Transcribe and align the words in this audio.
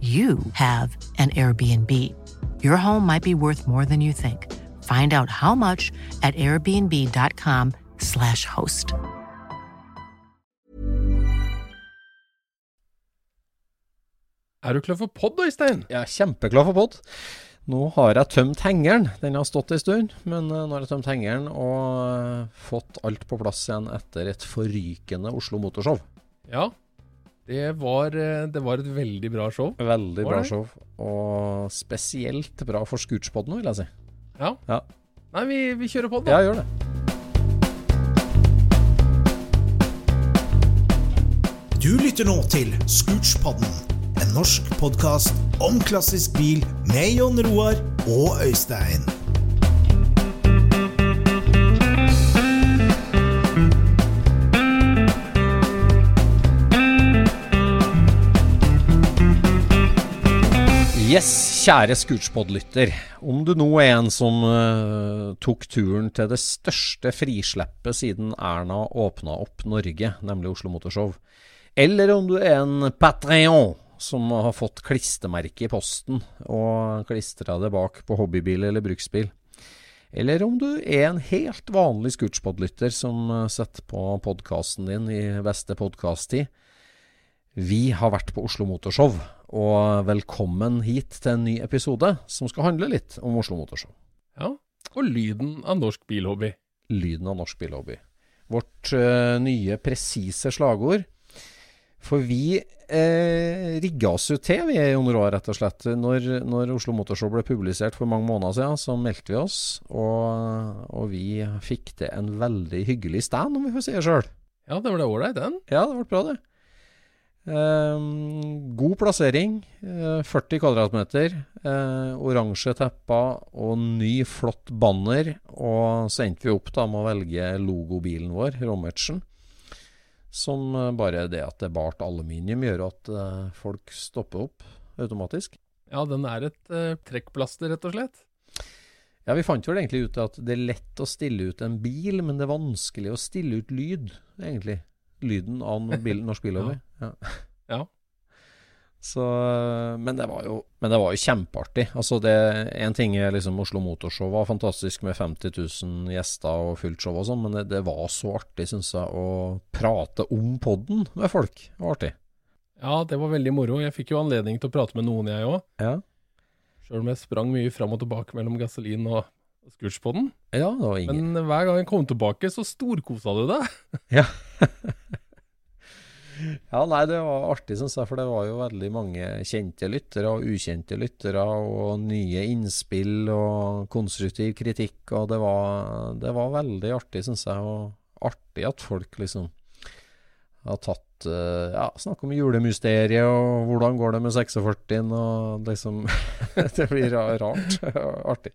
you 0.00 0.38
have 0.52 0.94
an 1.18 1.30
Airbnb. 1.30 2.14
Your 2.62 2.76
home 2.76 3.06
might 3.06 3.22
be 3.22 3.34
worth 3.34 3.66
more 3.66 3.86
than 3.86 4.02
you 4.02 4.12
think. 4.12 4.52
Find 4.84 5.14
out 5.14 5.30
how 5.30 5.54
much 5.54 5.90
at 6.22 6.34
airbnb.com/slash 6.34 8.44
host. 8.44 8.92
Er 14.66 14.74
du 14.74 14.82
klar 14.82 14.96
for 14.98 15.06
pod, 15.06 15.38
Øystein? 15.38 15.84
Jeg 15.88 16.00
er 16.00 16.10
kjempeklar 16.10 16.64
for 16.66 16.74
pod. 16.74 16.96
Nå 17.70 17.88
har 17.96 18.14
jeg 18.14 18.30
tømt 18.30 18.60
hengeren. 18.62 19.08
Den 19.20 19.34
har 19.38 19.46
stått 19.46 19.72
en 19.74 19.82
stund, 19.82 20.14
men 20.26 20.50
eh, 20.50 20.66
nå 20.66 20.74
har 20.74 20.84
jeg 20.84 20.90
tømt 20.92 21.08
hengeren 21.10 21.46
og 21.50 21.78
eh, 22.14 22.46
fått 22.68 22.98
alt 23.06 23.26
på 23.26 23.38
plass 23.38 23.64
igjen 23.68 23.88
etter 23.94 24.30
et 24.30 24.46
forrykende 24.46 25.32
Oslo 25.34 25.58
Motorshow. 25.62 25.98
Ja. 26.50 26.68
Det 27.46 27.76
var, 27.78 28.06
eh, 28.06 28.46
det 28.50 28.58
var 28.62 28.80
et 28.82 28.88
veldig 28.90 29.30
bra 29.30 29.44
show. 29.54 29.74
Veldig 29.78 30.24
bra 30.26 30.42
show, 30.42 30.66
og 30.98 31.70
spesielt 31.70 32.64
bra 32.66 32.82
for 32.84 32.98
Scootspoden, 32.98 33.54
vil 33.60 33.68
jeg 33.70 33.76
si. 33.78 33.86
Ja. 34.40 34.56
Ja. 34.66 34.80
Nei, 35.36 35.44
vi, 35.46 35.58
vi 35.78 35.86
kjører 35.92 36.10
den 36.10 36.24
da. 36.26 36.30
Ja, 36.34 36.40
gjør 36.42 36.58
det. 36.58 36.66
Du 41.78 41.92
lytter 42.02 42.26
nå 42.26 42.40
til 42.50 42.74
Scootspodden, 42.90 43.70
en 44.18 44.34
norsk 44.34 44.66
podkast 44.80 45.38
om 45.62 45.78
klassisk 45.86 46.34
bil 46.34 46.66
med 46.90 47.14
Jon 47.14 47.38
Roar 47.46 47.78
og 48.10 48.42
Øystein. 48.42 49.06
Yes, 61.06 61.26
kjære 61.62 61.94
Scootspod-lytter. 61.94 62.90
Om 63.22 63.44
du 63.46 63.52
nå 63.54 63.68
er 63.78 63.92
en 63.94 64.08
som 64.10 64.40
uh, 64.42 65.36
tok 65.38 65.68
turen 65.70 66.08
til 66.10 66.26
det 66.32 66.38
største 66.42 67.12
frisleppet 67.14 67.94
siden 67.94 68.32
Erna 68.34 68.80
åpna 68.90 69.36
opp 69.44 69.62
Norge, 69.70 70.10
nemlig 70.26 70.50
Oslo 70.50 70.72
Motorshow, 70.72 71.12
eller 71.78 72.10
om 72.10 72.26
du 72.26 72.34
er 72.40 72.56
en 72.58 72.88
patrion 72.90 73.76
som 74.02 74.34
har 74.34 74.50
fått 74.58 74.82
klistremerke 74.82 75.68
i 75.68 75.70
posten 75.70 76.24
og 76.42 77.06
klistra 77.06 77.54
det 77.62 77.70
bak 77.70 78.02
på 78.02 78.18
hobbybil 78.18 78.66
eller 78.66 78.82
bruksbil, 78.82 79.30
eller 80.10 80.42
om 80.42 80.58
du 80.58 80.72
er 80.80 81.06
en 81.12 81.22
helt 81.22 81.70
vanlig 81.70 82.16
Scootspod-lytter 82.16 82.90
som 82.90 83.30
eh, 83.30 83.46
setter 83.52 83.86
på 83.86 84.08
podkasten 84.26 84.90
din 84.90 85.06
i 85.14 85.22
beste 85.46 85.78
podkast-tid. 85.78 86.50
Vi 87.54 87.92
har 87.94 88.10
vært 88.12 88.34
på 88.34 88.42
Oslo 88.50 88.66
Motorshow, 88.68 89.14
og 89.54 90.06
velkommen 90.08 90.80
hit 90.86 91.20
til 91.22 91.36
en 91.36 91.44
ny 91.46 91.56
episode 91.62 92.16
som 92.30 92.50
skal 92.50 92.70
handle 92.70 92.90
litt 92.90 93.18
om 93.22 93.36
Oslo 93.38 93.58
Motorshow. 93.60 93.92
Ja. 94.38 94.54
Og 94.96 95.04
lyden 95.04 95.60
av 95.68 95.78
norsk 95.78 96.02
bilhobby. 96.08 96.52
Lyden 96.90 97.28
av 97.30 97.38
norsk 97.38 97.58
bilhobby. 97.60 97.98
Vårt 98.50 98.92
uh, 98.94 99.36
nye 99.42 99.78
presise 99.82 100.52
slagord. 100.54 101.06
For 102.06 102.22
vi 102.22 102.54
eh, 102.54 103.78
rigga 103.82 104.12
oss 104.14 104.28
jo 104.30 104.36
til, 104.38 104.60
vi 104.68 104.76
Jon 104.78 105.08
Roar, 105.10 105.32
rett 105.34 105.48
og 105.50 105.56
slett. 105.58 105.88
Når, 105.98 106.28
når 106.46 106.70
Oslo 106.76 106.94
Motorshow 106.94 107.32
ble 107.32 107.42
publisert 107.46 107.96
for 107.98 108.06
mange 108.06 108.28
måneder 108.28 108.54
siden, 108.54 108.78
så 108.78 108.94
meldte 109.00 109.34
vi 109.34 109.38
oss. 109.40 109.58
Og, 109.90 110.84
og 110.86 111.08
vi 111.10 111.40
fikk 111.66 111.96
til 111.98 112.12
en 112.12 112.30
veldig 112.38 112.84
hyggelig 112.86 113.24
stand, 113.26 113.58
om 113.58 113.66
vi 113.66 113.74
får 113.74 113.88
si 113.88 113.96
det 113.96 114.04
sjøl. 114.06 114.28
Ja, 114.70 114.78
det 114.82 114.92
ble 114.94 115.08
ålreit, 115.08 115.34
den. 115.34 115.58
Ja, 115.66 115.82
det 115.88 115.98
ble 115.98 116.06
bra, 116.12 116.22
det. 116.30 116.36
Ehm, 117.46 118.74
god 118.76 118.96
plassering. 118.98 119.60
eh, 119.82 120.22
40 120.22 120.58
kvadratmeter. 120.58 121.36
eh, 121.64 122.12
Oransje 122.18 122.74
tepper 122.74 123.38
og 123.54 123.78
ny, 123.78 124.24
flott 124.24 124.70
banner. 124.70 125.38
Og 125.54 126.10
så 126.10 126.24
endte 126.26 126.42
vi 126.48 126.50
opp 126.54 126.72
da 126.72 126.86
med 126.86 127.00
å 127.00 127.06
velge 127.06 127.58
logobilen 127.58 128.32
vår, 128.34 128.58
Rommertsen. 128.60 129.22
Som 130.30 130.74
eh, 130.74 130.90
bare 130.92 131.28
det 131.28 131.44
at 131.44 131.58
det 131.58 131.70
er 131.70 131.76
bart 131.78 132.02
aluminium, 132.02 132.62
gjør 132.66 132.86
at 132.88 133.08
eh, 133.08 133.50
folk 133.54 133.90
stopper 133.94 134.48
opp 134.48 134.62
automatisk. 134.98 135.56
Ja, 135.92 136.04
den 136.04 136.24
er 136.26 136.48
et 136.48 136.70
eh, 136.74 136.96
trekkplaster, 137.06 137.70
rett 137.70 137.84
og 137.86 137.94
slett. 137.94 138.24
Ja, 139.26 139.34
Vi 139.34 139.42
fant 139.42 139.66
vel 139.66 139.78
egentlig 139.78 140.04
ut 140.06 140.18
at 140.22 140.36
det 140.38 140.52
er 140.54 140.66
lett 140.74 141.00
å 141.02 141.06
stille 141.06 141.48
ut 141.50 141.62
en 141.62 141.78
bil, 141.82 142.22
men 142.22 142.38
det 142.38 142.46
er 142.46 142.52
vanskelig 142.58 143.10
å 143.14 143.18
stille 143.18 143.58
ut 143.62 143.70
lyd, 143.74 144.12
egentlig. 144.38 144.80
Lyden 145.28 145.60
av 145.62 145.92
bil, 146.02 146.22
norsk 146.24 146.46
bilhobby. 146.46 146.78
Ja. 147.02 147.12
Ja. 147.66 147.82
Så, 149.06 149.22
men, 150.02 150.16
det 150.18 150.26
var 150.26 150.42
jo, 150.46 150.56
men 150.82 150.90
det 150.90 150.98
var 150.98 151.12
jo 151.14 151.20
kjempeartig. 151.22 151.84
Altså 151.94 152.18
det, 152.22 152.32
en 152.74 152.94
ting 152.96 153.14
er 153.14 153.34
liksom 153.34 153.60
Oslo 153.62 153.78
Motorshow 153.82 154.32
var 154.32 154.48
fantastisk 154.48 155.04
med 155.06 155.14
50 155.14 155.52
000 155.54 156.14
gjester 156.16 156.70
og 156.72 156.80
fullt 156.80 157.04
show 157.04 157.14
og 157.20 157.28
sånn, 157.28 157.44
men 157.44 157.54
det, 157.54 157.66
det 157.70 157.84
var 157.86 158.08
så 158.10 158.34
artig, 158.40 158.66
syns 158.72 158.90
jeg, 158.96 159.06
å 159.06 159.60
prate 159.76 160.26
om 160.34 160.56
podden 160.62 161.04
med 161.14 161.30
folk. 161.30 161.68
Det 161.68 161.84
var 161.84 161.94
artig. 161.94 162.12
Ja, 162.82 162.98
det 163.08 163.20
var 163.20 163.30
veldig 163.32 163.54
moro. 163.54 163.78
Jeg 163.84 163.94
fikk 163.94 164.10
jo 164.12 164.20
anledning 164.24 164.58
til 164.58 164.72
å 164.72 164.74
prate 164.74 164.98
med 164.98 165.06
noen, 165.06 165.30
jeg 165.30 165.46
òg. 165.48 165.62
Ja. 165.80 165.94
Sjøl 166.88 167.04
om 167.04 167.12
jeg 167.12 167.22
sprang 167.22 167.54
mye 167.54 167.70
fram 167.74 167.94
og 167.94 168.02
tilbake 168.02 168.36
mellom 168.38 168.58
gasolin 168.60 169.06
og 169.10 169.24
Scootspoden. 169.76 170.28
ja, 170.54 170.68
det 170.70 170.86
var 170.86 170.98
ingen 170.98 171.32
Men 171.34 171.46
hver 171.48 171.64
gang 171.66 171.80
jeg 171.80 171.88
kom 171.90 172.04
tilbake, 172.06 172.50
så 172.54 172.62
storkosa 172.66 173.34
du 173.34 173.46
deg. 173.50 173.78
Ja. 174.18 174.26
ja, 176.72 176.80
nei, 176.88 177.02
det 177.08 177.18
var 177.24 177.50
artig, 177.52 177.76
syns 177.80 177.96
jeg, 177.98 178.08
for 178.08 178.16
det 178.20 178.26
var 178.28 178.44
jo 178.48 178.60
veldig 178.60 178.90
mange 178.94 179.24
kjente 179.48 179.88
lyttere 179.90 180.28
og 180.32 180.44
ukjente 180.46 180.96
lyttere, 181.00 181.42
og 181.42 182.00
nye 182.04 182.42
innspill 182.52 183.28
og 183.32 183.88
konstruktiv 183.92 184.54
kritikk, 184.58 185.00
og 185.16 185.24
det 185.32 185.38
var, 185.42 186.14
det 186.22 186.32
var 186.36 186.54
veldig 186.60 186.90
artig, 186.96 187.24
syns 187.26 187.46
jeg, 187.48 187.58
og 187.60 187.92
artig 188.26 188.64
at 188.68 188.80
folk 188.84 189.12
liksom 189.20 189.44
har 190.66 190.78
tatt 190.82 191.26
eh, 191.30 191.74
Ja, 191.74 191.90
snakke 192.00 192.26
om 192.26 192.32
julemysteriet, 192.34 193.24
og 193.24 193.68
hvordan 193.70 193.98
går 194.00 194.10
det 194.16 194.22
med 194.24 194.32
46-en, 194.34 195.12
og 195.14 195.68
liksom 195.68 195.94
Det 196.76 196.86
blir 196.90 197.10
rart. 197.14 197.78
artig. 198.34 198.52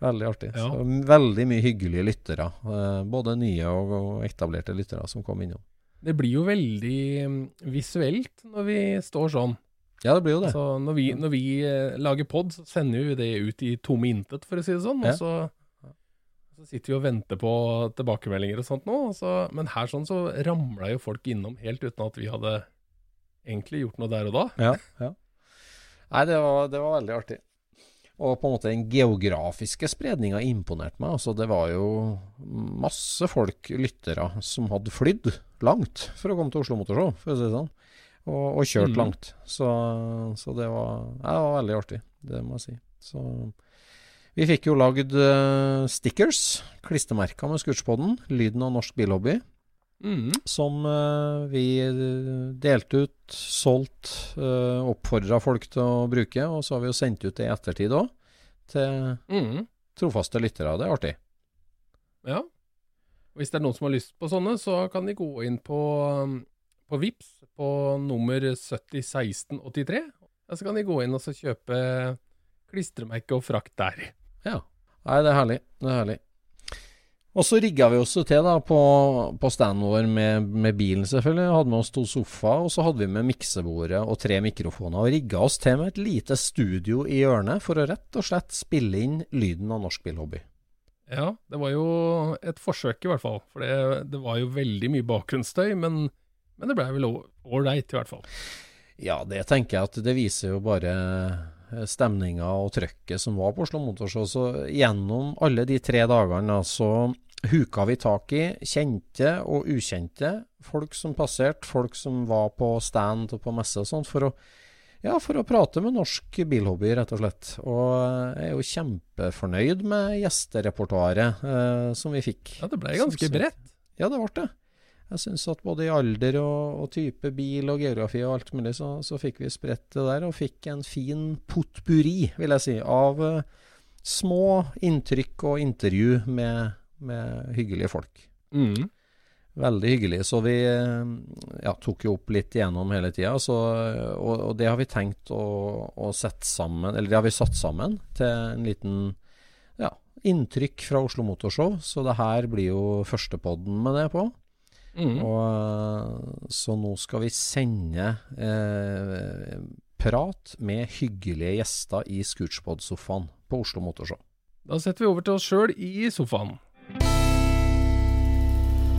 Veldig 0.00 0.28
artig. 0.30 0.50
Ja. 0.56 0.68
Så, 0.70 0.84
veldig 1.10 1.44
mye 1.50 1.64
hyggelige 1.64 2.06
lyttere, 2.08 2.46
eh, 2.64 3.02
både 3.12 3.36
nye 3.40 3.68
og, 3.68 3.92
og 3.98 4.24
etablerte 4.24 4.76
lyttere 4.76 5.04
som 5.10 5.24
kom 5.26 5.42
innom. 5.44 5.60
Det 6.00 6.14
blir 6.16 6.38
jo 6.38 6.46
veldig 6.46 7.00
mm, 7.28 7.40
visuelt 7.74 8.46
når 8.48 8.68
vi 8.70 8.78
står 9.04 9.32
sånn. 9.34 9.56
Ja, 10.00 10.14
det 10.16 10.24
blir 10.24 10.38
jo 10.38 10.42
det. 10.46 10.54
Så 10.54 10.64
når 10.80 10.96
vi, 10.96 11.06
når 11.12 11.32
vi 11.34 11.42
eh, 11.68 11.98
lager 12.00 12.28
pod, 12.28 12.54
så 12.56 12.64
sender 12.68 13.10
vi 13.10 13.18
det 13.18 13.30
ut 13.44 13.64
i 13.66 13.74
tomme 13.84 14.08
intet, 14.08 14.46
for 14.48 14.60
å 14.60 14.64
si 14.64 14.72
det 14.72 14.80
sånn. 14.86 15.04
Og 15.04 15.18
så, 15.18 15.34
så 16.56 16.68
sitter 16.70 16.94
vi 16.94 16.96
og 16.96 17.04
venter 17.04 17.40
på 17.40 17.52
tilbakemeldinger 18.00 18.62
og 18.62 18.68
sånt 18.70 18.88
nå. 18.88 18.96
og 19.10 19.18
Så, 19.18 19.34
men 19.56 19.68
her 19.74 19.92
sånn 19.92 20.08
så 20.08 20.22
ramla 20.48 20.94
jo 20.94 21.04
folk 21.04 21.28
innom 21.28 21.60
helt 21.60 21.84
uten 21.84 22.06
at 22.06 22.16
vi 22.16 22.32
hadde 22.32 22.56
egentlig 23.44 23.84
gjort 23.84 24.00
noe 24.00 24.12
der 24.12 24.32
og 24.32 24.38
da. 24.38 24.48
Ja, 24.70 24.74
ja. 25.04 25.12
Nei, 26.10 26.26
det 26.26 26.40
var, 26.42 26.72
det 26.72 26.80
var 26.82 26.96
veldig 26.96 27.16
artig. 27.20 27.42
Og 28.20 28.36
på 28.36 28.48
en 28.48 28.54
måte 28.54 28.68
den 28.68 28.84
geografiske 28.92 29.88
spredninga 29.88 30.42
imponerte 30.44 31.00
meg. 31.00 31.14
Altså, 31.16 31.32
det 31.36 31.46
var 31.48 31.70
jo 31.72 31.86
masse 32.84 33.24
folk, 33.32 33.70
lyttere, 33.72 34.28
som 34.44 34.68
hadde 34.72 34.92
flydd 34.92 35.30
langt 35.64 36.10
for 36.20 36.32
å 36.32 36.36
komme 36.36 36.52
til 36.52 36.60
Oslo 36.60 36.76
Motorshow, 36.80 37.14
for 37.22 37.32
å 37.32 37.38
si 37.38 37.46
det 37.46 37.54
sånn. 37.54 37.70
Og, 38.28 38.44
og 38.60 38.68
kjørt 38.68 38.92
mm. 38.92 38.98
langt. 39.00 39.32
Så, 39.48 39.70
så 40.36 40.54
det, 40.58 40.68
var, 40.68 41.06
ja, 41.22 41.32
det 41.32 41.40
var 41.46 41.56
veldig 41.56 41.78
artig, 41.78 42.02
det 42.28 42.42
må 42.44 42.58
jeg 42.58 42.66
si. 42.66 42.76
Så 43.10 43.24
vi 44.36 44.46
fikk 44.52 44.68
jo 44.68 44.76
lagd 44.78 45.16
eh, 45.16 45.88
stickers, 45.90 46.60
klistremerker 46.86 47.48
med 47.50 47.64
Scootspoden, 47.64 48.18
lyden 48.28 48.68
av 48.68 48.76
norsk 48.76 49.00
bilhobby 49.00 49.40
Mhm. 50.00 50.32
som 50.44 50.86
eh, 50.86 51.48
vi 51.52 51.80
eh, 51.80 52.54
delte 52.56 53.04
ut, 53.04 53.16
solgt, 53.30 54.34
uh, 54.40 54.80
oppfordra 54.88 55.38
folk 55.44 55.66
til 55.70 55.82
å 55.84 56.06
bruke. 56.10 56.46
Og 56.48 56.64
så 56.64 56.74
har 56.74 56.82
vi 56.82 56.88
jo 56.88 56.96
sendt 56.96 57.24
ut 57.26 57.36
det 57.36 57.46
i 57.46 57.52
ettertid 57.52 57.92
òg, 57.94 58.08
til 58.70 59.12
mm. 59.30 59.60
trofaste 60.00 60.40
lyttere. 60.42 60.72
Det 60.80 60.86
er 60.86 60.94
artig. 60.94 61.12
Ja. 62.26 62.40
Hvis 63.38 63.52
det 63.52 63.60
er 63.60 63.64
noen 63.66 63.76
som 63.76 63.86
har 63.86 63.94
lyst 63.94 64.16
på 64.18 64.30
sånne, 64.32 64.56
så 64.58 64.80
kan 64.90 65.06
de 65.06 65.14
gå 65.18 65.28
inn 65.46 65.60
på, 65.62 65.78
um, 66.24 66.40
på 66.90 67.00
VIPS 67.04 67.30
på 67.60 67.68
nummer 68.02 68.48
701683. 68.50 70.02
Og 70.50 70.58
så 70.58 70.66
kan 70.66 70.80
de 70.80 70.88
gå 70.88 70.98
inn 71.04 71.14
og 71.14 71.22
så 71.22 71.36
kjøpe 71.36 71.78
klistremerke 72.72 73.36
og 73.36 73.46
frakt 73.46 73.76
der. 73.78 74.10
Ja. 74.48 74.58
Nei, 75.06 75.22
det 75.22 75.30
er 75.30 75.38
herlig. 75.38 75.60
Det 75.78 75.92
er 75.92 76.02
herlig. 76.02 76.18
Og 77.30 77.46
så 77.46 77.60
rigga 77.62 77.86
vi 77.92 77.98
oss 78.02 78.16
til 78.26 78.42
da 78.42 78.56
på, 78.66 78.76
på 79.38 79.50
standen 79.54 79.86
vår 79.86 80.08
med, 80.10 80.48
med 80.50 80.74
bilen, 80.78 81.04
selvfølgelig. 81.06 81.52
Hadde 81.54 81.70
med 81.70 81.78
oss 81.78 81.92
to 81.94 82.02
sofaer, 82.10 82.64
og 82.66 82.72
så 82.74 82.82
hadde 82.88 83.04
vi 83.04 83.10
med 83.14 83.28
miksebordet 83.28 84.00
og 84.02 84.18
tre 84.18 84.40
mikrofoner. 84.42 84.98
Og 84.98 85.14
rigga 85.14 85.44
oss 85.46 85.60
til 85.62 85.78
med 85.78 85.92
et 85.92 86.00
lite 86.02 86.38
studio 86.40 87.04
i 87.06 87.20
hjørnet 87.22 87.62
for 87.62 87.78
å 87.78 87.86
rett 87.86 88.18
og 88.18 88.26
slett 88.26 88.50
spille 88.56 89.04
inn 89.04 89.20
lyden 89.30 89.70
av 89.70 89.84
norsk 89.84 90.02
bilhobby. 90.08 90.42
Ja, 91.10 91.30
det 91.50 91.58
var 91.58 91.70
jo 91.74 91.86
et 92.42 92.58
forsøk 92.62 93.06
i 93.06 93.12
hvert 93.12 93.22
fall. 93.22 93.38
For 93.54 93.62
det, 93.62 94.10
det 94.10 94.22
var 94.26 94.42
jo 94.42 94.50
veldig 94.54 94.90
mye 94.96 95.06
bakgrunnsstøy, 95.06 95.70
men, 95.78 96.02
men 96.58 96.70
det 96.70 96.78
blei 96.78 96.90
vel 96.98 97.08
ålreit 97.10 97.94
i 97.94 97.98
hvert 97.98 98.10
fall. 98.10 98.26
Ja, 99.00 99.22
det 99.26 99.46
tenker 99.48 99.78
jeg 99.78 99.90
at 99.90 100.02
det 100.04 100.18
viser 100.18 100.56
jo 100.56 100.62
bare 100.66 100.92
stemninga 101.88 102.48
og 102.60 102.72
trøkket 102.76 103.22
som 103.22 103.38
var 103.40 103.54
på 103.56 103.66
Oslo 103.66 103.80
Motorshow. 103.82 104.26
Så 104.28 104.44
gjennom 104.70 105.34
alle 105.44 105.66
de 105.68 105.78
tre 105.82 106.04
dagene 106.10 106.60
så 106.66 107.10
huka 107.50 107.86
vi 107.88 107.96
tak 108.00 108.32
i 108.36 108.44
kjente 108.66 109.38
og 109.48 109.68
ukjente. 109.70 110.32
Folk 110.64 110.96
som 110.96 111.16
passerte, 111.16 111.68
folk 111.68 111.96
som 111.96 112.24
var 112.28 112.52
på 112.58 112.74
stand 112.84 113.32
og 113.36 113.42
på 113.44 113.54
messe 113.56 113.80
og 113.80 113.88
sånt, 113.88 114.10
for 114.10 114.28
å, 114.28 114.30
ja, 115.04 115.16
for 115.22 115.40
å 115.40 115.46
prate 115.48 115.82
med 115.84 115.96
norsk 115.96 116.42
bilhobby, 116.50 116.92
rett 116.98 117.14
og 117.16 117.22
slett. 117.22 117.54
Og 117.64 117.84
jeg 118.36 118.50
er 118.50 118.54
jo 118.54 118.68
kjempefornøyd 118.74 119.84
med 119.88 120.18
gjesterepertoaret 120.20 121.44
eh, 121.44 121.90
som 121.96 122.16
vi 122.16 122.24
fikk. 122.24 122.58
Ja, 122.60 122.70
det 122.72 122.80
ble 122.82 122.98
ganske 123.00 123.32
bredt. 123.32 123.62
Ja, 124.00 124.08
det 124.08 124.20
ble 124.20 124.32
det. 124.36 124.50
Jeg 125.10 125.22
syns 125.24 125.48
at 125.50 125.62
både 125.66 125.88
i 125.88 125.90
alder 125.90 126.38
og, 126.38 126.84
og 126.84 126.92
type 126.94 127.32
bil 127.34 127.72
og 127.72 127.82
geografi 127.82 128.22
og 128.22 128.36
alt 128.36 128.52
mulig, 128.54 128.76
så, 128.78 128.92
så 129.02 129.18
fikk 129.18 129.40
vi 129.42 129.50
spredt 129.50 129.88
det 129.96 130.06
der, 130.06 130.26
og 130.28 130.36
fikk 130.36 130.70
en 130.70 130.84
fin 130.86 131.32
potpurri, 131.50 132.30
vil 132.38 132.54
jeg 132.54 132.66
si, 132.66 132.76
av 132.78 133.18
uh, 133.18 133.42
små 134.06 134.62
inntrykk 134.86 135.46
og 135.50 135.64
intervju 135.64 136.22
med, 136.30 136.78
med 137.02 137.52
hyggelige 137.58 137.90
folk. 137.90 138.22
Mm. 138.54 138.88
Veldig 139.60 139.88
hyggelig. 139.90 140.20
Så 140.24 140.40
vi 140.44 140.54
eh, 140.64 141.10
ja, 141.64 141.72
tok 141.82 142.06
jo 142.06 142.14
opp 142.16 142.30
litt 142.32 142.54
igjennom 142.54 142.92
hele 142.94 143.10
tida. 143.12 143.34
Og, 143.34 144.44
og 144.46 144.52
det 144.58 144.68
har 144.70 144.78
vi 144.78 144.88
tenkt 144.88 145.32
å, 145.34 145.42
å 145.90 146.12
sette 146.16 146.46
sammen, 146.48 146.94
eller 146.94 147.10
det 147.10 147.18
har 147.18 147.26
vi 147.26 147.34
satt 147.34 147.58
sammen 147.58 147.98
til 148.16 148.30
en 148.30 148.64
liten 148.64 149.00
ja, 149.80 149.90
inntrykk 150.22 150.86
fra 150.86 151.02
Oslo 151.04 151.26
Motorshow. 151.26 151.76
Så 151.82 152.06
det 152.06 152.16
her 152.20 152.48
blir 152.50 152.70
jo 152.70 152.84
førstepodden 153.08 153.82
med 153.84 153.98
det 153.98 154.06
på. 154.14 154.30
Mhm. 154.96 155.20
Og, 155.22 155.42
eh, 155.46 156.48
så 156.50 156.74
nå 156.78 156.96
skal 156.98 157.22
vi 157.24 157.30
sende 157.30 158.08
eh, 158.38 159.60
prat 160.00 160.56
med 160.58 160.88
hyggelige 160.98 161.60
gjester 161.60 162.08
i 162.10 162.24
Scootspod-sofaen 162.26 163.28
på 163.50 163.60
Oslo 163.62 163.84
Motorshow. 163.84 164.18
Da 164.66 164.78
setter 164.78 165.04
vi 165.04 165.10
over 165.10 165.24
til 165.24 165.38
oss 165.38 165.46
sjøl 165.46 165.72
i 165.76 166.10
sofaen. 166.12 166.58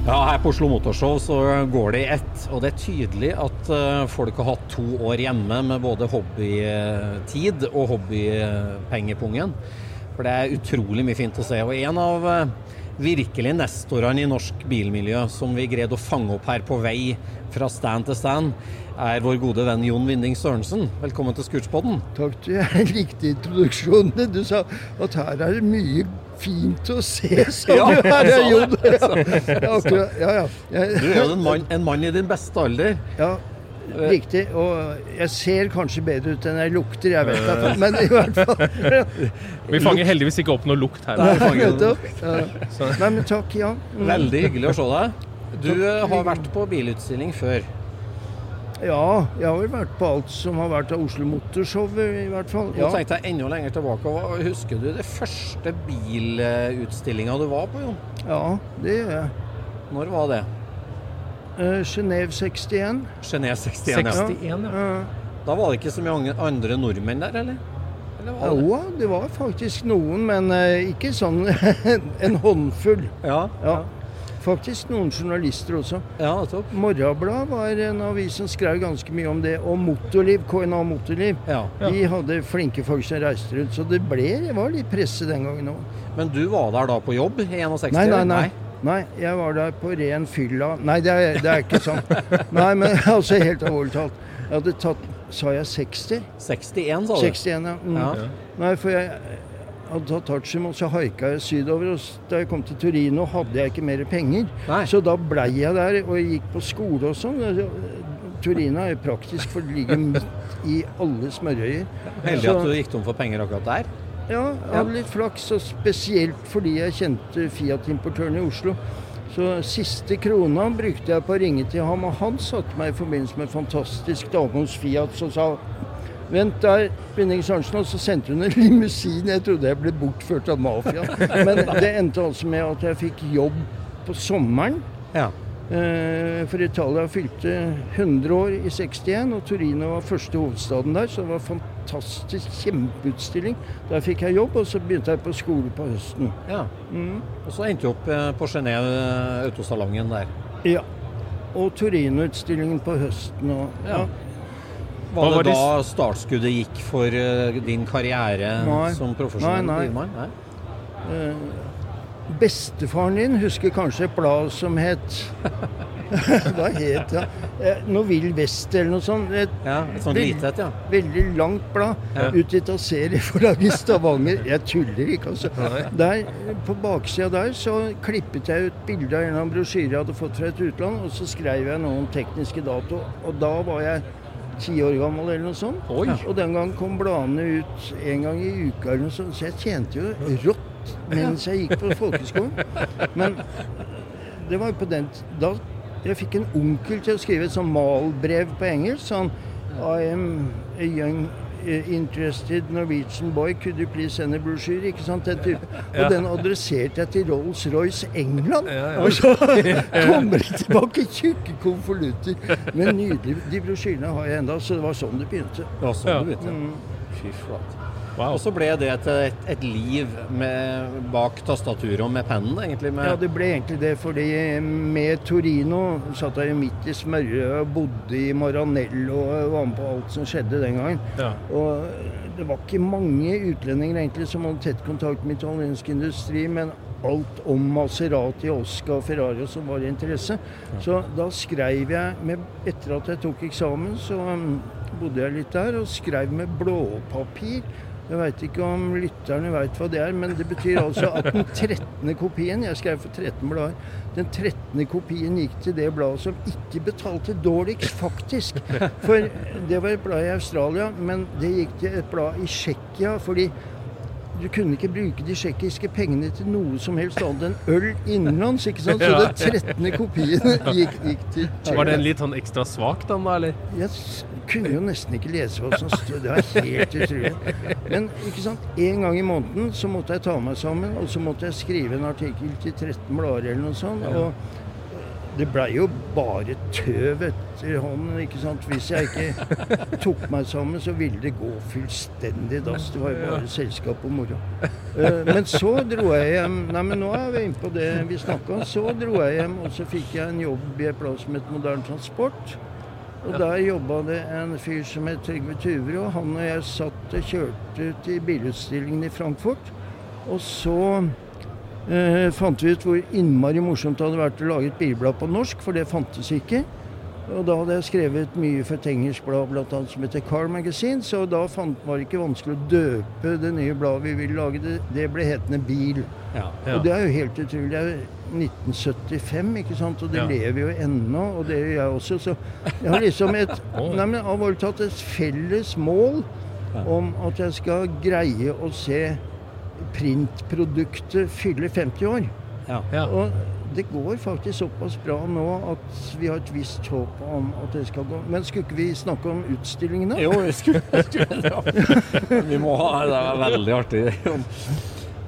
Ja, 0.01 0.15
her 0.31 0.39
på 0.41 0.49
Oslo 0.49 0.65
Motorshow 0.71 1.19
så 1.21 1.35
går 1.69 1.91
det 1.93 1.99
i 2.01 2.09
ett. 2.15 2.45
Og 2.49 2.63
det 2.63 2.71
er 2.71 2.79
tydelig 2.81 3.27
at 3.37 3.69
eh, 3.69 4.07
folk 4.09 4.39
har 4.41 4.55
hatt 4.55 4.63
to 4.73 4.85
år 4.97 5.21
hjemme 5.21 5.59
med 5.67 5.83
både 5.83 6.07
hobbytid 6.09 7.67
og 7.69 7.91
hobbypengepungen. 7.93 9.53
For 10.15 10.25
det 10.25 10.33
er 10.33 10.55
utrolig 10.57 11.05
mye 11.05 11.19
fint 11.19 11.37
å 11.37 11.45
se. 11.45 11.61
Og 11.61 11.75
en 11.77 12.01
av 12.01 12.25
eh, 12.31 12.70
virkelig 13.01 13.53
nestorene 13.57 14.23
i 14.23 14.29
norsk 14.29 14.63
bilmiljø 14.69 15.23
som 15.31 15.55
vi 15.57 15.65
greide 15.71 15.95
å 15.97 15.99
fange 15.99 16.35
opp 16.35 16.45
her 16.49 16.61
på 16.65 16.77
vei 16.83 17.15
fra 17.51 17.67
stand 17.71 18.05
til 18.07 18.15
stand, 18.17 18.53
er 19.01 19.23
vår 19.23 19.39
gode 19.41 19.65
venn 19.65 19.83
Jon 19.87 20.05
Winding 20.07 20.35
Sørensen. 20.37 20.85
Velkommen 21.01 21.33
til 21.35 21.47
Scootspodden. 21.47 22.01
Takk, 22.17 22.35
du 22.45 22.51
jeg 22.53 22.87
likte 22.91 23.31
introduksjon. 23.33 24.11
Du 24.31 24.43
sa 24.47 24.61
at 25.01 25.17
her 25.17 25.33
er 25.47 25.57
det 25.57 25.63
mye 25.65 26.05
fint 26.41 26.89
å 26.93 26.99
se, 27.05 27.45
sa 27.53 27.75
Ja, 27.79 27.87
du. 27.89 28.09
Her 28.11 28.29
er 28.29 28.45
Jon. 28.49 28.75
det, 28.75 28.93
Ja. 29.65 29.79
Ja, 30.21 30.35
ja. 30.41 30.45
Du 31.01 31.07
er 31.09 31.17
jo 31.23 31.25
en 31.33 31.43
mann, 31.45 31.65
en 31.73 31.85
mann 31.87 32.05
i 32.05 32.13
din 32.13 32.29
beste 32.29 32.61
alder. 32.67 32.95
ja, 33.19 33.33
riktig. 34.11 34.45
Og 34.55 35.09
jeg 35.17 35.29
ser 35.33 35.71
kanskje 35.73 36.03
bedre 36.05 36.35
ut 36.37 36.45
enn 36.51 36.59
jeg 36.63 36.73
lukter, 36.75 37.15
jeg 37.15 37.27
vet 37.27 37.49
det. 37.49 37.73
Men 37.81 37.97
i 37.99 38.07
hvert 38.11 38.39
fall. 38.39 38.63
Vi 39.73 39.81
fanger 39.83 40.07
heldigvis 40.07 40.39
ikke 40.43 40.55
opp 40.55 40.65
noe 40.69 40.79
lukt 40.79 41.05
her. 41.09 41.19
Nei. 41.19 41.35
Nei, 43.01 43.09
men 43.09 43.21
takk, 43.27 43.53
ja. 43.57 43.73
Mm. 43.95 44.07
Veldig 44.13 44.45
hyggelig 44.47 44.71
å 44.71 44.77
se 44.79 44.87
deg. 44.95 45.27
Du 45.61 45.71
eh, 45.75 46.01
har 46.07 46.25
vært 46.25 46.47
på 46.53 46.65
bilutstilling 46.71 47.33
før. 47.35 47.61
Ja, 48.81 49.27
jeg 49.37 49.45
har 49.45 49.59
vel 49.59 49.67
vært 49.69 49.91
på 49.99 50.07
alt 50.09 50.31
som 50.33 50.57
har 50.57 50.71
vært 50.71 50.93
av 50.95 51.03
Oslo 51.03 51.25
Motorshow, 51.29 51.85
i 52.01 52.23
hvert 52.31 52.49
fall. 52.49 52.71
Nå 52.73 52.87
tenkte 52.95 53.19
jeg 53.19 53.35
enda 53.35 53.49
lenger 53.51 53.75
tilbake. 53.75 54.09
Hva- 54.15 54.39
Husker 54.41 54.79
du 54.81 54.87
det 54.95 55.05
første 55.05 55.73
bilutstillinga 55.85 57.35
du 57.37 57.45
var 57.51 57.69
på, 57.69 57.83
Jon? 57.83 57.99
ja, 58.25 58.39
det 58.81 58.95
gjør 58.97 59.13
jeg. 59.19 59.29
Når 59.91 60.11
var 60.15 60.27
det? 60.31 60.41
Uh, 61.61 61.83
Genéve 61.85 62.31
61. 62.33 63.03
Genève 63.21 63.55
61, 63.55 64.01
61, 64.01 64.41
ja. 64.41 64.57
Ja. 64.57 65.03
Da 65.45 65.55
var 65.55 65.71
det 65.71 65.79
ikke 65.81 65.91
så 65.93 66.01
mye 66.01 66.33
andre- 66.41 66.77
nordmenn 66.77 67.21
der, 67.21 67.35
eller? 67.43 67.57
eller 68.21 68.33
det? 68.33 68.65
Jo, 68.65 68.79
det 68.99 69.07
var 69.09 69.27
faktisk 69.33 69.85
noen, 69.89 70.25
men 70.25 70.51
eh, 70.53 70.89
ikke 70.91 71.11
sånn 71.13 71.43
en 72.25 72.35
håndfull. 72.43 73.07
Ja, 73.25 73.47
Ja. 73.63 73.81
Faktisk 74.41 74.89
noen 74.89 75.11
journalister 75.13 75.75
også. 75.77 75.99
ja 76.17 76.31
topp. 76.49 76.71
Morgenbladet 76.73 77.49
var 77.51 77.77
en 77.85 77.99
avis 78.01 78.39
som 78.39 78.47
skrev 78.49 78.79
ganske 78.81 79.13
mye 79.13 79.27
om 79.29 79.37
det. 79.43 79.59
Og 79.61 79.77
Motorliv, 79.77 80.41
KNA 80.49 80.79
Motorliv, 80.89 81.37
Ja. 81.45 81.59
de 81.83 82.01
hadde 82.09 82.39
flinke 82.49 82.81
folk 82.83 83.05
som 83.05 83.21
reiste 83.21 83.53
rundt. 83.59 83.75
Så 83.77 83.85
det 83.85 83.99
ble, 84.09 84.39
det 84.47 84.55
var 84.57 84.73
litt 84.73 84.89
presse 84.89 85.27
den 85.29 85.45
gangen 85.45 85.69
òg. 85.75 85.83
Men 86.17 86.33
du 86.33 86.47
var 86.49 86.71
der 86.73 86.89
da 86.89 86.97
på 87.05 87.13
jobb 87.13 87.37
i 87.45 87.45
61? 87.45 87.93
Nei, 87.93 88.07
nei, 88.09 88.23
nei. 88.25 88.39
nei. 88.47 88.70
Nei, 88.83 89.03
jeg 89.21 89.37
var 89.37 89.53
der 89.53 89.71
på 89.77 89.91
ren 89.97 90.25
fylla. 90.25 90.71
Nei, 90.81 90.99
det 91.05 91.11
er, 91.13 91.39
det 91.43 91.51
er 91.51 91.63
ikke 91.65 91.79
sånn. 91.85 92.01
Nei, 92.55 92.71
men 92.81 92.95
altså 93.15 93.37
helt 93.41 93.61
alvorlig 93.67 93.93
talt. 93.93 94.21
Jeg 94.47 94.55
hadde 94.57 94.73
tatt 94.81 95.09
Sa 95.31 95.53
jeg 95.55 95.63
60? 95.63 96.23
61, 96.43 97.05
sa 97.07 97.15
du? 97.15 97.21
61, 97.23 97.67
ja. 97.69 97.75
Mm. 97.79 97.95
Ja. 98.01 98.25
Nei, 98.59 98.71
for 98.75 98.91
jeg 98.91 99.05
hadde 99.91 100.07
tatt 100.09 100.25
Tatsjum, 100.27 100.65
og 100.67 100.75
så 100.75 100.89
haika 100.91 101.29
jeg 101.37 101.43
sydover. 101.45 101.93
Og 101.93 102.27
da 102.27 102.41
jeg 102.41 102.49
kom 102.51 102.65
til 102.67 102.75
Torino, 102.81 103.23
hadde 103.31 103.61
jeg 103.61 103.71
ikke 103.71 103.85
mer 103.87 104.03
penger. 104.11 104.49
Nei. 104.67 104.81
Så 104.91 104.99
da 105.05 105.15
blei 105.15 105.47
jeg 105.61 105.71
der 105.77 106.01
og 106.03 106.11
jeg 106.19 106.27
gikk 106.33 106.49
på 106.57 106.63
skole 106.67 107.13
og 107.13 107.15
sånn. 107.15 107.39
Torino 108.43 108.83
er 108.83 108.95
jo 108.95 108.99
praktisk, 109.05 109.51
for 109.53 109.63
det 109.63 109.75
ligger 109.77 109.99
midt 110.01 110.65
i 110.67 110.81
alle 110.99 111.31
smørøyer. 111.31 111.85
Heldig 112.25 112.43
Så- 112.49 112.57
at 112.57 112.65
du 112.65 112.73
gikk 112.75 112.91
tom 112.91 113.03
for 113.07 113.13
penger 113.13 113.45
akkurat 113.45 113.65
der. 113.71 113.91
Ja, 114.31 114.43
jeg 114.55 114.75
hadde 114.77 114.93
litt 114.95 115.09
flaks, 115.11 115.49
og 115.51 115.59
spesielt 115.63 116.45
fordi 116.47 116.77
jeg 116.77 116.95
kjente 117.01 117.49
Fiat-importøren 117.51 118.37
i 118.39 118.45
Oslo. 118.45 118.75
Så 119.35 119.47
siste 119.63 120.17
krona 120.19 120.69
brukte 120.75 121.11
jeg 121.13 121.23
på 121.27 121.35
å 121.35 121.39
ringe 121.39 121.65
til 121.71 121.83
ham, 121.87 122.03
og 122.07 122.17
han 122.19 122.39
satte 122.39 122.75
meg 122.79 122.91
i 122.91 122.97
forbindelse 122.97 123.37
med 123.39 123.47
en 123.47 123.53
fantastisk 123.53 124.31
dame 124.33 124.55
hos 124.59 124.75
Fiat 124.79 125.15
som 125.19 125.31
sa 125.31 125.53
Vent 126.31 126.61
der, 126.63 126.85
Binding 127.17 127.41
Sørensen. 127.43 127.81
Og 127.81 127.87
så 127.91 127.99
sendte 127.99 128.31
hun 128.31 128.43
en 128.47 128.53
limousin. 128.59 129.27
Jeg 129.27 129.43
trodde 129.43 129.67
jeg 129.67 129.79
ble 129.81 129.91
bortført 129.99 130.47
av 130.51 130.61
mafiaen. 130.63 131.11
Men 131.43 131.63
det 131.67 131.89
endte 131.99 132.23
altså 132.23 132.47
med 132.47 132.63
at 132.63 132.85
jeg 132.87 132.99
fikk 133.01 133.23
jobb 133.35 133.57
på 134.07 134.15
sommeren. 134.15 134.77
Ja. 135.11 135.27
Eh, 135.71 136.45
For 136.47 136.63
Italia 136.63 137.03
fylte 137.11 137.57
100 137.97 138.31
år 138.35 138.55
i 138.61 138.71
61, 138.71 139.35
og 139.35 139.43
Torino 139.47 139.91
var 139.97 140.07
første 140.07 140.39
hovedstaden 140.39 140.95
der. 140.95 141.11
Så 141.11 141.25
det 141.25 141.33
var 141.33 141.51
en 141.51 141.61
fantastisk 141.91 142.49
kjempeutstilling. 142.63 143.57
Der 143.89 144.03
fikk 144.03 144.23
jeg 144.25 144.35
jobb, 144.35 144.55
og 144.55 144.67
så 144.67 144.79
begynte 144.79 145.11
jeg 145.11 145.21
på 145.23 145.33
skole 145.35 145.71
på 145.75 145.87
høsten. 145.91 146.31
Ja. 146.49 146.65
Mm. 146.91 147.21
Og 147.45 147.53
så 147.53 147.67
endte 147.67 147.87
du 147.87 147.91
opp 147.91 148.09
eh, 148.09 148.31
på 148.37 148.49
Genéve 148.51 148.91
eh, 148.97 149.45
autosalongen 149.45 150.11
der. 150.11 150.27
Ja. 150.65 150.83
Og 151.55 151.73
Torino-utstillingen 151.75 152.79
på 152.79 152.97
høsten. 153.05 153.55
Og, 153.57 153.87
Ja. 153.87 154.05
Var 155.11 155.25
det 155.27 155.35
var 155.35 155.43
det 155.43 155.53
da 155.53 155.81
startskuddet 155.83 156.51
gikk 156.53 156.77
for 156.87 157.11
uh, 157.11 157.57
din 157.65 157.81
karriere 157.83 158.61
Nei. 158.63 158.93
som 158.95 159.11
profesjonell 159.19 159.65
Nei, 159.67 159.89
nei. 159.91 160.05
Nei. 160.15 160.27
Uh, 161.11 162.37
bestefaren 162.39 163.19
din 163.19 163.35
husker 163.41 163.73
kanskje 163.75 164.07
et 164.07 164.15
blad 164.15 164.53
som 164.55 164.79
het 164.79 165.17
Hva 166.11 166.67
het 166.75 167.11
det? 167.13 167.23
Ja. 167.61 167.73
Noe 167.87 168.19
Vest 168.35 168.75
eller 168.75 168.91
noe 168.91 169.01
sånt. 169.05 169.31
Et 169.31 169.49
Ja, 169.65 169.79
et 169.95 170.01
sånt 170.03 170.17
Veldig- 170.17 170.35
litet, 170.35 170.57
ja. 170.59 170.69
veldig 170.91 171.25
langt 171.37 171.67
blad. 171.73 171.95
Ja. 172.15 172.29
Utgitt 172.35 172.69
av 172.73 172.77
serieforlaget 172.83 173.63
i 173.67 173.71
Stavanger. 173.75 174.41
Jeg 174.45 174.63
tuller 174.67 175.11
ikke, 175.17 175.29
altså. 175.35 175.49
Der, 175.97 176.23
på 176.67 176.75
baksida 176.83 177.29
der 177.33 177.53
så 177.57 177.77
klippet 178.05 178.49
jeg 178.51 178.69
ut 178.71 178.81
bilde 178.87 179.15
av 179.15 179.21
en 179.23 179.27
eller 179.29 179.41
annen 179.41 179.53
brosjyre 179.55 179.89
jeg 179.91 180.01
hadde 180.03 180.17
fått 180.17 180.35
fra 180.41 180.49
et 180.51 180.61
utland, 180.61 181.01
og 181.05 181.11
så 181.15 181.27
skrev 181.29 181.67
jeg 181.71 181.79
noen 181.83 182.07
tekniske 182.13 182.63
dato. 182.65 182.99
Og 183.25 183.39
da 183.41 183.53
var 183.67 183.81
jeg 183.85 184.03
ti 184.61 184.75
år 184.85 184.93
gammel 184.99 185.29
eller 185.31 185.45
noe 185.47 185.57
sånt. 185.57 185.87
Oi. 185.89 186.09
Og 186.27 186.35
den 186.37 186.53
gang 186.53 186.73
kom 186.77 186.97
bladene 186.99 187.61
ut 187.61 187.87
en 188.03 188.27
gang 188.27 188.41
i 188.43 188.51
uka 188.69 188.91
eller 188.91 189.07
noe 189.07 189.15
sånt, 189.15 189.33
så 189.37 189.47
jeg 189.47 189.57
tjente 189.63 189.97
jo 190.01 190.35
rått 190.49 190.67
mens 191.11 191.43
jeg 191.47 191.63
gikk 191.67 191.79
på 191.81 191.95
folkeskolen. 191.97 192.51
Men 193.19 193.35
det 194.49 194.57
var 194.59 194.71
jo 194.71 194.77
på 194.81 194.87
den 194.89 195.05
Da 195.39 195.53
jeg 196.09 196.17
fikk 196.17 196.35
en 196.41 196.47
onkel 196.57 196.99
til 197.05 197.15
å 197.15 197.21
skrive 197.21 197.45
et 197.45 197.53
sånn 197.53 197.69
malbrev 197.71 198.51
på 198.59 198.65
engelsk. 198.65 199.05
Sånn 199.11 199.31
I 199.77 200.09
am 200.11 200.25
a 200.79 200.83
young 200.83 201.27
eh, 201.65 201.87
interested 201.93 202.69
Norwegian 202.73 203.31
boy, 203.31 203.53
could 203.53 203.77
you 203.79 203.87
please 203.87 204.13
send 204.13 204.35
a 204.35 204.39
brochure? 204.39 204.81
Ikke 204.89 205.03
sant? 205.05 205.25
Den 205.25 205.39
type. 205.45 205.67
Og 205.93 206.09
den 206.11 206.25
adresserte 206.27 207.03
jeg 207.05 207.09
til 207.15 207.29
Rolls-Royce 207.31 208.09
England. 208.15 208.67
Og 209.03 209.13
så 209.13 209.35
kommer 209.37 210.41
det 210.41 210.57
tilbake 210.65 211.05
tjukke 211.11 211.55
konvolutter. 211.63 212.35
Men 212.73 212.95
nydelig. 212.99 213.37
De 213.51 213.61
brosjyrene 213.61 214.11
har 214.17 214.25
jeg 214.33 214.43
enda, 214.43 214.59
så 214.59 214.79
det 214.79 214.83
var 214.89 214.97
sånn 214.97 215.21
det 215.21 215.29
begynte. 215.31 215.69
Det 215.77 215.85
var 215.87 215.95
sånn 216.01 216.11
Ja. 216.11 216.19
du 216.19 216.33
begynte. 216.33 216.57
Mm. 216.57 216.73
Fy 217.21 217.31
flate. 217.45 217.80
Wow. 218.17 218.35
Og 218.35 218.39
så 218.43 218.51
ble 218.53 218.67
det 218.79 218.91
til 219.05 219.27
et, 219.29 219.45
et 219.53 219.63
liv 219.65 220.11
med, 220.35 220.97
bak 221.13 221.41
tastaturet 221.47 222.03
og 222.03 222.11
med 222.13 222.27
pennen, 222.27 222.57
egentlig. 222.65 222.93
Med, 222.93 223.07
Ja, 223.07 223.15
det 223.19 223.31
ble 223.33 223.51
egentlig 223.55 223.79
det, 223.81 223.93
fordi 224.01 224.25
med 224.61 225.23
Torino 225.27 225.81
satt 226.19 226.41
jeg 226.41 226.57
midt 226.59 226.87
i 226.91 226.95
smørøyet 226.97 227.57
og 227.61 227.73
bodde 227.77 228.19
i 228.19 228.33
Maranello 228.35 229.23
og 229.23 229.55
var 229.55 229.69
med 229.69 229.79
på 229.79 229.89
alt 229.95 230.15
som 230.17 230.27
skjedde 230.27 230.61
den 230.63 230.79
gangen. 230.81 231.01
Ja. 231.19 231.33
Og 231.55 231.87
det 232.37 232.47
var 232.49 232.61
ikke 232.63 232.83
mange 232.83 233.35
utlendinger 233.51 234.03
egentlig 234.03 234.27
som 234.31 234.47
hadde 234.47 234.63
tett 234.63 234.85
kontakt 234.87 235.25
med 235.25 235.39
italiensk 235.39 235.91
industri, 235.93 236.47
men 236.51 236.71
alt 237.03 237.41
om 237.49 237.63
Maserati, 237.73 238.49
Oscar, 238.53 239.01
Ferrari 239.01 239.47
som 239.49 239.67
var 239.67 239.81
i 239.81 239.89
interesse. 239.89 240.37
Så 240.81 241.01
da 241.17 241.29
skrev 241.33 241.91
jeg 241.91 242.15
med, 242.25 242.43
Etter 242.67 242.97
at 242.99 243.09
jeg 243.09 243.21
tok 243.23 243.43
eksamen, 243.47 243.95
så 243.97 244.19
um, 244.21 244.59
bodde 244.99 245.23
jeg 245.23 245.37
litt 245.39 245.55
der 245.55 245.79
og 245.79 245.89
skrev 245.89 246.33
med 246.35 246.51
blåpapir. 246.59 247.65
Jeg 248.11 248.19
veit 248.19 248.41
ikke 248.43 248.63
om 248.67 248.81
lytterne 248.99 249.53
veit 249.53 249.77
hva 249.79 249.85
det 249.87 249.99
er, 250.03 250.11
men 250.11 250.33
det 250.35 250.43
betyr 250.49 250.81
altså 250.81 251.13
at 251.15 251.29
den 251.31 251.45
13. 251.47 252.09
kopien 252.19 252.65
Jeg 252.65 252.79
skrev 252.81 252.97
for 252.99 253.13
13 253.15 253.47
blader. 253.47 253.75
Den 254.17 254.27
13. 254.35 254.81
kopien 254.91 255.37
gikk 255.39 255.53
til 255.63 255.77
det 255.77 255.85
bladet 255.95 256.19
som 256.25 256.41
ikke 256.51 256.81
betalte 256.89 257.37
dårligst, 257.45 257.93
faktisk. 258.01 258.59
For 259.05 259.29
det 259.69 259.79
var 259.79 259.95
et 259.95 260.03
blad 260.03 260.25
i 260.25 260.33
Australia, 260.33 260.89
men 260.99 261.23
det 261.39 261.53
gikk 261.55 261.77
til 261.85 261.95
et 262.01 262.09
blad 262.11 262.41
i 262.43 262.49
Tsjekkia. 262.51 263.15
fordi 263.17 263.47
du 264.41 264.47
kunne 264.47 264.71
ikke 264.71 264.87
bruke 264.87 265.23
de 265.27 265.35
tsjekkiske 265.35 265.87
pengene 265.95 266.31
til 266.35 266.47
noe 266.49 266.79
som 266.81 266.97
helst 266.97 267.21
annet 267.21 267.51
enn 267.51 267.55
øl 267.71 267.87
innenlands. 268.07 268.67
ikke 268.67 268.81
sant? 268.81 269.03
Så 269.03 269.51
den 269.51 269.61
13. 269.61 269.91
kopien 269.95 270.59
gikk, 270.73 270.99
gikk 271.05 271.25
til 271.35 271.75
Var 271.77 271.91
den 271.91 272.03
litt 272.03 272.23
sånn 272.23 272.33
ekstra 272.35 272.65
svak, 272.65 273.07
den 273.07 273.27
da, 273.27 273.35
eller? 273.37 273.53
Yes. 273.77 274.25
Kunne 274.51 274.71
jo 274.73 274.81
nesten 274.83 275.15
ikke 275.17 275.31
lese 275.33 275.63
hva 275.63 275.77
som 275.79 275.89
stod. 275.89 276.21
Det 276.23 276.31
var 276.31 276.63
helt 276.67 276.95
utrolig. 276.95 277.33
Men 277.89 278.09
ikke 278.27 278.45
sant? 278.47 278.71
en 278.77 279.01
gang 279.07 279.17
i 279.19 279.25
måneden 279.25 279.71
så 279.73 279.87
måtte 279.91 280.17
jeg 280.17 280.25
ta 280.27 280.37
meg 280.39 280.57
sammen, 280.59 280.97
og 281.01 281.09
så 281.09 281.19
måtte 281.23 281.47
jeg 281.49 281.53
skrive 281.61 281.97
en 281.99 282.09
artikkel 282.11 282.51
til 282.63 282.73
13 282.73 283.15
blader 283.17 283.51
eller 283.53 283.63
noe 283.69 283.77
sånt. 283.77 284.05
Og 284.11 284.33
det 285.39 285.45
blei 285.47 285.69
jo 285.77 285.85
bare 286.15 286.57
tøv 286.75 287.21
etter 287.23 287.77
hånden, 287.79 288.17
ikke 288.19 288.41
sant. 288.41 288.65
Hvis 288.67 288.89
jeg 288.91 289.07
ikke 289.07 289.85
tok 290.03 290.25
meg 290.33 290.45
sammen, 290.49 290.81
så 290.83 290.91
ville 290.97 291.21
det 291.23 291.31
gå 291.39 291.51
fullstendig 291.71 292.59
dass. 292.65 292.89
Det 292.91 292.99
var 293.01 293.15
jo 293.15 293.29
bare 293.29 293.47
selskap 293.53 294.03
og 294.03 294.11
moro. 294.11 294.39
Eh, 294.97 295.21
Men 295.29 295.47
så 295.47 295.71
dro 295.87 296.09
jeg 296.17 296.33
hjem 296.35 296.57
Nei, 296.75 296.81
men 296.83 296.99
nå 296.99 297.13
er 297.15 297.29
vi 297.31 297.45
inne 297.47 297.61
på 297.61 297.71
det 297.71 297.87
vi 298.09 298.17
snakka 298.19 298.57
om. 298.57 298.65
Så 298.67 298.83
dro 298.99 299.21
jeg 299.23 299.37
hjem, 299.39 299.55
og 299.63 299.71
så 299.71 299.87
fikk 299.87 300.17
jeg 300.19 300.33
en 300.35 300.43
jobb 300.43 300.83
i 300.83 300.89
et 300.91 300.99
blad 300.99 301.23
som 301.23 301.39
het 301.39 301.47
Moderne 301.55 301.87
Transport. 301.87 302.57
Og 303.21 303.37
der 303.37 303.59
jobba 303.61 304.01
det 304.07 304.19
en 304.33 304.55
fyr 304.57 304.81
som 304.87 305.07
het 305.07 305.21
Trygve 305.25 305.53
Tuvre, 305.61 305.99
og 306.01 306.11
han 306.15 306.35
og 306.35 306.41
jeg 306.41 306.63
satt 306.65 307.15
og 307.17 307.27
kjørte 307.29 307.89
til 308.05 308.21
bilutstillingen 308.25 309.05
i 309.05 309.11
Frankfurt. 309.13 309.71
Og 310.25 310.39
så 310.41 310.77
eh, 311.85 312.29
fant 312.33 312.63
vi 312.63 312.73
ut 312.73 312.85
hvor 312.85 313.01
innmari 313.13 313.61
morsomt 313.61 313.99
det 313.99 314.07
hadde 314.07 314.21
vært 314.23 314.41
å 314.41 314.49
lage 314.49 314.71
et 314.71 314.79
bilblad 314.79 315.19
på 315.21 315.29
norsk, 315.29 315.61
for 315.61 315.77
det 315.77 315.85
fantes 315.91 316.31
ikke. 316.33 316.63
Og 317.31 317.45
da 317.47 317.55
hadde 317.59 317.75
jeg 317.77 317.87
skrevet 317.91 318.33
mye 318.41 318.63
for 318.67 318.79
et 318.79 318.87
engelsk 318.91 319.27
blad 319.27 319.53
annet, 319.53 319.91
som 319.93 320.03
heter 320.03 320.23
Car 320.25 320.49
Magazine, 320.51 321.05
så 321.05 321.21
da 321.29 321.43
fant, 321.47 321.77
var 321.85 321.99
det 321.99 322.07
ikke 322.09 322.23
vanskelig 322.23 322.57
å 322.57 322.65
døpe 322.71 323.35
det 323.43 323.53
nye 323.55 323.75
bladet 323.77 324.07
vi 324.09 324.15
ville 324.23 324.39
lage. 324.39 324.63
Det, 324.65 324.79
det 324.97 325.05
ble 325.13 325.29
hetende 325.29 325.61
Bil. 325.67 326.01
ja. 326.33 326.49
Ja. 326.65 326.75
Og 326.75 326.83
det 326.87 326.95
er 326.95 327.05
jo 327.05 327.13
helt 327.19 327.45
utrolig. 327.45 327.85
Jo 327.85 328.20
1975, 328.31 329.57
ikke 329.61 329.75
sant? 329.75 330.03
og 330.03 330.11
det 330.13 330.17
Ja. 330.21 330.25
lever 330.27 330.61
jo 330.61 330.67
ennå, 330.87 331.23
og 331.39 331.45
det 331.47 331.57
gjør 331.57 331.73
jeg 331.75 331.87
også. 331.95 332.19
Så 332.19 332.35
jeg 332.83 332.91
har 332.91 332.99
liksom 332.99 333.35
et 333.35 333.61
Nei, 333.97 334.05
men 334.05 334.21
alvorlig 334.25 334.57
talt 334.59 334.79
et 334.81 334.91
felles 334.91 335.75
mål 335.77 336.23
om 336.87 337.13
at 337.27 337.39
jeg 337.39 337.53
skal 337.53 337.87
greie 338.03 338.53
å 338.53 338.69
se 338.71 339.17
printproduktet 339.93 341.29
fylle 341.29 341.69
50 341.69 342.05
år. 342.07 342.29
ja. 342.69 342.81
Ja. 342.93 343.05
Og 343.05 343.31
det 343.75 343.85
går 343.87 344.17
faktisk 344.19 344.57
såpass 344.59 344.97
bra 345.05 345.15
nå 345.27 345.45
at 345.71 345.99
vi 346.19 346.27
har 346.27 346.35
et 346.41 346.49
visst 346.53 346.87
håp 346.91 347.21
om 347.23 347.53
at 347.63 347.71
det 347.73 347.85
skal 347.87 348.03
gå. 348.03 348.17
Men 348.27 348.43
skulle 348.43 348.65
ikke 348.65 348.75
vi 348.75 348.89
snakke 348.95 349.29
om 349.31 349.43
utstillingene? 349.53 350.17
Jo, 350.19 350.31
vi 350.43 350.51
skulle, 350.51 350.81
skulle 351.07 351.39
ja. 351.53 351.61
Vi 352.49 352.57
må 352.59 352.75
ha 352.75 353.05
Det 353.07 353.21
er 353.21 353.39
veldig 353.45 353.73
artig. 353.77 354.03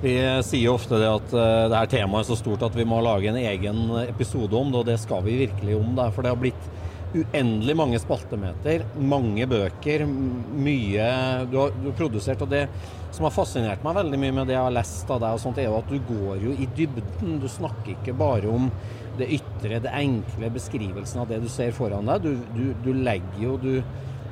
Vi 0.04 0.18
sier 0.44 0.66
jo 0.66 0.74
ofte 0.76 0.98
det 1.00 1.08
at 1.08 1.30
eh, 1.32 1.66
det 1.72 1.78
her 1.78 1.92
temaet 1.94 2.26
er 2.26 2.28
så 2.28 2.36
stort 2.36 2.64
at 2.68 2.74
vi 2.76 2.84
må 2.84 2.98
lage 3.00 3.30
en 3.32 3.38
egen 3.40 3.86
episode 4.02 4.58
om 4.58 4.68
det, 4.68 4.82
og 4.82 4.88
det 4.90 4.98
skal 5.00 5.22
vi 5.24 5.38
virkelig 5.46 5.78
om. 5.78 5.94
Det, 5.96 6.08
for 6.12 6.26
det 6.26 6.34
har 6.34 6.42
blitt 6.42 6.66
uendelig 7.14 7.76
mange 7.78 8.00
spaltemeter, 8.02 8.84
mange 9.00 9.46
bøker, 9.48 10.04
mye 10.04 11.06
du 11.48 11.56
har, 11.56 11.72
du 11.78 11.88
har 11.88 11.96
produsert. 11.96 12.44
Og 12.44 12.52
det 12.52 12.66
som 13.16 13.24
har 13.24 13.32
fascinert 13.32 13.86
meg 13.86 13.96
veldig 13.96 14.20
mye 14.20 14.34
med 14.42 14.52
det 14.52 14.58
jeg 14.58 14.66
har 14.66 14.76
lest 14.76 15.14
av 15.14 15.22
deg, 15.24 15.38
og 15.38 15.44
sånt, 15.46 15.62
er 15.62 15.70
jo 15.70 15.78
at 15.78 15.94
du 15.94 16.02
går 16.10 16.44
jo 16.50 16.56
i 16.58 16.68
dybden. 16.76 17.38
Du 17.40 17.48
snakker 17.54 17.94
ikke 17.94 18.16
bare 18.20 18.52
om 18.52 18.68
det 19.22 19.30
ytre, 19.38 19.80
det 19.86 19.94
enkle, 20.02 20.50
beskrivelsen 20.58 21.22
av 21.24 21.32
det 21.32 21.40
du 21.46 21.48
ser 21.54 21.72
foran 21.78 22.12
deg. 22.12 22.28
Du, 22.28 22.44
du, 22.58 22.66
du 22.84 22.92
legger 23.08 23.40
jo 23.46 23.56
du, 23.62 23.72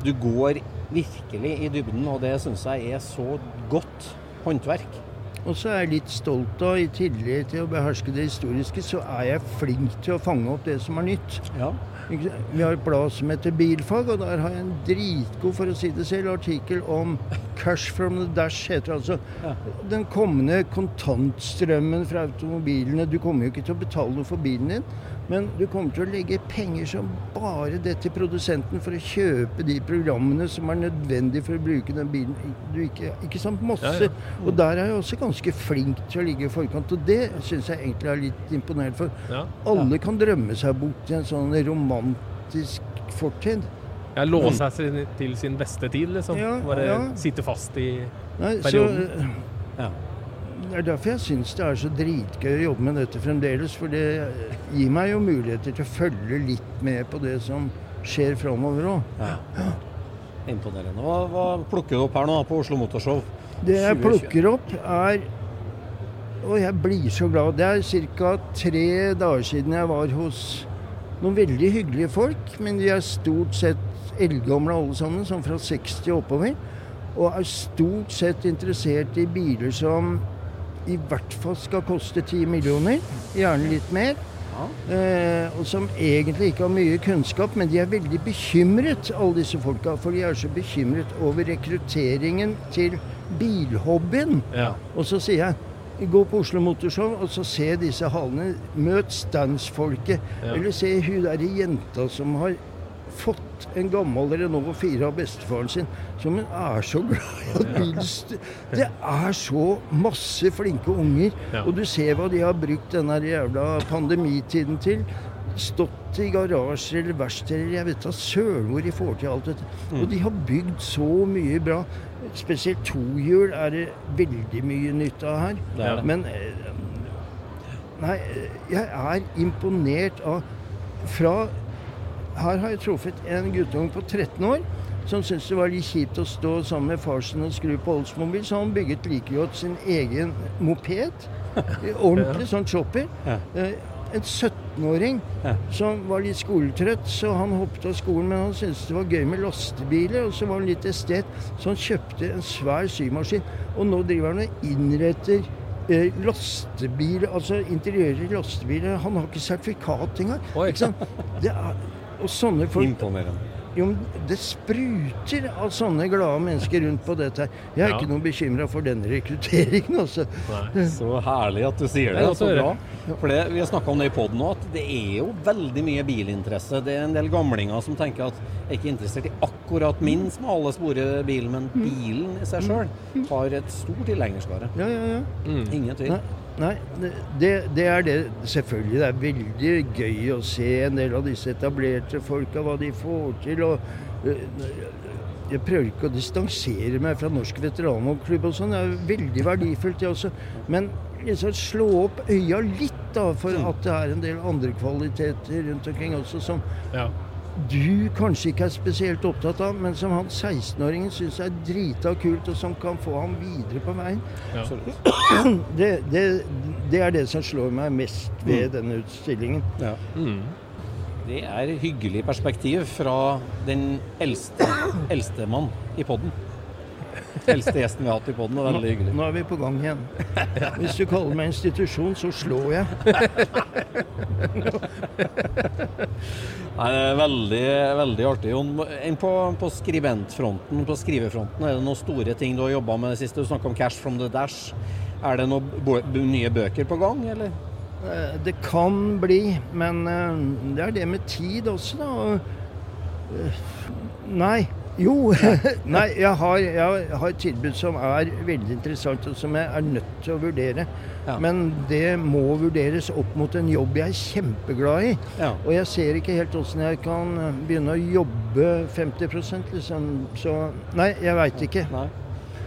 du 0.04 0.12
går 0.20 0.60
virkelig 0.92 1.56
i 1.62 1.72
dybden, 1.78 2.04
og 2.12 2.20
det 2.26 2.36
syns 2.44 2.68
jeg 2.68 2.92
er 2.92 3.00
så 3.08 3.38
godt 3.72 4.12
håndverk. 4.44 5.00
Og 5.46 5.56
så 5.58 5.72
er 5.72 5.80
jeg 5.82 5.94
litt 5.96 6.12
stolt 6.14 6.62
av, 6.62 6.78
i 6.78 6.90
tillegg 6.94 7.48
til 7.50 7.64
å 7.64 7.70
beherske 7.70 8.14
det 8.14 8.28
historiske, 8.28 8.84
så 8.86 9.02
er 9.18 9.24
jeg 9.32 9.48
flink 9.58 9.96
til 10.06 10.18
å 10.18 10.22
fange 10.22 10.52
opp 10.54 10.68
det 10.68 10.78
som 10.84 11.00
er 11.02 11.08
nytt. 11.14 11.40
Ja. 11.58 11.72
Vi 12.12 12.60
har 12.60 12.76
et 12.76 12.84
blad 12.84 13.14
som 13.16 13.30
heter 13.32 13.54
Bilfag, 13.56 14.10
og 14.12 14.20
der 14.20 14.42
har 14.44 14.54
jeg 14.54 14.66
en 14.66 14.74
dritgod, 14.86 15.56
for 15.58 15.72
å 15.72 15.76
si 15.78 15.90
det 15.96 16.06
selv, 16.10 16.34
artikkel 16.36 16.84
om 16.92 17.16
cash 17.58 17.90
from 17.96 18.20
the 18.20 18.28
dash. 18.36 18.68
heter 18.70 18.92
det 18.92 18.98
altså. 19.00 19.18
Ja. 19.44 19.56
Den 19.90 20.06
kommende 20.12 20.64
kontantstrømmen 20.76 22.06
fra 22.06 22.28
automobilene. 22.28 23.06
Du 23.10 23.18
kommer 23.20 23.48
jo 23.48 23.54
ikke 23.54 23.66
til 23.66 23.78
å 23.78 23.82
betale 23.82 24.16
noe 24.18 24.28
for 24.28 24.42
bilen 24.42 24.76
din, 24.76 24.86
men 25.32 25.48
du 25.58 25.64
kommer 25.72 25.94
til 25.96 26.04
å 26.04 26.12
legge 26.12 26.38
penger 26.52 26.86
som 26.92 27.08
bare 27.34 27.80
det 27.82 27.94
til 28.04 28.12
produsenten 28.12 28.82
for 28.84 28.92
å 28.98 29.00
kjøpe 29.02 29.64
de 29.68 29.78
programmene 29.88 30.48
som 30.52 30.70
er 30.74 30.82
nødvendige 30.84 31.46
for 31.48 31.56
å 31.56 31.64
bruke 31.64 31.96
den 31.96 32.12
bilen. 32.12 32.36
Du 32.76 32.82
ikke, 32.84 33.14
ikke 33.24 33.40
sant? 33.42 33.64
Masse. 33.64 33.88
Ja, 33.96 34.10
ja. 34.12 34.46
Og 34.46 34.54
der 34.60 34.78
er 34.84 34.92
jeg 34.92 34.98
også 35.00 35.20
ganske 35.22 35.54
flink 35.56 36.04
til 36.12 36.22
å 36.22 36.26
ligge 36.28 36.46
i 36.50 36.52
forkant, 36.52 36.92
og 36.92 37.06
det 37.08 37.32
syns 37.48 37.72
jeg 37.72 37.80
egentlig 37.86 38.12
er 38.12 38.22
litt 38.28 38.52
imponert 38.60 39.00
for. 39.00 39.10
Ja. 39.32 39.46
Alle 39.72 39.98
kan 40.04 40.20
drømme 40.22 40.56
seg 40.60 40.76
bort 40.84 41.10
i 41.10 41.18
en 41.22 41.24
sånn 41.32 41.56
romantisk 41.72 42.82
fortid. 43.18 43.64
Ja, 44.18 44.26
Låse 44.28 44.58
seg 44.60 44.72
sin- 44.76 45.08
til 45.18 45.36
sin 45.40 45.56
beste 45.58 45.88
tid, 45.90 46.10
liksom. 46.10 46.36
Bare 46.68 46.86
ja. 46.86 47.00
sitte 47.16 47.42
fast 47.48 47.78
i 47.80 48.02
Nei, 48.40 48.58
så 48.58 48.64
Perioden. 48.64 49.08
eh, 49.78 49.84
Ja. 49.86 49.90
Det 50.72 50.78
er 50.80 50.86
derfor 50.88 51.10
jeg 51.12 51.20
syns 51.20 51.54
det 51.58 51.64
er 51.66 51.80
så 51.82 51.90
dritgøy 51.92 52.52
å 52.54 52.64
jobbe 52.70 52.86
med 52.88 52.98
dette 53.02 53.20
fremdeles. 53.20 53.74
For 53.76 53.92
det 53.92 54.06
gir 54.72 54.94
meg 54.94 55.12
jo 55.12 55.20
muligheter 55.20 55.76
til 55.76 55.84
å 55.84 55.92
følge 55.98 56.40
litt 56.48 56.84
med 56.86 57.04
på 57.12 57.20
det 57.20 57.36
som 57.44 57.68
skjer 58.08 58.38
framover 58.40 58.88
òg. 58.94 59.12
Ja. 59.20 59.68
Imponerende. 60.50 61.04
Hva, 61.04 61.20
hva, 61.28 61.46
plukker 61.70 61.98
du 62.00 62.06
opp 62.06 62.16
her 62.16 62.30
nå 62.30 62.40
på 62.48 62.62
Oslo 62.64 62.80
Motorshow? 62.80 63.20
Det 63.68 63.78
jeg 63.84 64.00
plukker 64.02 64.48
opp, 64.56 64.74
er 64.82 65.22
Og 66.42 66.56
jeg 66.58 66.74
blir 66.82 67.10
så 67.14 67.28
glad. 67.30 67.54
Det 67.60 67.66
er 67.68 68.08
ca. 68.18 68.32
tre 68.58 69.14
dager 69.14 69.44
siden 69.46 69.76
jeg 69.78 69.90
var 69.92 70.08
hos 70.18 70.40
noen 71.22 71.36
veldig 71.38 71.72
hyggelige 71.76 72.10
folk. 72.10 72.56
Men 72.60 72.80
de 72.80 72.90
er 72.90 73.04
stort 73.06 73.54
sett 73.54 74.18
eldgamle 74.18 74.74
alle 74.74 74.96
sammen, 74.98 75.28
sånn 75.28 75.44
fra 75.46 75.60
60 75.62 76.16
oppover. 76.16 76.56
Og 77.14 77.28
er 77.36 77.46
stort 77.46 78.16
sett 78.16 78.48
interessert 78.50 79.20
i 79.22 79.28
biler 79.30 79.70
som 79.76 80.16
i 80.88 80.98
hvert 81.10 81.34
fall 81.44 81.58
skal 81.60 81.86
koste 81.86 82.22
10 82.22 82.46
millioner. 82.50 83.02
Gjerne 83.38 83.72
litt 83.72 83.92
mer. 83.94 84.20
Eh, 84.92 85.60
og 85.60 85.66
som 85.66 85.88
egentlig 85.98 86.52
ikke 86.52 86.66
har 86.66 86.74
mye 86.74 87.00
kunnskap, 87.02 87.56
men 87.58 87.70
de 87.72 87.80
er 87.82 87.90
veldig 87.90 88.20
bekymret, 88.26 89.12
alle 89.16 89.40
disse 89.42 89.60
folka. 89.62 89.96
For 89.98 90.14
de 90.14 90.24
er 90.28 90.38
så 90.38 90.52
bekymret 90.54 91.16
over 91.22 91.48
rekrutteringen 91.48 92.56
til 92.76 93.00
bilhobbyen. 93.40 94.42
Ja. 94.56 94.74
Og 94.96 95.08
så 95.10 95.22
sier 95.24 95.46
jeg 95.46 95.68
Gå 96.02 96.24
på 96.26 96.40
Oslo 96.42 96.58
Motorshow 96.66 97.12
og 97.22 97.30
så 97.30 97.44
se 97.46 97.76
disse 97.78 98.08
hallene. 98.10 98.56
Møt 98.74 99.14
standsfolket. 99.14 100.24
Ja. 100.42 100.56
Eller 100.56 100.74
se 100.74 100.96
hun 101.06 101.28
derre 101.28 101.50
jenta 101.60 102.08
som 102.10 102.34
har 102.42 102.56
fått 103.18 103.68
en 103.78 103.90
gammel 103.92 104.34
Renault 104.40 104.76
4 104.82 105.06
av 105.08 105.16
bestefaren 105.18 105.70
sin, 105.72 105.90
som 106.22 106.38
hun 106.40 106.46
er 106.58 106.86
så 106.86 107.02
glad 107.06 107.42
i 107.44 107.52
at 107.56 107.74
bilen 107.76 108.00
Det 108.72 108.88
er 108.88 109.36
så 109.38 109.66
masse 109.92 110.52
flinke 110.58 110.96
unger, 111.04 111.36
og 111.66 111.74
du 111.78 111.84
ser 111.88 112.16
hva 112.20 112.30
de 112.32 112.42
har 112.44 112.58
brukt 112.58 112.96
denne 112.96 113.20
jævla 113.24 113.68
pandemitiden 113.90 114.80
til. 114.82 115.04
Stått 115.60 116.20
i 116.24 116.30
garasjer 116.32 117.02
eller 117.02 117.18
verksteder, 117.20 117.74
jeg 117.76 117.88
vet 117.90 118.06
da 118.06 118.12
søren 118.16 118.70
hvor 118.72 118.84
de 118.86 118.94
får 118.96 119.18
til 119.20 119.32
alt 119.34 119.50
dette. 119.52 119.68
Og 120.00 120.06
de 120.12 120.20
har 120.24 120.38
bygd 120.48 120.78
så 120.84 121.10
mye 121.28 121.60
bra. 121.64 121.82
Spesielt 122.38 122.84
tohjul 122.88 123.52
er 123.58 123.74
det 123.74 123.86
veldig 124.20 124.64
mye 124.64 124.94
nytt 124.96 125.26
av 125.28 125.40
her. 125.42 125.60
Det 125.76 125.88
er 125.88 126.00
det. 126.00 126.06
Men 126.08 126.24
eh, 126.30 126.72
Nei, 128.02 128.16
jeg 128.72 128.82
er 128.82 129.20
imponert 129.38 130.24
av 130.26 130.40
Fra 131.14 131.36
Her 132.38 132.58
har 132.58 132.70
jeg 132.70 132.80
truffet 132.80 133.14
en 133.28 133.52
guttunge 133.54 133.90
på 133.94 134.02
13 134.08 134.44
år 134.48 134.64
som 135.10 135.24
syntes 135.26 135.48
det 135.50 135.58
var 135.58 135.72
litt 135.74 135.84
kjipt 135.84 136.20
å 136.22 136.26
stå 136.30 136.52
sammen 136.64 136.94
med 136.94 137.00
far 137.02 137.22
sin 137.26 137.42
og 137.44 137.52
skru 137.56 137.74
på 137.82 137.96
Oldsmobil, 137.98 138.44
så 138.46 138.60
han 138.62 138.74
bygget 138.76 139.08
like 139.10 139.34
godt 139.34 139.56
sin 139.58 139.74
egen 139.90 140.30
moped. 140.62 141.26
Ordentlig 142.10 142.46
sånn 142.52 142.68
chopper. 142.70 143.08
Eh, 143.56 143.74
En 144.12 144.22
17-åring 144.28 145.22
Ja. 145.46 145.54
som 145.72 146.02
var 146.10 146.20
litt 146.20 146.36
skoletrøtt, 146.36 147.06
så 147.08 147.30
han 147.34 147.54
hoppet 147.56 147.86
av 147.88 147.94
skolen, 147.96 148.28
men 148.28 148.42
han 148.44 148.54
syntes 148.54 148.82
det 148.90 148.96
var 148.98 149.06
gøy 149.08 149.24
med 149.26 149.40
lastebiler, 149.40 150.26
og 150.28 150.34
så 150.36 150.46
var 150.50 150.60
han 150.60 150.68
litt 150.68 150.84
estet, 150.86 151.26
så 151.58 151.70
han 151.72 151.80
kjøpte 151.80 152.28
en 152.34 152.44
svær 152.44 152.90
symaskin. 152.92 153.42
Og 153.78 153.88
nå 153.88 154.02
driver 154.04 154.34
han 154.34 154.44
og 154.44 154.66
innretter 154.68 155.48
eh, 155.88 156.12
lastebiler, 156.28 157.30
altså 157.32 157.62
interiører 157.72 158.26
i 158.28 158.30
lastebiler. 158.36 158.98
Han 159.06 159.16
har 159.22 159.30
ikke 159.32 159.46
sertifikat 159.48 160.20
engang. 160.26 160.44
Ikke 160.68 160.84
sant? 160.84 161.08
Det 161.42 161.56
er, 161.56 161.72
og 162.22 162.30
sånne 162.30 162.68
folk 162.70 162.86
Imponerende. 162.88 163.50
jo, 163.76 163.86
det 164.28 164.36
spruter 164.38 165.46
av 165.62 165.70
sånne 165.72 166.08
glade 166.12 166.42
mennesker 166.44 166.82
rundt 166.84 167.06
på 167.06 167.16
dette 167.16 167.46
her. 167.46 167.50
Jeg 167.76 167.86
er 167.86 167.90
Ja. 167.90 167.98
ikke 167.98 168.10
noe 168.10 168.20
bekymra 168.20 168.68
for 168.70 168.82
den 168.82 169.02
rekrutteringen, 169.04 169.96
altså. 170.04 170.26
Nei. 170.76 170.86
Så 170.92 171.22
herlig 171.24 171.64
at 171.70 171.78
du 171.80 171.88
sier 171.88 172.14
det. 172.14 172.20
Det 172.20 172.30
er 172.30 172.36
så 172.36 172.50
bra. 172.58 172.76
For 173.20 173.28
det, 173.32 173.40
Vi 173.54 173.60
har 173.60 173.68
snakka 173.68 173.88
om 173.92 173.98
det 174.04 174.06
i 174.12 174.16
poden 174.16 174.38
nå, 174.38 174.52
at 174.52 174.66
det 174.74 174.84
er 174.84 175.18
jo 175.22 175.34
veldig 175.44 175.84
mye 175.88 176.04
bilinteresse. 176.04 176.84
Det 176.84 176.98
er 176.98 177.04
en 177.06 177.14
del 177.14 177.30
gamlinger 177.30 177.82
som 177.82 177.96
tenker 177.96 178.28
at 178.28 178.34
jeg 178.70 178.78
er 178.78 178.78
ikke 178.82 178.92
interessert 178.98 179.26
i 179.26 179.32
akkurat 179.42 180.02
min 180.02 180.30
smale, 180.32 180.72
store 180.74 181.24
bil, 181.24 181.50
men 181.50 181.70
bilen 181.74 182.38
i 182.42 182.46
seg 182.46 182.64
sjøl 182.68 182.88
har 183.30 183.46
et 183.54 183.72
stort 183.72 184.06
tilhengerskare. 184.06 184.70
Ja, 184.78 184.88
ja, 184.88 185.06
ja. 185.16 185.22
Ingen 185.72 185.96
tvil. 185.96 186.10
Nei, 186.10 186.20
nei 186.60 186.74
det, 187.40 187.52
det 187.76 187.86
er 187.88 188.06
det. 188.06 188.18
Selvfølgelig, 188.44 189.00
det 189.00 189.08
er 189.08 189.22
veldig 189.22 189.76
gøy 189.98 190.32
å 190.36 190.42
se 190.46 190.72
en 190.86 191.00
del 191.00 191.16
av 191.16 191.28
disse 191.28 191.54
etablerte 191.54 192.22
folka, 192.24 192.64
hva 192.66 192.78
de 192.82 192.92
får 192.96 193.38
til. 193.46 193.64
og 193.64 193.80
øh, 194.26 194.44
jeg 195.52 195.64
prøver 195.68 195.90
ikke 195.90 196.08
å 196.08 196.14
distansere 196.14 197.00
meg 197.04 197.18
fra 197.20 197.30
Norsk 197.32 197.58
veteranholdklubb 197.64 198.46
og 198.48 198.54
sånn. 198.56 198.72
Det 198.72 198.84
er 198.84 198.94
veldig 199.10 199.44
verdifullt, 199.48 200.00
det 200.00 200.08
også. 200.08 200.32
Men 200.72 200.88
liksom 201.26 201.56
slå 201.58 201.88
opp 202.06 202.22
øya 202.32 202.62
litt, 202.66 203.02
da, 203.16 203.26
for 203.36 203.58
at 203.60 203.82
det 203.84 203.92
er 203.92 204.14
en 204.14 204.24
del 204.24 204.40
andre 204.48 204.72
kvaliteter 204.80 205.68
rundt 205.68 205.92
omkring 205.92 206.16
også 206.16 206.40
som 206.44 206.64
Ja. 206.94 207.10
Du 207.72 208.10
kanskje 208.16 208.52
ikke 208.52 208.66
er 208.68 208.74
spesielt 208.74 209.26
opptatt 209.28 209.62
av, 209.64 209.76
men 209.76 209.96
som 209.98 210.14
han 210.16 210.30
16-åringen 210.32 211.12
syns 211.14 211.40
er 211.44 211.52
drita 211.68 212.14
kult, 212.22 212.48
og 212.48 212.58
som 212.58 212.76
kan 212.82 213.00
få 213.04 213.18
ham 213.20 213.36
videre 213.42 213.84
på 213.84 213.96
veien. 213.98 214.22
Ja. 214.56 214.66
Det, 215.80 215.92
det, 216.12 216.24
det 216.92 217.00
er 217.02 217.14
det 217.16 217.24
som 217.32 217.44
slår 217.46 217.72
meg 217.74 217.94
mest 217.96 218.44
ved 218.46 218.74
denne 218.76 219.00
utstillingen. 219.02 219.64
Ja. 219.82 219.96
Mm. 220.16 220.42
Det 221.28 221.44
er 221.48 221.74
hyggelig 221.80 222.24
perspektiv 222.28 222.86
fra 222.90 223.40
den 223.68 224.00
eldste, 224.24 224.68
eldste 225.14 225.48
mann 225.50 225.70
i 225.98 226.06
podden. 226.08 226.34
Eldste 227.50 227.74
gjesten 227.80 228.06
vi 228.06 228.10
har 228.12 228.20
hatt 228.20 228.30
i 228.30 228.34
podden. 228.38 228.60
Veldig 228.62 228.90
hyggelig. 228.92 229.14
Nå 229.18 229.24
er 229.26 229.32
vi 229.36 229.44
på 229.50 229.58
gang 229.62 229.78
igjen. 229.82 230.02
Hvis 230.82 230.98
du 231.00 231.06
kaller 231.10 231.34
meg 231.38 231.50
institusjon, 231.52 232.14
så 232.20 232.30
slår 232.36 232.68
jeg. 232.76 232.86
Nei, 236.72 236.88
det 236.88 237.00
er 237.02 237.18
veldig, 237.20 237.64
veldig 238.02 238.26
artig. 238.30 238.52
Jon. 238.54 238.70
På, 239.22 239.32
på 239.60 239.70
skribentfronten, 239.74 240.86
på 240.88 240.96
skrivefronten, 241.00 241.66
er 241.68 241.78
det 241.78 241.84
noen 241.86 242.00
store 242.00 242.36
ting 242.40 242.56
du 242.58 242.64
har 242.66 242.76
jobba 242.78 242.98
med 243.02 243.14
det 243.16 243.20
siste? 243.24 243.42
Du 243.44 243.50
snakka 243.50 243.70
om 243.72 243.78
Cash 243.78 244.00
from 244.02 244.16
the 244.22 244.30
Dash. 244.32 244.72
Er 245.22 245.38
det 245.42 245.48
noen 245.52 245.68
nye 246.32 246.50
bøker 246.54 246.88
på 246.90 246.98
gang, 247.02 247.20
eller? 247.36 247.52
Eh, 248.02 248.38
Det 248.46 248.56
kan 248.66 249.18
bli, 249.22 249.58
men 249.78 250.06
eh, 250.10 250.38
det 250.78 250.86
er 250.88 250.92
det 251.02 251.08
med 251.12 251.26
tid 251.30 251.68
også, 251.70 252.00
da. 252.02 252.08
Eh, 253.38 253.60
Nei. 254.32 254.62
Jo. 255.02 255.16
Nei, 255.96 256.08
jeg 256.20 256.34
har, 256.42 256.58
jeg 256.62 257.08
har 257.24 257.34
et 257.34 257.42
tilbud 257.42 257.78
som 257.78 257.98
er 258.00 258.32
veldig 258.48 258.76
interessant, 258.78 259.28
og 259.32 259.38
som 259.40 259.58
jeg 259.58 259.68
er 259.68 259.88
nødt 259.88 260.14
til 260.24 260.36
å 260.36 260.40
vurdere. 260.42 260.86
Ja. 261.28 261.38
Men 261.42 261.68
det 261.90 262.16
må 262.22 262.44
vurderes 262.62 263.12
opp 263.14 263.36
mot 263.38 263.54
en 263.58 263.70
jobb 263.70 264.00
jeg 264.02 264.14
er 264.14 264.18
kjempeglad 264.22 265.10
i. 265.12 265.12
Ja. 265.42 265.52
Og 265.66 265.74
jeg 265.76 265.90
ser 265.92 266.18
ikke 266.22 266.38
helt 266.40 266.58
åssen 266.58 266.82
jeg 266.86 267.02
kan 267.04 267.36
eh, 267.38 267.62
begynne 267.68 267.94
å 267.94 268.02
jobbe 268.22 268.72
50% 268.96 269.76
liksom. 269.76 270.10
Så 270.40 270.56
Nei, 270.98 271.12
jeg 271.22 271.38
veit 271.38 271.64
ikke. 271.68 271.86
Nei. 271.94 272.08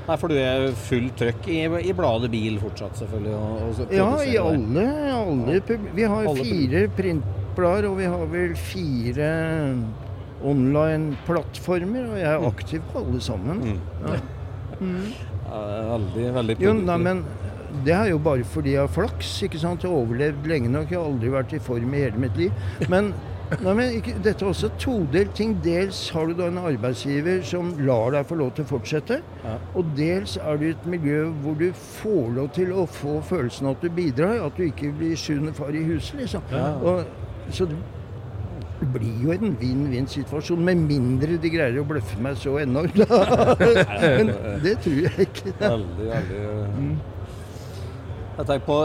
Nei, 0.04 0.16
for 0.20 0.28
du 0.28 0.36
er 0.36 0.66
fullt 0.84 1.16
trøkk 1.16 1.46
i, 1.48 1.62
i 1.88 1.92
bladet 1.96 2.28
Bil 2.32 2.58
fortsatt, 2.60 2.98
selvfølgelig. 3.00 3.34
Og, 3.38 3.84
og 3.86 3.94
Ja, 3.96 4.08
i 4.20 4.34
alle, 4.36 4.84
alle 5.16 5.60
Vi 5.96 6.04
har 6.04 6.28
Alle 6.28 6.44
fire 6.44 6.82
printblader, 6.98 7.88
og 7.88 7.96
vi 8.02 8.10
har 8.12 8.26
vel 8.34 8.56
fire 8.60 9.30
online-plattformer, 10.42 12.10
og 12.12 12.18
jeg 12.18 12.30
er 12.32 12.46
aktiv 12.48 12.80
på 12.92 13.04
alle 13.04 13.20
sammen. 13.24 13.62
Ja. 14.04 14.20
Ja, 14.80 15.60
er 15.60 15.84
veldig, 15.92 16.24
veldig 16.34 16.56
Jo, 16.62 16.72
nei, 16.74 16.96
men 16.98 17.20
det 17.84 17.92
er 17.94 18.08
jo 18.12 18.18
bare 18.22 18.44
fordi 18.46 18.74
jeg 18.74 18.80
har 18.84 18.90
flaks. 18.90 19.42
ikke 19.46 19.58
sant? 19.58 19.82
Jeg 19.82 19.90
har 19.90 19.98
overlevd 19.98 20.46
lenge 20.50 20.70
nok. 20.72 20.90
Jeg 20.90 20.98
har 20.98 21.06
aldri 21.06 21.30
vært 21.30 21.54
i 21.54 21.62
form 21.62 21.94
i 21.94 22.02
hele 22.04 22.20
mitt 22.22 22.36
liv. 22.38 22.52
Men, 22.90 23.12
nei, 23.60 23.74
men 23.74 23.96
ikke, 23.98 24.14
dette 24.24 24.44
er 24.44 24.50
også 24.50 24.70
todelt 24.78 25.34
ting. 25.38 25.56
Dels 25.64 26.08
har 26.14 26.26
du 26.30 26.36
da 26.38 26.48
en 26.50 26.58
arbeidsgiver 26.62 27.42
som 27.46 27.72
lar 27.82 28.14
deg 28.14 28.28
få 28.30 28.38
lov 28.40 28.54
til 28.56 28.66
å 28.66 28.72
fortsette. 28.74 29.20
Ja. 29.44 29.56
Og 29.74 29.90
dels 29.98 30.36
er 30.38 30.58
du 30.60 30.68
i 30.68 30.72
et 30.74 30.86
miljø 30.86 31.26
hvor 31.42 31.58
du 31.60 31.68
får 31.74 32.30
lov 32.38 32.48
til 32.58 32.72
å 32.74 32.86
få 32.86 33.18
følelsen 33.26 33.70
av 33.70 33.76
at 33.78 33.86
du 33.86 33.90
bidrar. 33.94 34.40
At 34.46 34.58
du 34.58 34.66
ikke 34.68 34.94
blir 34.98 35.18
sjuende 35.18 35.54
far 35.56 35.74
i 35.74 35.84
huset, 35.86 36.18
liksom. 36.22 36.46
Og, 36.82 37.04
så 37.52 37.66
det 38.84 38.92
blir 39.00 39.24
jo 39.24 39.32
en 39.34 39.56
vinn-vinn-situasjon, 39.60 40.60
med 40.68 40.84
mindre 40.92 41.40
de 41.40 41.50
greier 41.56 41.80
å 41.80 41.88
bløffe 41.88 42.20
meg 42.22 42.36
så 42.36 42.58
enormt. 42.60 43.00
Men 44.20 44.30
det 44.64 44.76
tror 44.84 45.02
jeg 45.08 45.28
ikke. 45.30 45.56
Veldig, 45.64 46.08
veldig 46.12 46.46
Jeg 48.34 48.46
tenker 48.48 48.64
på, 48.66 48.76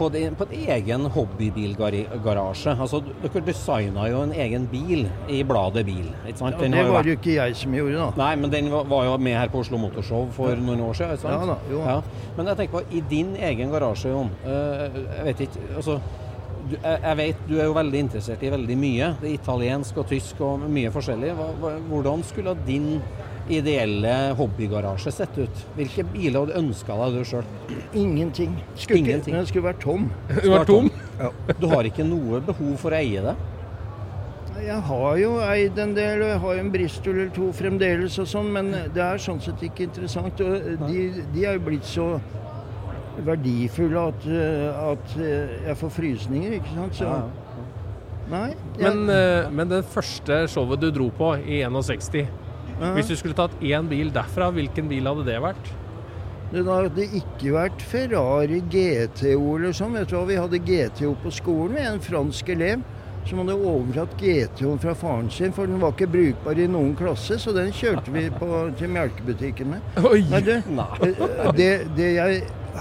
på, 0.00 0.06
din- 0.10 0.34
på 0.34 0.46
en 0.48 0.54
egen 0.74 1.04
hobbybilgarasje. 1.14 2.72
Altså, 2.82 2.98
dere 3.22 3.42
designa 3.46 4.08
jo 4.10 4.24
en 4.26 4.32
egen 4.34 4.64
bil 4.72 5.04
i 5.30 5.44
bladet 5.46 5.84
Bil. 5.86 6.08
ikke 6.26 6.40
sant? 6.40 6.58
Ja, 6.58 6.70
det 6.74 6.88
var 6.90 7.06
jo 7.06 7.14
ikke 7.14 7.36
jeg 7.36 7.54
som 7.60 7.76
gjorde, 7.78 8.00
da. 8.00 8.08
Nei, 8.18 8.32
men 8.42 8.50
den 8.50 8.70
var, 8.72 8.88
var 8.90 9.04
jo 9.06 9.12
med 9.22 9.38
her 9.38 9.52
på 9.52 9.62
Oslo 9.62 9.78
Motorshow 9.78 10.26
for 10.34 10.58
noen 10.58 10.82
år 10.88 10.98
siden. 10.98 11.14
ikke 11.14 11.22
sant? 11.22 11.38
Ja 11.38 11.52
da, 11.52 11.58
jo. 11.70 11.84
Ja. 11.86 12.00
Men 12.36 12.50
jeg 12.50 12.58
tenker 12.64 12.80
på, 12.80 12.82
i 12.98 13.04
din 13.14 13.30
egen 13.38 13.70
garasje, 13.76 14.10
Jon. 14.10 14.32
eh, 14.42 14.98
jeg 14.98 15.28
vet 15.30 15.44
ikke 15.46 15.68
altså, 15.78 16.00
du, 16.68 16.76
jeg, 16.82 17.16
vet 17.20 17.42
du 17.48 17.54
er 17.58 17.66
jo 17.68 17.74
veldig 17.76 18.00
interessert 18.06 18.42
i 18.46 18.50
veldig 18.52 18.76
mye. 18.80 19.10
Det 19.20 19.28
er 19.30 19.34
italiensk 19.38 20.00
og 20.02 20.08
tysk 20.10 20.40
og 20.46 20.64
mye 20.70 20.90
forskjellig. 20.94 21.32
Hvordan 21.88 22.24
skulle 22.26 22.54
din 22.66 22.90
ideelle 23.50 24.14
hobbygarasje 24.38 25.12
sett 25.14 25.38
ut? 25.40 25.62
Hvilke 25.78 26.04
biler 26.12 26.40
hadde 26.42 26.52
du 26.54 26.58
ønska 26.60 26.96
deg 27.00 27.16
du 27.16 27.24
sjøl? 27.26 27.46
Ingenting. 27.98 28.58
Skulle, 28.74 28.98
ikke- 29.00 29.06
Ingenting. 29.08 29.34
Den 29.40 29.46
skulle 29.46 29.68
vært 29.72 29.80
tom. 29.82 30.10
Du 30.42 30.50
vært 30.50 30.66
tom? 30.70 30.90
Du 31.60 31.66
har 31.72 31.84
ikke 31.88 32.04
noe 32.06 32.40
behov 32.40 32.76
for 32.80 32.90
å 32.94 33.00
eie 33.00 33.22
det? 33.24 33.36
Jeg 34.60 34.80
har 34.84 35.16
jo 35.16 35.30
eid 35.40 35.78
en 35.80 35.94
del, 35.96 36.20
og 36.22 36.28
jeg 36.28 36.38
har 36.42 36.54
jo 36.54 36.60
en 36.60 36.70
Bristol 36.70 37.14
eller 37.14 37.30
to 37.32 37.46
fremdeles 37.56 38.18
og 38.20 38.26
sånn, 38.28 38.50
men 38.52 38.70
det 38.92 39.00
er 39.00 39.16
sånn 39.22 39.40
sett 39.40 39.62
ikke 39.64 39.86
interessant. 39.88 40.40
Og 40.44 40.82
de, 40.86 41.24
de 41.32 41.44
er 41.48 41.56
jo 41.56 41.62
blitt 41.64 41.86
så 41.88 42.10
verdifulle 43.26 44.06
at, 44.10 44.26
eh, 44.26 44.82
at 44.92 45.14
eh, 45.18 45.54
jeg 45.68 45.78
får 45.80 45.92
frysninger, 45.96 46.56
ikke 46.58 46.74
sant. 46.76 47.00
Så 47.00 47.10
nei. 48.30 48.50
Jeg, 48.78 48.84
Men, 48.84 49.02
eh, 49.10 49.50
men 49.50 49.72
det 49.72 49.84
første 49.90 50.44
showet 50.50 50.82
du 50.82 50.90
dro 50.94 51.10
på 51.16 51.34
i 51.40 51.62
61 51.66 52.26
Ja. 52.80 52.94
Hvis 52.96 53.10
du 53.10 53.16
skulle 53.18 53.36
tatt 53.36 53.58
én 53.60 53.88
bil 53.90 54.08
derfra, 54.14 54.48
hvilken 54.56 54.88
bil 54.88 55.04
hadde 55.10 55.26
det 55.26 55.40
vært? 55.42 55.74
Det 56.50 56.62
hadde 56.66 57.04
ikke 57.14 57.52
vært 57.54 57.82
Ferrari 57.86 58.62
GTO 58.72 59.56
eller 59.58 59.74
sånn. 59.76 59.92
Vet 59.98 60.08
du 60.10 60.16
hva, 60.16 60.24
vi 60.26 60.38
hadde 60.40 60.62
GTO 60.64 61.12
på 61.22 61.30
skolen 61.34 61.76
med 61.76 61.86
en 61.86 62.00
fransk 62.02 62.48
elev 62.56 62.80
som 63.28 63.42
hadde 63.42 63.54
overtatt 63.54 64.14
GTO-en 64.18 64.80
fra 64.80 64.94
faren 64.96 65.28
sin, 65.30 65.52
for 65.52 65.68
den 65.68 65.80
var 65.82 65.92
ikke 65.94 66.08
brukbar 66.10 66.58
i 66.58 66.66
noen 66.70 66.94
klasse, 66.98 67.36
så 67.38 67.52
den 67.54 67.68
kjørte 67.76 68.12
vi 68.14 68.24
på, 68.32 68.48
til 68.80 68.92
melkebutikken 68.94 69.74
med. 69.74 70.00
Oi! 70.08 70.22
Nei, 70.30 70.40
du, 70.46 70.54
eh, 70.56 71.50
det, 71.58 71.70
det 71.98 72.08
jeg 72.16 72.40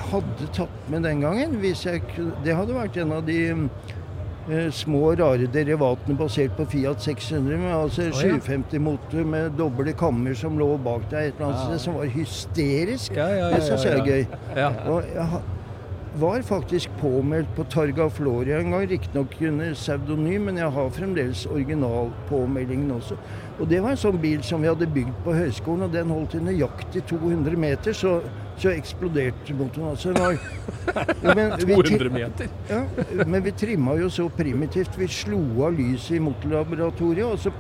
hadde 0.10 0.50
tatt 0.56 0.92
med 0.92 1.04
den 1.08 1.24
gangen, 1.26 1.58
hvis 1.62 1.86
jeg, 1.88 2.04
det 2.46 2.56
hadde 2.56 2.76
vært 2.76 2.98
en 3.02 3.14
av 3.16 3.24
de 3.28 3.40
eh, 3.50 4.70
små, 4.74 5.14
rare 5.20 5.50
derivatene 5.54 6.18
basert 6.20 6.56
på 6.58 6.68
Fiat 6.72 7.04
600, 7.06 7.60
med 7.62 7.76
altså 7.76 8.08
oh, 8.10 8.24
ja. 8.24 8.40
750-motor 8.40 9.30
med 9.36 9.56
doble 9.60 9.94
kammer 9.98 10.38
som 10.38 10.60
lå 10.60 10.74
bak 10.86 11.08
deg 11.14 11.32
et 11.32 11.40
eller 11.40 11.52
annet 11.52 11.64
sted, 11.68 11.86
som 11.88 12.00
var 12.00 12.12
hysterisk. 12.14 13.16
Ja, 13.18 13.30
ja, 13.34 13.48
ja, 13.48 13.54
det 13.56 13.64
syns 13.68 13.88
jeg 13.88 13.96
ja, 13.96 14.02
er 14.02 14.12
gøy. 14.12 14.28
Ja. 14.58 14.74
Og 14.90 15.16
jeg 15.16 15.42
var 16.18 16.42
faktisk 16.42 16.90
påmeldt 17.02 17.56
på 17.56 17.64
Targa 17.64 18.10
Floria 18.10 18.60
en 18.60 18.72
gang, 18.72 18.88
riktignok 18.88 19.42
under 19.42 19.74
pseudonym, 19.74 20.42
men 20.42 20.58
jeg 20.58 20.72
har 20.72 20.90
fremdeles 20.90 21.46
originalpåmeldingen 21.46 22.92
også. 22.92 23.18
Og 23.60 23.70
det 23.70 23.82
var 23.84 23.94
en 23.94 24.02
sånn 24.02 24.18
bil 24.22 24.42
som 24.44 24.64
vi 24.64 24.72
hadde 24.72 24.88
bygd 24.90 25.14
på 25.26 25.36
høyskolen, 25.36 25.86
og 25.86 25.94
den 25.94 26.14
holdt 26.14 26.38
i 26.40 26.44
nøyaktig 26.44 27.04
200 27.12 27.60
meter, 27.60 27.94
så, 27.94 28.16
så 28.58 28.74
eksploderte 28.74 29.56
motoren. 29.60 29.92
Altså, 29.94 30.14
ja, 30.18 31.36
men 31.38 31.56
200 31.62 32.10
meter? 32.14 32.52
ja, 32.72 32.84
men 33.26 33.44
vi 33.46 33.56
trimma 33.66 33.98
jo 34.00 34.10
så 34.10 34.30
primitivt. 34.34 34.98
Vi 34.98 35.08
slo 35.14 35.42
av 35.68 35.78
lyset 35.78 36.18
i 36.18 36.24
motorlaboratoriet, 36.24 37.26
og 37.28 37.40
så 37.40 37.54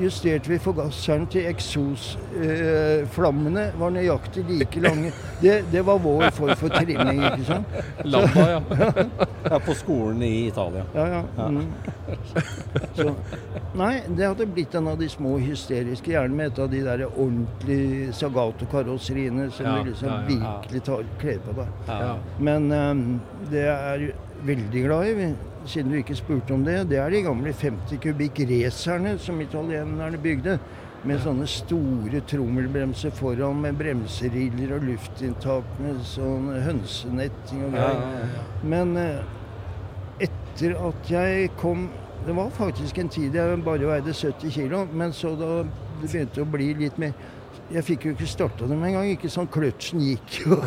justerte 0.00 0.50
vi 0.50 0.58
forgasseren 0.62 1.26
til 1.30 1.46
eksosflammene 1.50 3.64
var 3.78 3.90
nøyaktig 3.94 4.42
like 4.48 4.80
lange. 4.84 5.10
Det, 5.40 5.54
det 5.72 5.82
var 5.86 5.98
vår 6.02 6.30
form 6.36 6.56
for 6.60 6.68
trimming, 6.74 7.20
ikke 7.28 7.44
sant? 7.48 7.66
Lampa, 8.04 8.44
ja. 8.50 8.60
Ja, 9.44 9.58
på 9.60 9.74
skolen 9.76 10.22
i 10.24 10.46
Italia. 10.48 10.84
Ja, 10.96 11.04
ja. 11.12 11.20
Mm. 11.52 11.68
Så, 12.96 13.04
nei, 13.76 13.94
det 14.08 14.24
hadde 14.30 14.46
blitt 14.48 14.72
en 14.78 14.88
av 14.88 14.96
de 15.00 15.08
små 15.12 15.34
hysteriske, 15.42 16.10
gjerne 16.14 16.34
med 16.38 16.46
et 16.52 16.58
av 16.64 16.68
de 16.72 16.80
der 16.86 17.00
ordentlige 17.10 18.12
Sagato-karosseriene 18.16 19.50
som 19.52 19.64
Ja, 19.68 19.72
du 19.76 19.80
liksom 19.90 20.08
ja, 20.08 20.14
ja. 20.14 20.20
virkelig 20.30 20.80
tar, 20.88 21.02
kler 21.20 21.38
på 21.44 21.50
deg. 21.60 21.68
ja. 21.88 22.14
Men 22.38 22.72
um, 22.72 23.20
det 23.52 23.66
er 23.68 23.98
veldig 24.44 24.82
glad 24.86 25.02
i, 25.12 25.28
siden 25.66 25.92
du 25.92 25.98
ikke 25.98 26.16
spurte 26.18 26.54
om 26.54 26.64
det, 26.66 26.78
det 26.90 26.98
er 27.00 27.12
de 27.12 27.22
gamle 27.24 27.52
50 27.56 28.00
kubikk 28.02 28.42
racerne 28.50 29.16
som 29.18 29.40
italienerne 29.40 30.20
bygde. 30.20 30.58
Med 31.04 31.20
sånne 31.20 31.44
store 31.50 32.22
trommelbremser 32.24 33.12
foran 33.12 33.58
med 33.60 33.76
bremseriller 33.76 34.72
og 34.78 34.86
luftinntak 34.88 35.74
med 35.84 35.98
sånn 36.08 36.48
hønsenetting 36.64 37.66
og 37.66 37.76
greier. 37.76 38.38
Men 38.64 38.94
eh, 38.96 39.34
etter 40.24 40.78
at 40.80 41.10
jeg 41.10 41.52
kom 41.60 41.90
Det 42.24 42.32
var 42.32 42.48
faktisk 42.56 42.96
en 43.02 43.08
tid 43.12 43.34
jeg 43.36 43.56
bare 43.66 43.84
veide 43.84 44.12
70 44.16 44.54
kg, 44.54 44.86
men 44.96 45.12
så 45.12 45.34
da 45.36 45.58
det 46.00 46.08
begynte 46.08 46.40
å 46.40 46.48
bli 46.48 46.70
litt 46.78 46.96
mer 46.96 47.12
jeg 47.72 47.84
fikk 47.86 48.02
jo 48.04 48.10
ikke 48.14 48.26
starta 48.28 48.66
dem 48.68 48.82
engang. 48.84 49.06
Ikke 49.14 49.30
sånn 49.32 49.48
kløtsjen 49.48 50.00
gikk 50.04 50.30
jo. 50.44 50.58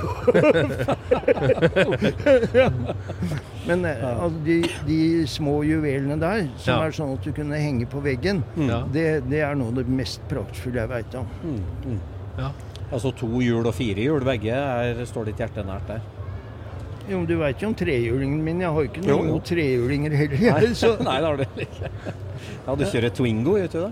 Men 3.67 3.83
eh, 3.85 4.03
altså, 4.07 4.39
de, 4.45 4.61
de 4.87 4.99
små 5.29 5.59
juvelene 5.67 6.17
der, 6.21 6.45
som 6.57 6.73
Ja. 6.73 6.85
er 6.87 6.91
sånn 6.95 7.13
at 7.17 7.23
du 7.27 7.31
kunne 7.35 7.59
henge 7.61 7.85
på 7.91 7.99
veggen, 8.03 8.43
Ja. 8.57 8.81
det, 8.91 9.05
det 9.29 9.41
er 9.43 9.55
noe 9.59 9.67
av 9.73 9.77
det 9.81 9.87
mest 9.91 10.21
praktfulle 10.31 10.79
jeg 10.85 10.89
veit 10.93 11.15
om. 11.19 11.27
ja. 12.37 12.51
Altså 12.87 13.11
to 13.11 13.27
hjul 13.43 13.65
og 13.67 13.73
fire 13.75 13.99
hjul, 13.99 14.23
begge 14.23 14.53
er, 14.55 15.01
står 15.05 15.25
ditt 15.27 15.37
hjerte 15.43 15.63
nært 15.67 15.87
der. 15.91 15.99
Jo, 17.09 17.17
men 17.19 17.25
Du 17.27 17.35
veit 17.39 17.59
jo 17.61 17.67
om 17.69 17.75
trehjulingen 17.75 18.43
min. 18.43 18.61
Jeg 18.63 18.69
har 18.71 18.81
jo 18.83 18.87
ikke 18.89 19.01
noen 19.03 19.27
jo. 19.27 19.33
jo. 19.35 19.39
trehjulinger 19.43 20.11
heller. 20.15 20.61
Nei, 20.61 20.73
Så, 20.73 20.95
Nei, 21.07 21.17
det 21.19 21.27
har 21.27 21.35
du 21.37 21.43
ikke. 21.67 21.89
Ja, 22.67 22.75
du 22.75 22.83
kjører 22.87 23.09
Twingo, 23.15 23.57
gjør 23.59 23.67
du 23.71 23.77
det? 23.81 23.91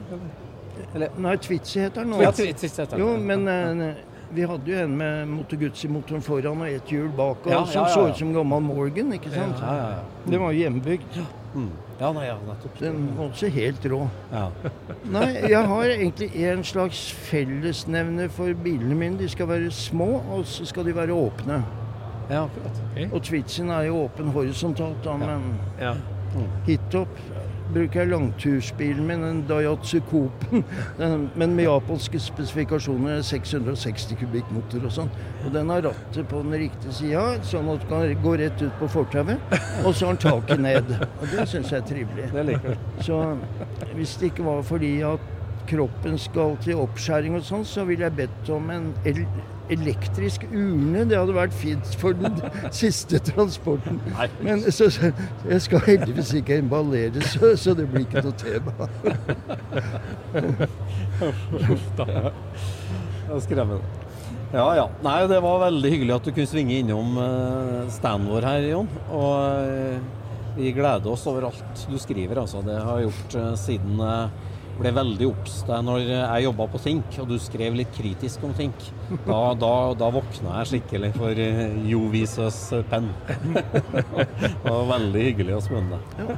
Nei, 1.18 1.38
Twitzy 1.38 1.80
heter 1.80 2.04
den 2.04 2.14
nå. 2.16 2.22
Ja, 2.24 2.32
Twitzy 2.36 2.68
heter 2.68 2.98
den. 2.98 3.00
Jo, 3.06 3.16
men 3.22 3.48
eh, 3.48 3.96
vi 4.36 4.44
hadde 4.44 4.72
jo 4.72 4.78
en 4.84 4.98
med 4.98 5.28
Moto 5.30 5.58
Guzzi-motoren 5.60 6.24
foran 6.26 6.62
og 6.62 6.70
ett 6.70 6.92
hjul 6.92 7.10
bak, 7.16 7.46
og 7.46 7.52
Ja, 7.52 7.66
som 7.66 7.82
ja, 7.82 7.88
ja, 7.88 7.94
så 7.94 8.06
ja. 8.06 8.12
ut 8.12 8.18
som 8.18 8.34
gammel 8.34 8.62
Morgan, 8.62 9.14
ikke 9.14 9.32
sant? 9.32 9.62
Ja, 9.62 9.76
ja, 9.76 9.90
ja. 9.90 10.00
Den 10.26 10.42
var 10.42 10.52
jo 10.52 10.60
hjemmebygd. 10.60 11.20
Mm. 11.56 11.70
Ja, 12.00 12.10
nei, 12.12 12.26
ja, 12.26 12.36
nettopp. 12.44 12.80
Den 12.80 13.06
var 13.16 13.30
også 13.30 13.48
helt 13.48 13.86
rå. 13.92 14.02
Ja. 14.34 14.50
Nei, 15.16 15.30
jeg 15.48 15.62
har 15.72 15.84
egentlig 15.94 16.28
en 16.50 16.64
slags 16.68 17.06
fellesnevner 17.30 18.28
for 18.28 18.52
bilene 18.66 18.98
mine. 19.00 19.20
De 19.22 19.30
skal 19.32 19.48
være 19.48 19.72
små, 19.72 20.10
og 20.36 20.44
så 20.52 20.66
skal 20.68 20.90
de 20.90 20.96
være 20.96 21.16
åpne. 21.16 21.62
ja, 22.30 22.44
akkurat. 22.44 22.82
Og 23.14 23.24
Twitzyen 23.24 23.70
er 23.70 23.88
jo 23.88 24.04
åpen 24.04 24.34
horisontalt, 24.36 25.00
da, 25.06 25.16
men 25.22 25.54
ja. 25.80 25.94
hitopp 26.68 27.16
bruker 27.74 28.02
jeg 28.02 28.12
langtursbilen 28.12 29.08
min, 29.08 29.24
en 29.26 29.42
Daihatsu 29.50 30.00
Coop-en, 30.10 30.64
men 31.40 31.56
med 31.58 31.66
japanske 31.66 32.20
spesifikasjoner, 32.22 33.22
660 33.26 34.20
kubikk 34.22 34.52
motor 34.56 34.86
og 34.86 34.96
sånn. 35.00 35.12
Og 35.44 35.54
den 35.56 35.72
har 35.74 35.86
rattet 35.88 36.30
på 36.32 36.42
den 36.46 36.58
riktige 36.66 36.96
sida, 36.96 37.26
sånn 37.48 37.70
at 37.74 37.84
du 37.84 37.90
kan 37.92 38.26
gå 38.26 38.36
rett 38.42 38.62
ut 38.62 38.82
på 38.82 38.92
fortauet. 38.98 39.56
Og 39.84 39.92
så 39.94 40.10
har 40.10 40.18
den 40.18 40.24
taket 40.26 40.66
ned. 40.66 40.94
Og 41.22 41.26
det 41.32 41.48
syns 41.52 41.74
jeg 41.74 41.82
er 41.82 41.90
trivelig. 41.90 42.60
Så 43.06 43.22
hvis 43.96 44.18
det 44.22 44.34
ikke 44.34 44.48
var 44.48 44.62
fordi 44.66 44.94
at 45.08 45.32
kroppen 45.70 46.18
skal 46.22 46.58
til 46.62 46.82
oppskjæring 46.84 47.38
og 47.40 47.46
sånn, 47.46 47.66
så 47.68 47.86
ville 47.90 48.06
jeg 48.06 48.18
bedt 48.20 48.54
om 48.54 48.70
en 48.74 48.92
el 49.10 49.26
elektrisk 49.74 50.46
urne. 50.52 51.06
Det 51.10 51.18
hadde 51.18 51.36
vært 51.36 51.54
fint 51.56 51.96
for 52.02 52.12
den 52.18 52.36
siste 52.82 53.20
transporten. 53.32 54.00
Men 54.44 54.64
så, 54.72 54.90
så, 54.94 55.12
jeg 55.50 55.62
skal 55.66 55.80
heldigvis 55.88 56.34
ikke 56.42 56.60
emballere, 56.64 57.22
så, 57.34 57.54
så 57.60 57.74
det 57.78 57.88
blir 57.92 58.06
ikke 58.06 58.26
noe 58.26 58.36
tema. 58.40 58.72
Skremmende. 63.46 63.84
Ja, 64.56 64.68
ja. 64.78 64.86
Nei, 65.04 65.18
det 65.28 65.40
var 65.44 65.64
veldig 65.66 65.90
hyggelig 65.92 66.14
at 66.16 66.28
du 66.28 66.32
kunne 66.32 66.48
svinge 66.48 66.78
innom 66.80 67.18
eh, 67.20 67.90
standen 67.92 68.30
vår 68.32 68.46
her, 68.48 68.68
Jon. 68.70 68.90
Og 69.12 69.34
eh, 69.66 69.98
vi 70.56 70.72
gleder 70.76 71.12
oss 71.12 71.26
over 71.28 71.50
alt 71.50 71.86
du 71.92 71.98
skriver, 72.00 72.40
altså. 72.40 72.62
Det 72.64 72.78
har 72.80 73.02
jeg 73.02 73.10
gjort 73.10 73.36
eh, 73.42 73.50
siden 73.60 74.04
ble 74.80 74.92
veldig 74.96 75.28
obs 75.30 75.62
da 75.68 75.80
når 75.86 76.04
jeg 76.10 76.46
jobba 76.46 76.68
på 76.74 76.82
Think, 76.84 77.18
og 77.22 77.30
du 77.30 77.36
skrev 77.42 77.78
litt 77.80 77.92
kritisk 77.96 78.44
om 78.48 78.54
Think. 78.58 78.88
Da, 79.28 79.40
da, 79.60 79.72
da 79.98 80.10
våkna 80.14 80.60
jeg 80.60 80.72
skikkelig 80.74 81.12
for 81.16 81.40
uh, 81.40 81.80
Jovisøs 81.90 82.60
penn. 82.92 83.10
det 83.36 84.66
var 84.66 84.86
veldig 84.96 85.26
hyggelig 85.30 85.58
å 85.58 85.64
smøne 85.66 86.00
deg. 86.00 86.36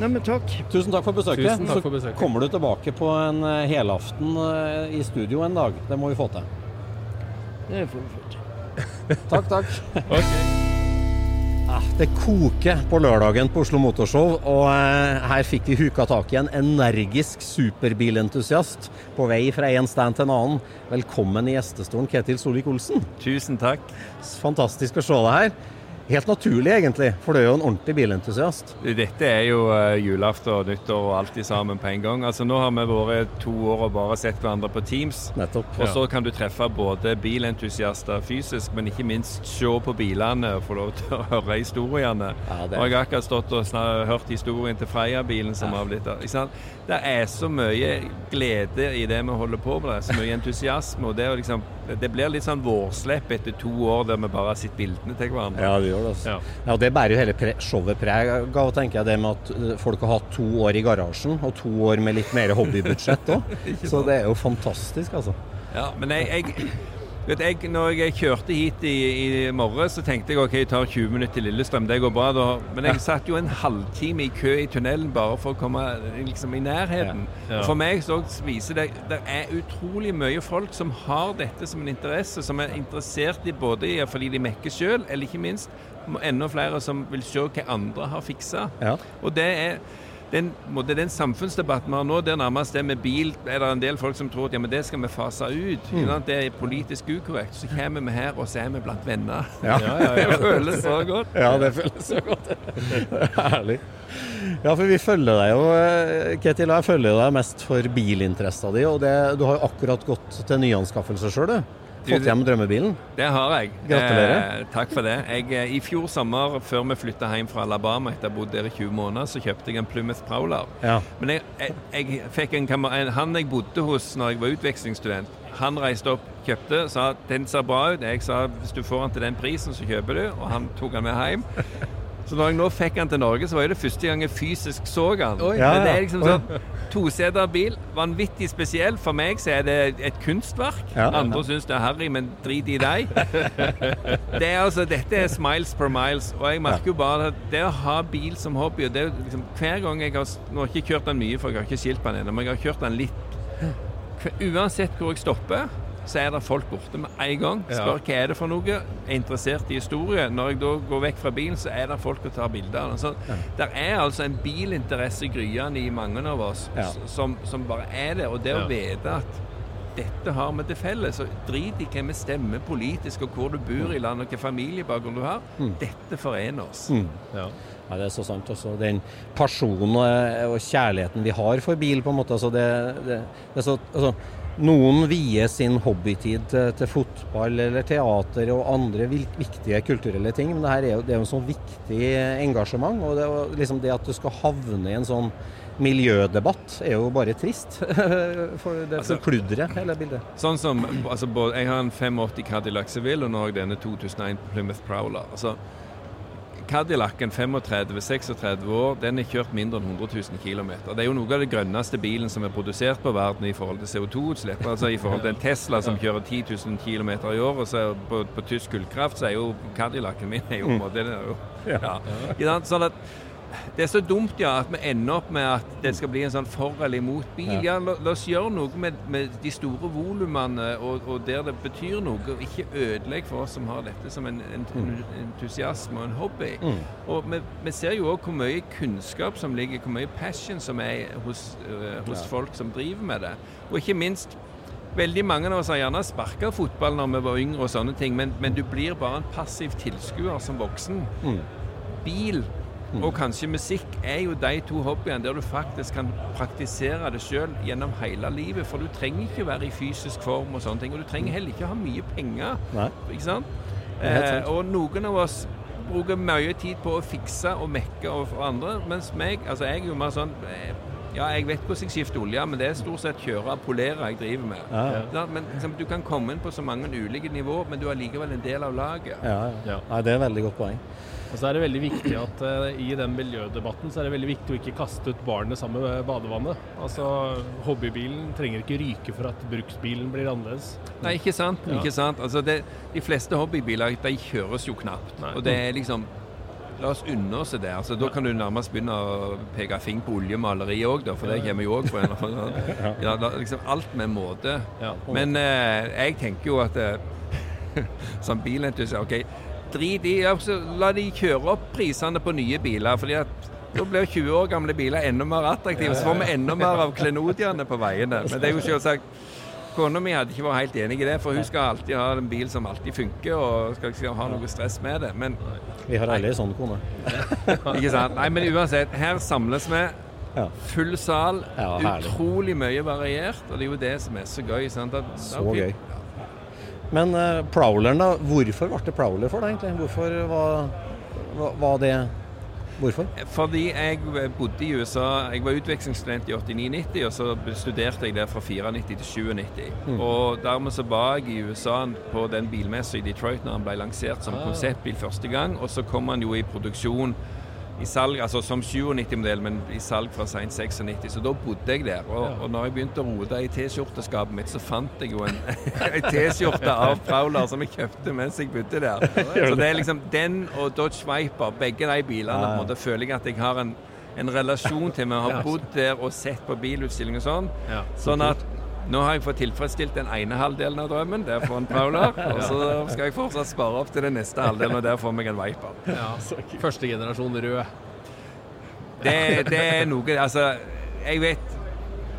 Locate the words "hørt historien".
44.08-44.78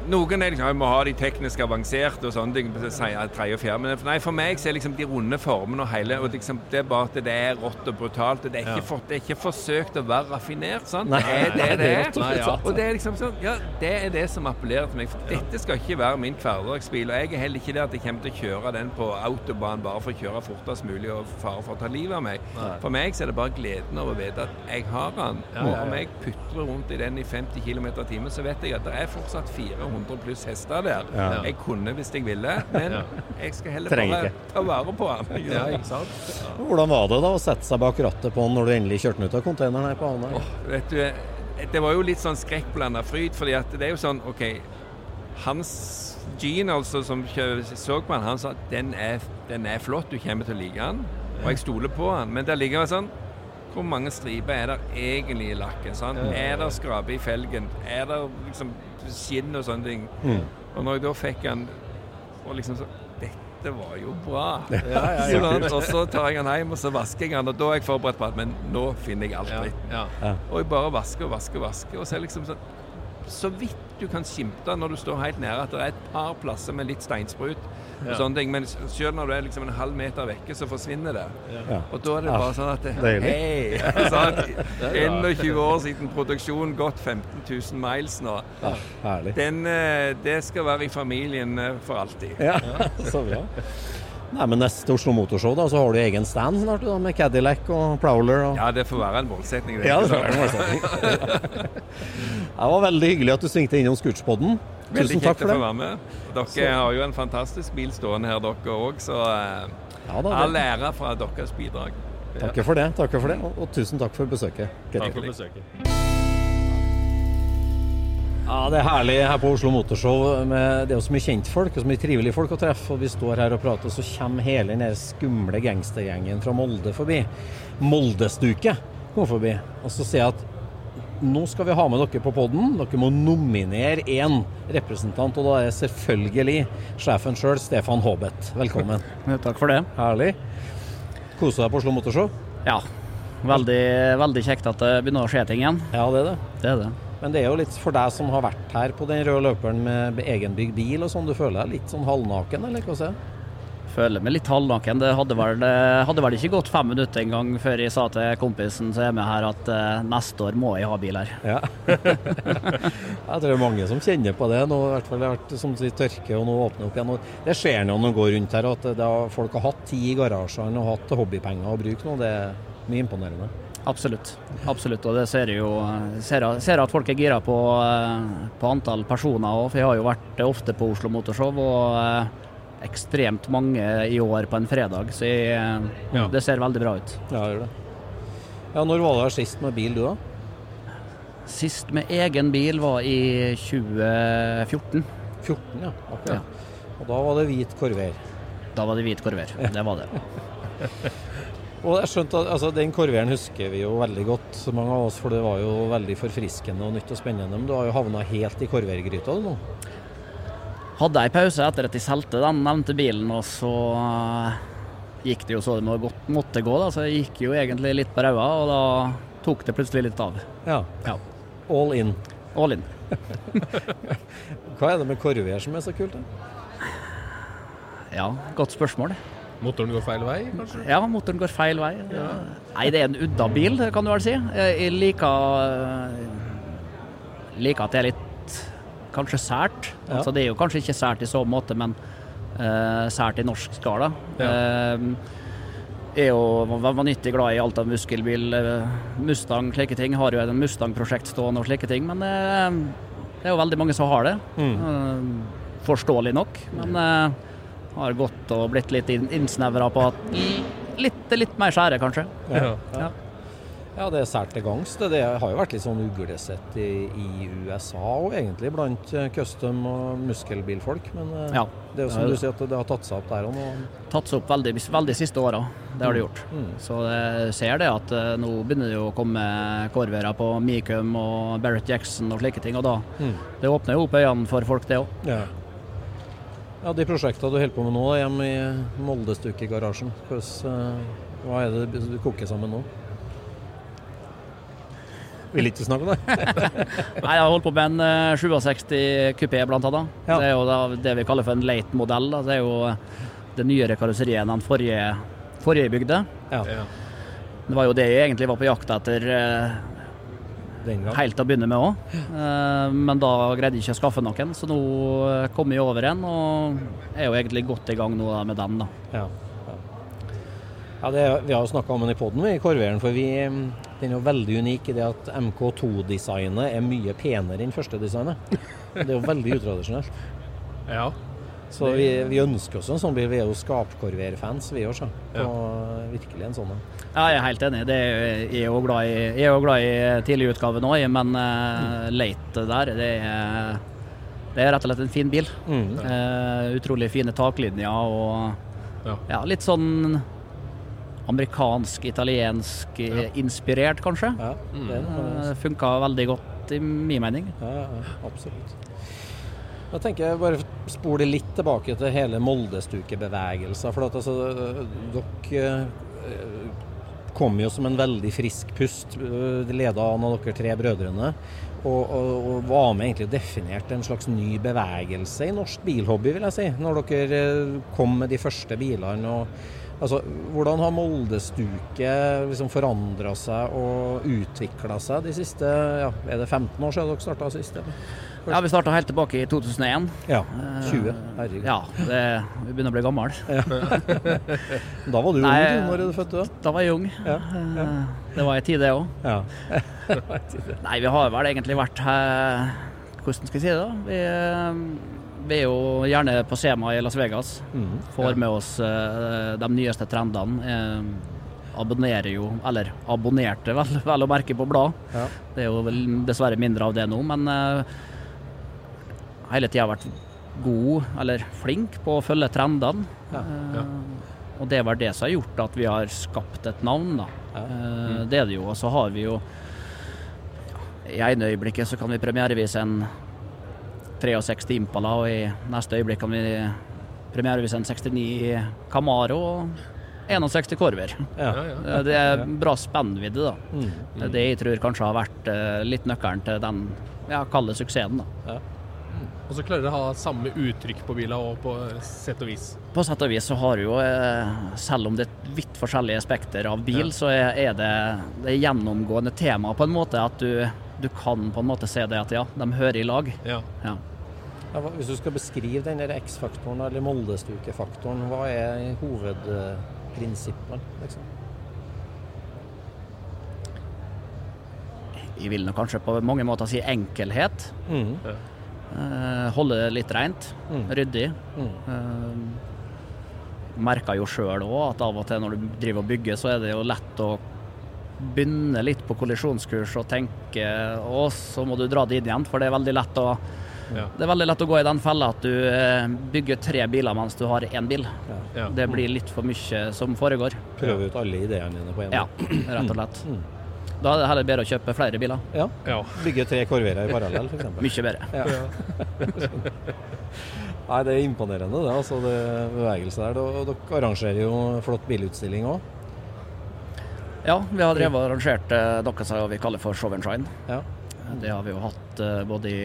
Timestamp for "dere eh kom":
365.14-367.60, 377.04-378.18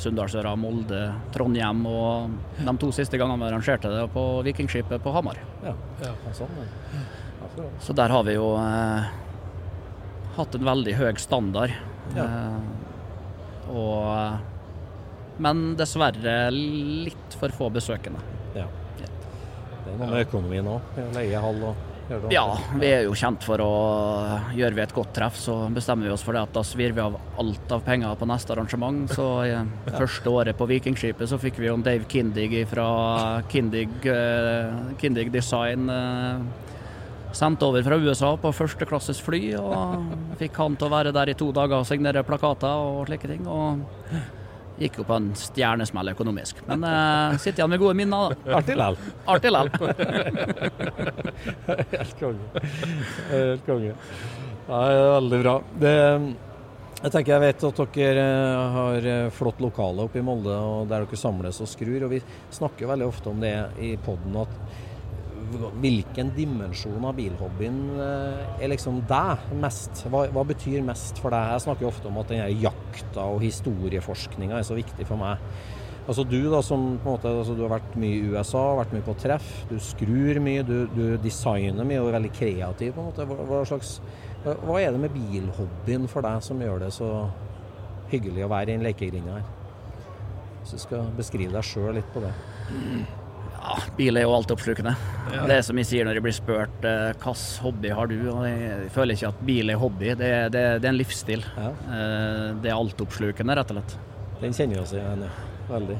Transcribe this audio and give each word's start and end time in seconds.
Sunndalsøra, 0.00 0.54
Molde, 0.56 1.00
Trondheim 1.34 1.82
og 1.88 2.36
de 2.60 2.74
to 2.80 2.88
siste 2.96 3.20
gangene 3.20 3.40
vi 3.42 3.50
arrangerte 3.50 3.90
det 3.92 4.06
på 4.14 4.24
Vikingskipet 4.46 5.02
på 5.04 5.12
Hamar. 5.16 5.40
Ja, 5.64 5.74
ja. 6.04 6.14
sånn. 6.36 6.54
Ja. 6.60 7.66
Så 7.82 7.96
der 7.96 8.12
har 8.12 8.24
vi 8.24 8.36
jo 8.36 8.54
eh, 8.60 9.10
hatt 10.36 10.54
en 10.56 10.66
veldig 10.66 10.94
høy 10.98 11.10
standard. 11.22 11.74
Ja. 12.16 12.26
Eh, 12.26 12.88
og 13.70 15.38
Men 15.40 15.70
dessverre 15.78 16.50
litt 16.52 17.36
for 17.40 17.54
få 17.54 17.70
besøkende. 17.72 18.20
Ja. 18.52 18.66
Det 18.98 19.94
er 19.94 19.96
noe 19.96 20.10
med 20.10 20.26
økonomien 20.26 20.66
òg. 20.68 20.98
Leiehall 21.14 21.62
og. 21.70 21.86
Ja, 22.34 22.58
vi 22.74 22.88
er 22.90 23.04
jo 23.06 23.14
kjent 23.14 23.44
for 23.46 23.62
å 23.62 23.74
Gjør 24.56 24.74
vi 24.74 24.82
et 24.82 24.94
godt 24.94 25.12
treff, 25.14 25.36
så 25.38 25.54
bestemmer 25.70 26.08
vi 26.08 26.14
oss 26.14 26.24
for 26.26 26.34
det 26.34 26.42
at 26.42 26.56
da 26.56 26.64
svir 26.66 26.94
vi 26.96 27.02
av 27.04 27.14
alt 27.38 27.70
av 27.70 27.84
penger 27.86 28.16
på 28.18 28.26
neste 28.26 28.54
arrangement. 28.56 29.04
Så 29.14 29.26
ja. 29.46 29.60
første 29.94 30.32
året 30.32 30.58
på 30.58 30.66
Vikingskipet 30.70 31.30
så 31.30 31.38
fikk 31.40 31.60
vi 31.62 31.68
jo 31.70 31.76
Dave 31.86 32.08
Kindig 32.10 32.64
fra 32.70 32.88
Kindig, 33.52 33.86
uh, 34.10 34.90
Kindig 35.00 35.30
Design 35.30 35.86
eh, 35.94 36.66
sendt 37.36 37.62
over 37.62 37.84
fra 37.86 37.98
USA 38.00 38.34
på 38.40 38.52
førsteklasses 38.54 39.20
fly. 39.24 39.42
Og 39.60 40.36
fikk 40.40 40.58
han 40.62 40.76
til 40.78 40.88
å 40.88 40.94
være 40.94 41.14
der 41.14 41.32
i 41.32 41.38
to 41.38 41.50
dager 41.56 41.80
og 41.80 41.88
signere 41.88 42.26
plakater 42.26 42.84
og 42.90 43.06
slike 43.10 43.30
ting. 43.30 43.46
Og 43.48 43.82
gikk 44.80 45.00
jo 45.00 45.06
på 45.06 45.16
en 45.18 45.30
stjernesmell 45.36 46.12
økonomisk. 46.14 46.62
Men 46.68 46.84
eh, 46.88 47.38
sitter 47.40 47.62
igjen 47.62 47.72
med 47.74 47.82
gode 47.82 47.96
minner, 47.98 48.36
da. 48.44 48.60
Artig 48.60 48.76
lell. 48.80 49.00
Artig 49.28 49.52
lell. 49.52 49.72
Helt 51.96 52.14
konge. 52.20 52.62
Helt 53.32 53.66
konge. 53.66 53.96
Nei, 54.70 54.86
det 54.94 55.10
veldig 55.10 55.42
bra. 55.42 55.56
Det, 55.82 55.94
jeg 57.00 57.14
tenker 57.14 57.32
jeg 57.32 57.42
vet 57.46 57.62
at 57.64 57.78
dere 57.96 58.24
eh, 58.28 58.76
har 58.76 59.10
eh, 59.12 59.32
flott 59.32 59.60
lokale 59.64 60.04
oppe 60.04 60.20
i 60.20 60.24
Molde, 60.24 60.52
og 60.52 60.88
der 60.90 61.06
dere 61.06 61.20
samles 61.20 61.60
og 61.64 61.68
skrur. 61.70 62.06
og 62.06 62.14
Vi 62.14 62.22
snakker 62.56 62.90
veldig 62.90 63.08
ofte 63.08 63.32
om 63.32 63.40
det 63.40 63.54
i 63.80 63.94
poden 64.04 64.36
at 64.42 64.52
hvilken 65.50 66.30
dimensjon 66.36 67.04
av 67.06 67.16
bilhobbyen 67.18 67.80
eh, 68.00 68.62
er 68.62 68.72
liksom 68.72 69.02
deg 69.10 69.50
mest? 69.60 70.04
Hva, 70.10 70.24
hva, 70.34 70.44
betyr 70.46 70.84
mest 70.86 71.20
for 71.22 71.34
deg? 71.34 71.54
Jeg 71.54 71.64
snakker 71.66 71.86
jo 71.86 71.90
ofte 71.90 72.10
om 72.10 72.18
at 72.22 72.32
denne 72.32 72.48
jakta 72.62 73.26
og 73.34 73.42
historieforskninga 73.44 74.58
er 74.58 74.66
så 74.66 74.78
viktig 74.78 75.06
for 75.08 75.20
meg. 75.20 75.42
Altså 76.10 76.24
Du 76.26 76.38
da 76.50 76.62
som 76.64 76.96
på 76.98 77.06
en 77.06 77.16
måte, 77.16 77.30
altså 77.42 77.54
du 77.54 77.62
har 77.62 77.74
vært 77.76 77.94
mye 78.00 78.16
i 78.16 78.32
USA, 78.32 78.62
vært 78.78 78.94
mye 78.96 79.06
på 79.06 79.14
treff. 79.20 79.50
Du 79.70 79.76
skrur 79.82 80.40
mye, 80.42 80.64
du, 80.66 80.88
du 80.94 81.04
designer 81.22 81.86
mye 81.86 82.00
og 82.02 82.10
er 82.10 82.18
veldig 82.18 82.32
kreativ. 82.34 82.96
på 82.96 83.04
en 83.04 83.10
måte. 83.12 83.28
Hva, 83.28 83.46
hva, 83.46 83.62
slags, 83.68 83.98
hva 84.42 84.80
er 84.80 84.94
det 84.94 85.04
med 85.04 85.14
bilhobbyen 85.14 86.10
for 86.10 86.26
deg 86.26 86.42
som 86.46 86.62
gjør 86.62 86.86
det 86.86 86.92
så 86.96 87.12
hyggelig 88.10 88.46
å 88.46 88.50
være 88.50 88.72
i 88.72 88.78
en 88.80 88.86
lekegrind 88.88 89.30
her? 89.30 89.46
Hvis 90.60 90.76
du 90.76 90.82
skal 90.88 91.14
beskrive 91.16 91.54
deg 91.54 91.66
sjøl 91.66 91.94
litt 92.00 92.10
på 92.14 92.24
det. 92.24 92.34
Ja, 93.60 93.76
bil 93.96 94.16
er 94.16 94.24
jo 94.24 94.32
altoppslukende. 94.32 94.94
Ja. 95.34 95.42
Det 95.48 95.58
er 95.58 95.64
som 95.66 95.78
jeg 95.80 95.88
sier 95.90 96.06
når 96.08 96.16
jeg 96.16 96.24
blir 96.24 96.36
spurt 96.36 96.86
eh, 96.88 97.10
hvilken 97.20 97.42
hobby 97.64 97.92
har 97.92 98.08
du, 98.08 98.16
og 98.32 98.46
jeg 98.48 98.88
føler 98.94 99.18
ikke 99.18 99.32
at 99.34 99.42
bil 99.46 99.72
er 99.72 99.80
hobby. 99.80 100.14
Det, 100.16 100.30
det, 100.54 100.64
det 100.80 100.88
er 100.88 100.94
en 100.94 101.00
livsstil. 101.00 101.44
Ja. 101.58 101.68
Eh, 101.68 102.46
det 102.64 102.72
er 102.72 102.78
altoppslukende, 102.78 103.58
rett 103.60 103.74
og 103.74 103.80
slett. 103.80 103.96
Den 104.40 104.56
kjenner 104.56 104.78
vi 104.78 104.82
oss 104.86 104.96
igjen 104.96 105.26
i. 105.26 105.30
Veldig. 105.68 105.98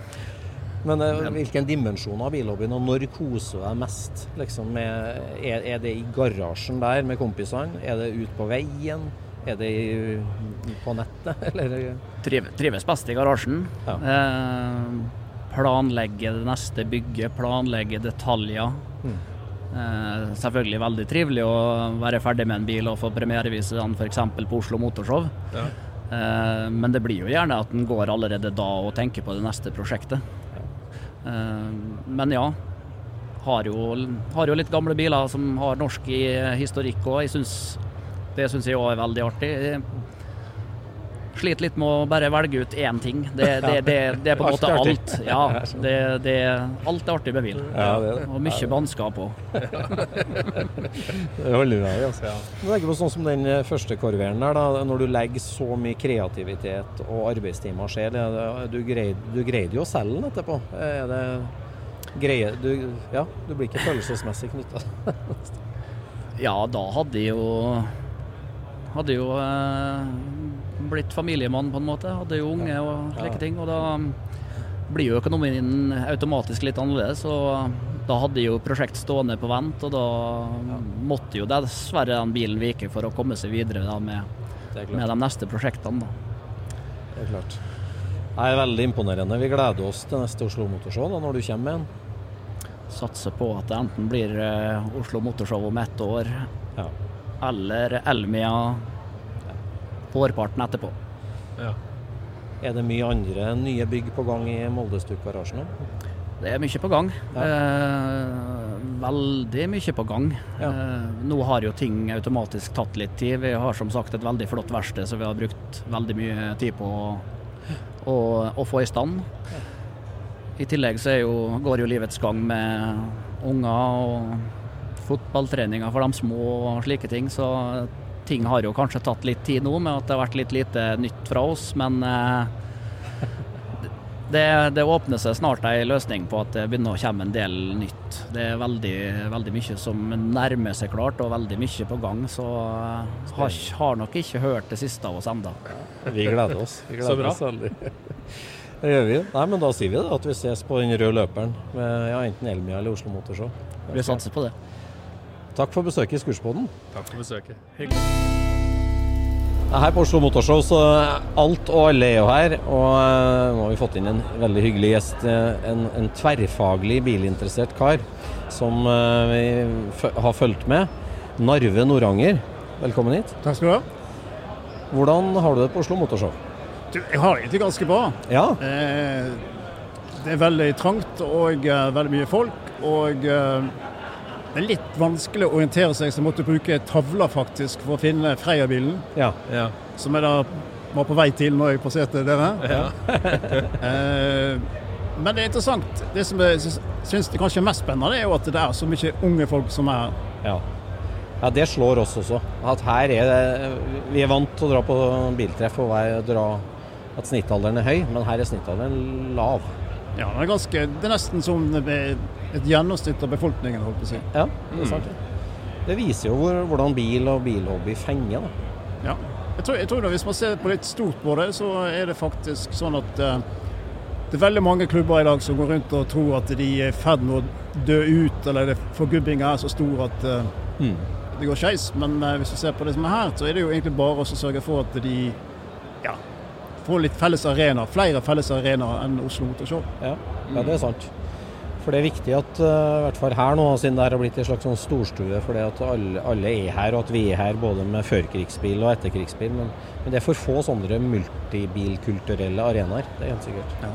Men 0.88 1.04
eh, 1.04 1.22
hvilken 1.36 1.68
dimensjon 1.68 2.24
av 2.24 2.32
bilhobbyen, 2.32 2.72
og 2.72 2.84
når 2.88 3.06
koser 3.12 3.60
du 3.60 3.66
deg 3.66 3.80
mest? 3.84 4.26
Liksom 4.40 4.72
med, 4.72 5.20
er, 5.36 5.66
er, 5.74 5.80
det 5.84 5.92
i 6.00 6.04
garasjen 6.16 6.80
der 6.80 7.04
med 7.04 7.20
kompisene? 7.20 7.82
Er 7.84 8.00
det 8.00 8.14
ute 8.16 8.32
på 8.40 8.48
veien? 8.48 9.10
Er 9.48 9.56
det 9.60 9.72
på 10.84 10.96
nettet, 10.96 11.44
eller? 11.52 11.90
Trives 12.24 12.88
best 12.88 13.12
i 13.12 13.16
garasjen. 13.16 13.66
Ja. 13.84 14.00
Eh, 14.00 15.18
planlegge 15.54 16.32
det 16.36 16.46
neste 16.46 16.84
bygget, 16.88 17.34
planlegge 17.36 18.00
detaljer. 18.02 18.72
Mm. 19.04 19.18
Eh, 19.70 20.24
selvfølgelig 20.38 20.80
veldig 20.82 21.06
trivelig 21.10 21.44
å 21.46 21.54
være 22.00 22.22
ferdig 22.22 22.46
med 22.48 22.62
en 22.62 22.66
bil 22.66 22.90
og 22.90 22.98
få 22.98 23.12
premierevise 23.14 23.78
den 23.78 23.94
f.eks. 23.94 24.18
på 24.40 24.58
Oslo 24.58 24.80
Motorshow. 24.82 25.28
Ja. 25.54 25.66
Eh, 26.10 26.66
men 26.74 26.94
det 26.94 27.02
blir 27.04 27.22
jo 27.22 27.30
gjerne 27.30 27.60
at 27.62 27.74
en 27.74 27.86
går 27.86 28.10
allerede 28.10 28.50
da 28.50 28.70
og 28.82 28.94
tenker 28.98 29.26
på 29.26 29.36
det 29.36 29.44
neste 29.46 29.72
prosjektet. 29.74 30.18
Ja. 30.56 30.64
Eh, 31.30 31.70
men 32.06 32.34
ja, 32.34 32.48
har 33.44 33.70
jo, 33.70 33.94
har 34.34 34.50
jo, 34.50 34.58
litt 34.58 34.72
gamle 34.72 34.96
biler 34.98 35.30
som 35.32 35.54
har 35.62 35.78
norsk 35.80 36.08
i 36.10 36.24
historikk 36.60 37.06
òg. 37.06 37.30
Det 38.36 38.50
syns 38.50 38.66
jeg 38.68 38.78
òg 38.78 38.92
er 38.92 39.00
veldig 39.00 39.26
artig 39.26 39.52
sliter 41.38 41.66
litt 41.66 41.76
med 41.80 41.88
å 41.88 42.06
bare 42.10 42.30
velge 42.32 42.64
ut 42.64 42.74
én 42.78 42.98
ting. 43.02 43.22
Det, 43.36 43.48
det, 43.66 43.74
det, 43.86 43.96
det 44.24 44.32
er 44.32 44.38
på 44.40 44.48
en 44.48 44.56
måte 44.56 44.72
alt. 44.74 45.14
Ja, 45.26 45.42
det, 45.84 46.36
alt 46.90 47.08
er 47.08 47.14
artig 47.14 47.34
med 47.36 47.46
bil. 47.46 47.60
Ja, 47.74 48.16
og 48.26 48.40
mye 48.44 48.70
mannskap 48.72 49.20
òg. 49.22 49.30
det 51.36 51.54
holder 51.54 51.84
med, 51.84 52.04
altså. 52.10 52.34
Du 52.60 52.66
legger 52.70 52.90
på 52.90 52.98
sånn 53.00 53.14
som 53.16 53.26
den 53.26 53.46
eh, 53.48 53.62
første 53.68 53.98
korveren 54.00 54.42
der, 54.42 54.58
da, 54.58 54.84
når 54.86 55.04
du 55.04 55.08
legger 55.10 55.44
så 55.44 55.68
mye 55.80 55.98
kreativitet 56.00 57.04
og 57.06 57.30
arbeidstimer 57.32 57.90
skjer. 57.90 58.18
Du 58.72 58.80
greide, 58.86 59.32
du 59.34 59.42
greide 59.46 59.76
jo 59.78 59.84
å 59.84 59.88
selge 59.88 60.18
den 60.18 60.30
etterpå. 60.30 60.60
Er 60.80 61.10
det 61.10 61.24
greie 62.20 62.52
du, 62.58 62.70
Ja, 63.14 63.24
du 63.46 63.54
blir 63.54 63.68
ikke 63.68 63.84
følelsesmessig 63.84 64.50
knytta? 64.50 64.82
ja, 66.40 66.54
da 66.72 66.84
hadde 66.96 67.20
jeg 67.20 67.34
jo 67.36 67.82
hadde 68.94 69.14
jo 69.14 69.26
eh, 69.38 70.06
blitt 70.90 71.12
familiemann, 71.12 71.70
på 71.72 71.80
en 71.80 71.88
måte. 71.88 72.14
Hadde 72.22 72.40
jo 72.40 72.52
unge 72.54 72.76
og 72.80 73.14
slike 73.18 73.40
ting. 73.42 73.58
Og 73.60 73.68
da 73.70 73.80
blir 74.90 75.12
jo 75.12 75.20
økonomien 75.20 75.92
automatisk 76.08 76.64
litt 76.66 76.78
annerledes. 76.80 77.24
Og 77.28 77.74
da 78.10 78.18
hadde 78.24 78.42
jo 78.42 78.58
prosjekt 78.62 78.98
stående 78.98 79.36
på 79.38 79.50
vent, 79.50 79.84
og 79.86 79.92
da 79.94 80.04
måtte 81.06 81.38
jo 81.38 81.46
dessverre 81.48 82.16
den 82.16 82.34
bilen 82.34 82.58
vike 82.62 82.90
for 82.90 83.06
å 83.06 83.12
komme 83.14 83.36
seg 83.38 83.52
videre 83.54 83.84
da, 83.86 83.98
med, 84.02 84.26
med, 84.74 85.04
de 85.06 85.18
neste 85.20 85.46
prosjektene. 85.50 86.02
Da. 86.02 86.74
Det 87.14 87.22
er 87.24 87.30
klart. 87.34 87.58
Det 88.30 88.46
er 88.48 88.58
veldig 88.58 88.86
imponerende. 88.90 89.38
Vi 89.38 89.50
gleder 89.52 89.86
oss 89.86 90.04
til 90.10 90.22
neste 90.22 90.46
Oslo 90.48 90.66
Motorshow 90.70 91.10
da, 91.12 91.20
når 91.22 91.38
du 91.38 91.42
kommer 91.46 91.66
med 91.66 91.80
en. 91.80 92.68
Satser 92.90 93.34
på 93.38 93.52
at 93.54 93.68
det 93.70 93.78
enten 93.78 94.08
blir 94.10 94.32
uh, 94.34 94.96
Oslo 94.98 95.20
Motorshow 95.22 95.68
om 95.68 95.78
ett 95.78 96.00
år, 96.02 96.30
ja. 96.74 96.86
eller 97.46 98.00
Elmia 98.00 98.50
vårparten 100.12 100.64
etterpå. 100.64 100.90
Ja. 101.60 101.74
Er 102.60 102.76
det 102.76 102.84
mye 102.84 103.08
andre 103.08 103.54
nye 103.56 103.86
bygg 103.88 104.10
på 104.16 104.24
gang 104.28 104.44
i 104.50 104.58
Moldestuk-garasjen? 104.72 105.64
Det 106.40 106.54
er 106.54 106.60
mye 106.60 106.80
på 106.80 106.88
gang. 106.88 107.10
Ja. 107.34 107.44
Eh, 107.44 108.76
veldig 109.00 109.66
mye 109.74 109.94
på 109.96 110.04
gang. 110.08 110.30
Ja. 110.60 110.70
Eh, 110.70 111.08
nå 111.28 111.40
har 111.48 111.64
jo 111.64 111.72
ting 111.76 112.08
automatisk 112.14 112.72
tatt 112.76 112.96
litt 113.00 113.16
tid. 113.20 113.40
Vi 113.44 113.52
har 113.52 113.76
som 113.76 113.92
sagt 113.92 114.16
et 114.16 114.24
veldig 114.24 114.48
flott 114.48 114.72
verksted, 114.72 115.08
så 115.08 115.18
vi 115.20 115.28
har 115.28 115.36
brukt 115.36 115.82
veldig 115.92 116.16
mye 116.16 116.54
tid 116.60 116.76
på 116.78 116.88
å, 116.88 117.10
å, 118.08 118.16
å 118.56 118.68
få 118.68 118.84
i 118.84 118.88
stand. 118.88 119.20
Ja. 119.52 119.60
I 120.60 120.68
tillegg 120.68 121.00
så 121.00 121.16
jo, 121.22 121.34
går 121.64 121.80
jo 121.80 121.88
livets 121.88 122.20
gang 122.20 122.40
med 122.44 123.44
unger 123.48 124.00
og 124.04 125.04
fotballtreninger 125.08 125.92
for 125.92 126.04
de 126.04 126.18
små 126.20 126.48
og 126.74 126.82
slike 126.84 127.08
ting. 127.08 127.28
Så 127.32 127.46
ting 128.28 128.46
har 128.46 128.64
jo 128.64 128.72
kanskje 128.76 129.02
tatt 129.04 129.24
litt 129.24 129.44
tid 129.46 129.64
nå, 129.66 129.78
med 129.78 130.00
at 130.00 130.08
det 130.08 130.16
har 130.16 130.24
vært 130.24 130.38
litt 130.38 130.52
lite 130.54 130.94
nytt 131.00 131.28
fra 131.28 131.44
oss. 131.52 131.70
Men 131.78 132.02
eh, 132.06 132.60
det, 134.30 134.70
det, 134.76 134.84
åpner 134.86 135.18
seg 135.18 135.34
snart 135.38 135.64
en 135.66 135.88
løsning 135.88 136.26
på 136.30 136.42
at 136.44 136.52
det 136.54 136.66
begynner 136.70 136.94
å 136.94 137.00
komme 137.00 137.26
en 137.26 137.34
del 137.34 137.56
nytt. 137.80 138.20
Det 138.34 138.44
er 138.52 138.60
veldig, 138.60 138.94
veldig 139.32 139.54
mye 139.56 139.76
som 139.80 140.14
nærmer 140.30 140.76
seg 140.78 140.92
klart, 140.94 141.22
og 141.24 141.32
veldig 141.34 141.58
mye 141.58 141.88
på 141.90 142.00
gang. 142.04 142.22
Så 142.30 142.46
eh, 142.46 143.34
har, 143.40 143.58
har 143.80 144.00
nok 144.04 144.16
ikke 144.22 144.42
hørt 144.44 144.70
det 144.70 144.78
siste 144.82 145.10
av 145.10 145.18
oss 145.18 145.28
enda. 145.30 145.54
Vi 146.06 146.28
gleder 146.30 146.62
oss. 146.62 146.80
Vi 146.88 146.96
gleder 147.00 147.10
så 147.10 147.18
bra. 147.18 147.34
Oss 147.34 147.44
veldig. 147.48 147.74
Det 148.80 148.94
gjør 148.94 149.08
vi. 149.10 149.16
Nei, 149.34 149.46
men 149.52 149.60
Da 149.60 149.68
sier 149.76 149.92
vi 149.92 149.98
det, 149.98 150.08
at 150.14 150.26
vi 150.30 150.34
ses 150.38 150.62
på 150.64 150.78
den 150.80 150.94
røde 150.94 151.12
løperen 151.18 151.50
med 151.74 152.06
ja, 152.14 152.22
enten 152.24 152.48
Elmia 152.48 152.78
eller 152.78 152.94
Oslo 152.94 153.12
Motorshow. 153.12 153.50
Vi 153.92 154.04
satser 154.06 154.32
på 154.32 154.46
det. 154.46 154.54
Takk 155.58 155.72
for 155.74 155.86
besøket 155.86 156.18
i 156.18 156.22
Skurspodden. 156.22 156.68
Takk 156.94 157.08
for 157.10 157.22
besøket. 157.22 157.58
Hyggelig. 157.78 158.30
Her 159.70 159.92
på 159.94 160.02
Oslo 160.02 160.18
Motorshow 160.18 160.64
så 160.66 160.78
alt 161.38 161.68
og 161.70 161.84
alle 161.92 162.08
er 162.08 162.16
jo 162.18 162.26
her. 162.26 162.56
Og 162.64 162.86
eh, 162.90 163.52
nå 163.54 163.62
har 163.62 163.70
vi 163.70 163.78
fått 163.78 163.98
inn 164.00 164.10
en 164.10 164.22
veldig 164.40 164.64
hyggelig 164.64 164.90
gjest. 164.96 165.22
Eh, 165.22 165.68
en, 165.70 165.84
en 165.98 166.08
tverrfaglig 166.18 166.98
bilinteressert 167.06 167.76
kar 167.78 168.02
som 168.50 168.82
uh, 168.82 169.30
vi 169.30 169.44
har 170.24 170.34
fulgt 170.34 170.66
med. 170.70 170.90
Narve 171.38 171.84
Noranger, 171.86 172.40
velkommen 172.80 173.14
hit. 173.14 173.30
Takk 173.44 173.60
skal 173.60 173.68
du 173.68 173.74
ha. 173.76 173.80
Hvordan 174.90 175.30
har 175.38 175.54
du 175.54 175.62
det 175.62 175.70
på 175.70 175.84
Oslo 175.84 176.00
Motorshow? 176.00 176.34
Du, 176.90 176.98
jeg 176.98 177.20
har 177.22 177.36
det 177.36 177.44
egentlig 177.44 177.62
ganske 177.62 177.86
bra. 177.86 178.00
Ja. 178.32 178.48
Eh, 178.58 179.30
det 180.24 180.34
er 180.34 180.42
veldig 180.42 180.68
trangt 180.82 181.22
og 181.24 181.62
uh, 181.70 181.86
veldig 181.94 182.16
mye 182.16 182.28
folk. 182.28 182.74
Og 182.82 183.22
uh, 183.22 183.70
det 184.50 184.58
er 184.58 184.66
litt 184.72 184.98
vanskelig 184.98 185.46
å 185.46 185.54
orientere 185.60 185.94
seg, 185.94 186.10
så 186.10 186.18
jeg 186.18 186.26
måtte 186.26 186.46
bruke 186.46 186.80
tavler 186.88 187.30
faktisk 187.30 187.84
for 187.84 187.94
å 187.94 188.00
finne 188.02 188.34
Freia-bilen. 188.40 188.96
Ja. 189.18 189.30
Ja. 189.52 189.68
Som 190.00 190.18
er 190.18 190.26
da 190.26 190.34
var 190.90 191.06
på 191.06 191.14
vei 191.14 191.28
til 191.38 191.54
når 191.54 191.76
jeg 191.76 191.84
passerte 191.84 192.24
dere. 192.26 192.52
Eh, 193.90 194.58
men 195.20 195.36
det 195.36 195.42
er 195.42 195.48
interessant. 195.50 196.02
Det 196.14 196.24
som 196.24 196.40
jeg 196.40 196.60
syns 196.64 197.28
er 197.28 197.40
kanskje 197.40 197.62
mest 197.64 197.84
spennende, 197.84 198.16
er 198.16 198.24
jo 198.24 198.34
at 198.34 198.46
det 198.48 198.56
er 198.56 198.74
så 198.76 198.88
mye 198.88 199.12
unge 199.26 199.46
folk 199.50 199.70
som 199.72 199.90
er 199.92 200.06
her. 200.06 200.14
Ja. 200.46 200.54
ja, 201.42 201.50
det 201.58 201.66
slår 201.68 202.00
oss 202.02 202.16
også. 202.20 202.40
At 202.72 202.80
her 202.86 203.12
er 203.12 203.28
det 203.28 203.70
Vi 204.14 204.22
er 204.24 204.30
vant 204.32 204.54
til 204.56 204.70
å 204.70 204.72
dra 204.72 204.82
på 204.86 204.96
biltreff 205.36 205.76
og 205.84 205.92
dra 206.28 206.46
at 207.20 207.28
snittalderen 207.28 207.80
er 207.82 207.86
høy, 207.86 207.98
men 208.14 208.24
her 208.24 208.40
er 208.40 208.48
snittalderen 208.48 209.34
lav. 209.36 209.64
Ja, 210.16 210.30
det 210.32 210.46
er, 210.46 210.50
ganske, 210.50 210.86
det 210.96 211.06
er 211.06 211.14
nesten 211.14 211.44
som 211.44 211.68
et 212.54 212.64
gjennomsnitt 212.66 213.22
av 213.22 213.30
befolkningen, 213.30 213.82
holdt 213.86 214.00
på 214.00 214.08
å 214.08 214.10
si. 214.12 214.20
Ja, 214.34 214.46
det 214.72 214.80
er 214.84 214.90
sant. 214.90 215.04
det. 215.04 215.16
Det 215.86 215.96
viser 215.96 216.28
jo 216.30 216.36
hvor, 216.40 216.58
hvordan 216.70 216.94
bil 216.94 217.28
og 217.32 217.42
bilhobby 217.44 217.94
fenger. 217.96 218.40
da. 218.40 219.10
Ja. 219.10 219.14
Jeg 219.56 219.64
tror, 219.66 219.76
jeg 219.76 219.88
tror 219.88 220.00
da, 220.04 220.08
Hvis 220.08 220.24
man 220.24 220.34
ser 220.34 220.56
på 220.56 220.68
litt 220.70 220.84
stort 220.84 221.16
på 221.22 221.34
det, 221.36 221.48
så 221.54 221.70
er 221.88 222.06
det 222.06 222.16
faktisk 222.16 222.72
sånn 222.76 222.96
at 222.98 223.18
eh, 223.20 223.40
det 224.30 224.38
er 224.38 224.44
veldig 224.44 224.62
mange 224.62 224.86
klubber 224.86 225.20
i 225.20 225.24
dag 225.26 225.42
som 225.42 225.56
går 225.58 225.66
rundt 225.74 225.92
og 225.92 226.04
tror 226.08 226.36
at 226.38 226.52
de 226.56 226.68
er 226.82 226.88
i 226.92 226.92
ferd 226.94 227.22
med 227.26 227.40
å 227.40 227.80
dø 227.86 227.96
ut, 228.26 228.46
eller 228.46 228.70
at 228.76 228.84
forgubbinga 228.94 229.52
er 229.54 229.56
så 229.64 229.68
stor 229.72 230.04
at 230.08 230.24
eh, 230.24 230.50
Mm. 230.80 230.94
det 231.40 231.46
går 231.46 231.58
skeis. 231.60 231.90
Men 231.94 232.22
eh, 232.22 232.36
hvis 232.40 232.50
du 232.54 232.56
ser 232.56 232.72
på 232.72 232.84
det 232.88 232.94
som 232.94 233.04
er 233.04 233.10
her, 233.12 233.32
så 233.36 233.44
er 233.48 233.52
det 233.52 233.60
jo 233.66 233.68
egentlig 233.70 233.92
bare 233.98 234.22
å 234.22 234.24
sørge 234.24 234.62
for 234.64 234.80
at 234.80 234.94
de 235.02 235.32
ja, 236.04 236.14
får 236.86 237.02
litt 237.04 237.18
felles 237.20 237.44
arena, 237.46 237.84
flere 237.86 238.22
felles 238.24 238.48
arenaer 238.54 239.02
enn 239.04 239.18
Oslo 239.26 239.46
Motorshow. 239.50 239.82
Ja, 240.00 240.14
ja, 240.54 240.62
det 240.62 240.72
er 240.78 240.78
sant. 240.80 241.10
For 241.90 241.98
det 241.98 242.04
er 242.04 242.12
viktig 242.14 242.34
at, 242.38 242.58
eh, 242.62 242.96
i 243.00 243.02
hvert 243.02 243.16
fall 243.18 243.32
her 243.34 243.56
nå, 243.58 243.64
siden 243.82 243.96
det 243.98 244.04
her 244.04 244.14
har 244.14 244.20
blitt 244.20 244.36
en 244.38 244.44
slags 244.46 244.62
sånn 244.62 244.76
storstue, 244.78 245.40
for 245.42 245.58
det 245.58 245.64
at 245.66 245.80
alle, 245.82 246.20
alle 246.22 246.52
er 246.52 246.68
her, 246.70 246.94
og 246.94 247.00
at 247.02 247.08
vi 247.10 247.22
er 247.32 247.40
her 247.40 247.56
både 247.58 247.82
med 247.82 248.06
førkrigsbil 248.06 248.84
og 248.84 248.92
etterkrigsbil. 248.92 249.50
Men, 249.56 249.72
men 250.04 250.14
det 250.14 250.20
er 250.20 250.22
for 250.22 250.38
få 250.38 250.60
sånne 250.62 251.00
multibilkulturelle 251.02 252.62
arenaer, 252.62 253.08
det 253.18 253.26
er 253.26 253.32
helt 253.32 253.48
sikkert. 253.48 253.74
Ja. 253.82 253.90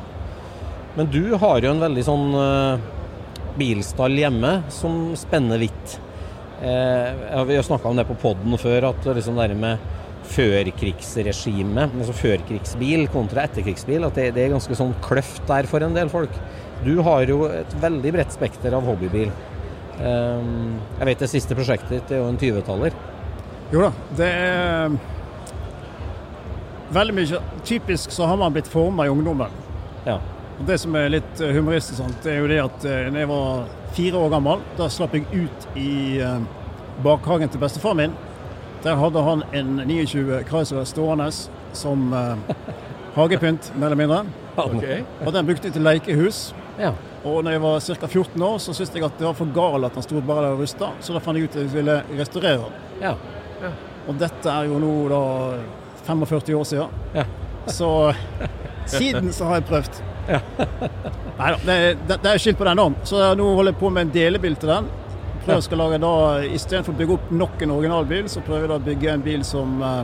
Men 0.98 1.14
du 1.14 1.22
har 1.40 1.64
jo 1.64 1.72
en 1.72 1.86
veldig 1.86 2.04
sånn 2.10 2.36
eh, 2.42 2.84
bilstall 3.62 4.20
hjemme 4.20 4.52
som 4.76 5.00
spenner 5.16 5.64
vidt. 5.64 5.96
Eh, 6.60 7.40
vi 7.48 7.56
har 7.56 7.64
snakka 7.64 7.94
om 7.94 8.04
det 8.04 8.10
på 8.12 8.20
poden 8.26 8.60
før, 8.60 8.90
at 8.92 9.08
liksom 9.08 9.40
det 9.40 9.56
med 9.56 9.88
førkrigsregime, 10.36 11.88
altså 11.96 12.20
førkrigsbil 12.20 13.08
kontra 13.14 13.48
etterkrigsbil, 13.48 14.04
at 14.04 14.20
det, 14.20 14.32
det 14.36 14.50
er 14.50 14.56
ganske 14.58 14.76
sånn 14.84 14.96
kløft 15.06 15.46
der 15.48 15.72
for 15.72 15.86
en 15.86 15.96
del 15.96 16.12
folk. 16.12 16.36
Du 16.84 16.98
har 17.06 17.26
jo 17.30 17.46
et 17.50 17.76
veldig 17.82 18.12
bredt 18.18 18.34
spekter 18.36 18.76
av 18.76 18.86
hobbybil. 18.86 19.32
Eh, 19.96 20.48
jeg 21.00 21.10
vet 21.10 21.24
det 21.24 21.32
siste 21.32 21.58
prosjektet 21.58 21.94
ditt 21.96 22.14
er 22.14 22.24
jo 22.24 22.30
en 22.30 22.40
20-taller. 22.42 22.98
Jo 23.72 23.88
da, 23.88 23.92
det 24.20 24.28
er 24.30 24.98
veldig 26.94 27.16
mye 27.18 27.40
Typisk 27.66 28.12
så 28.14 28.28
har 28.30 28.38
man 28.38 28.54
blitt 28.54 28.70
forma 28.70 29.08
i 29.08 29.10
ungdommen. 29.10 29.56
Ja. 30.06 30.20
Og 30.60 30.68
Det 30.68 30.78
som 30.80 30.96
er 30.96 31.10
litt 31.18 31.42
eh, 31.42 31.56
humoristisk, 31.56 31.98
sånt, 32.02 32.22
det 32.24 32.36
er 32.36 32.44
jo 32.44 32.52
det 32.52 32.62
at 32.64 32.78
da 32.84 33.00
når 33.10 33.24
jeg 33.24 33.32
var 33.32 33.66
fire 33.96 34.22
år 34.22 34.32
gammel, 34.36 34.64
da 34.78 34.88
slapp 34.92 35.16
jeg 35.16 35.26
ut 35.32 35.68
i 35.80 36.20
eh, 36.24 36.40
bakhagen 37.04 37.52
til 37.52 37.62
bestefaren 37.64 38.02
min. 38.04 38.16
Der 38.86 39.00
hadde 39.00 39.24
han 39.24 39.42
en 39.56 39.80
29 39.88 40.44
Chrysler 40.50 40.86
stående 40.88 41.32
som 41.74 42.12
eh, 42.14 42.56
hagepynt, 43.18 43.72
mer 43.76 43.92
eller 43.92 44.02
mindre. 44.04 44.26
Okay. 44.56 45.02
Og 45.26 45.34
den 45.34 45.48
brukte 45.48 45.68
jeg 45.68 45.76
til 45.76 45.84
lekehus. 45.84 46.46
Ja. 46.80 46.92
Og 47.26 47.42
når 47.46 47.56
jeg 47.56 47.64
var 47.64 47.80
ca. 47.80 48.08
14 48.08 48.46
år, 48.48 48.58
så 48.62 48.74
syntes 48.76 48.96
jeg 48.96 49.06
at 49.08 49.18
det 49.20 49.28
var 49.28 49.38
for 49.38 49.54
galt 49.56 49.88
at 49.88 49.98
han 49.98 50.06
sto 50.06 50.22
bare 50.22 50.46
der 50.46 50.58
og 50.58 50.66
rusta, 50.66 50.92
så 51.02 51.16
da 51.16 51.22
fant 51.24 51.40
jeg 51.40 51.48
ut 51.48 51.56
at 51.56 51.64
jeg 51.64 51.74
ville 51.74 51.96
restaurere 52.20 52.66
den. 52.66 52.84
Ja. 53.02 53.16
Og 54.06 54.20
dette 54.22 54.52
er 54.52 54.68
jo 54.70 54.82
nå 54.82 54.92
da 55.10 55.22
45 56.06 56.60
år 56.60 56.68
siden. 56.70 57.00
Ja. 57.16 57.26
Så 57.68 57.90
siden 58.98 59.32
så 59.34 59.50
har 59.50 59.62
jeg 59.62 59.70
prøvd. 59.72 60.04
Nei 61.36 61.50
da, 61.54 61.58
det, 61.66 61.80
det, 62.08 62.20
det 62.22 62.30
er 62.32 62.42
skilt 62.42 62.60
på 62.60 62.68
den 62.68 62.80
nå. 62.80 62.92
Så 63.08 63.24
nå 63.38 63.50
holder 63.58 63.74
jeg 63.74 63.82
på 63.82 63.90
med 63.94 64.08
en 64.08 64.14
delebil 64.14 64.60
til 64.62 64.72
den. 64.72 64.92
Prøver 65.46 65.62
skal 65.62 65.82
lage 65.82 65.98
da, 66.02 66.14
Istedenfor 66.58 66.96
å 66.96 67.00
bygge 67.00 67.18
opp 67.18 67.34
nok 67.42 67.60
en 67.62 67.74
originalbil, 67.76 68.30
så 68.32 68.42
prøver 68.46 68.66
jeg 68.66 68.72
da 68.72 68.78
å 68.80 68.86
bygge 68.86 69.12
en 69.12 69.26
bil 69.26 69.44
som 69.46 69.76
eh, 69.86 70.00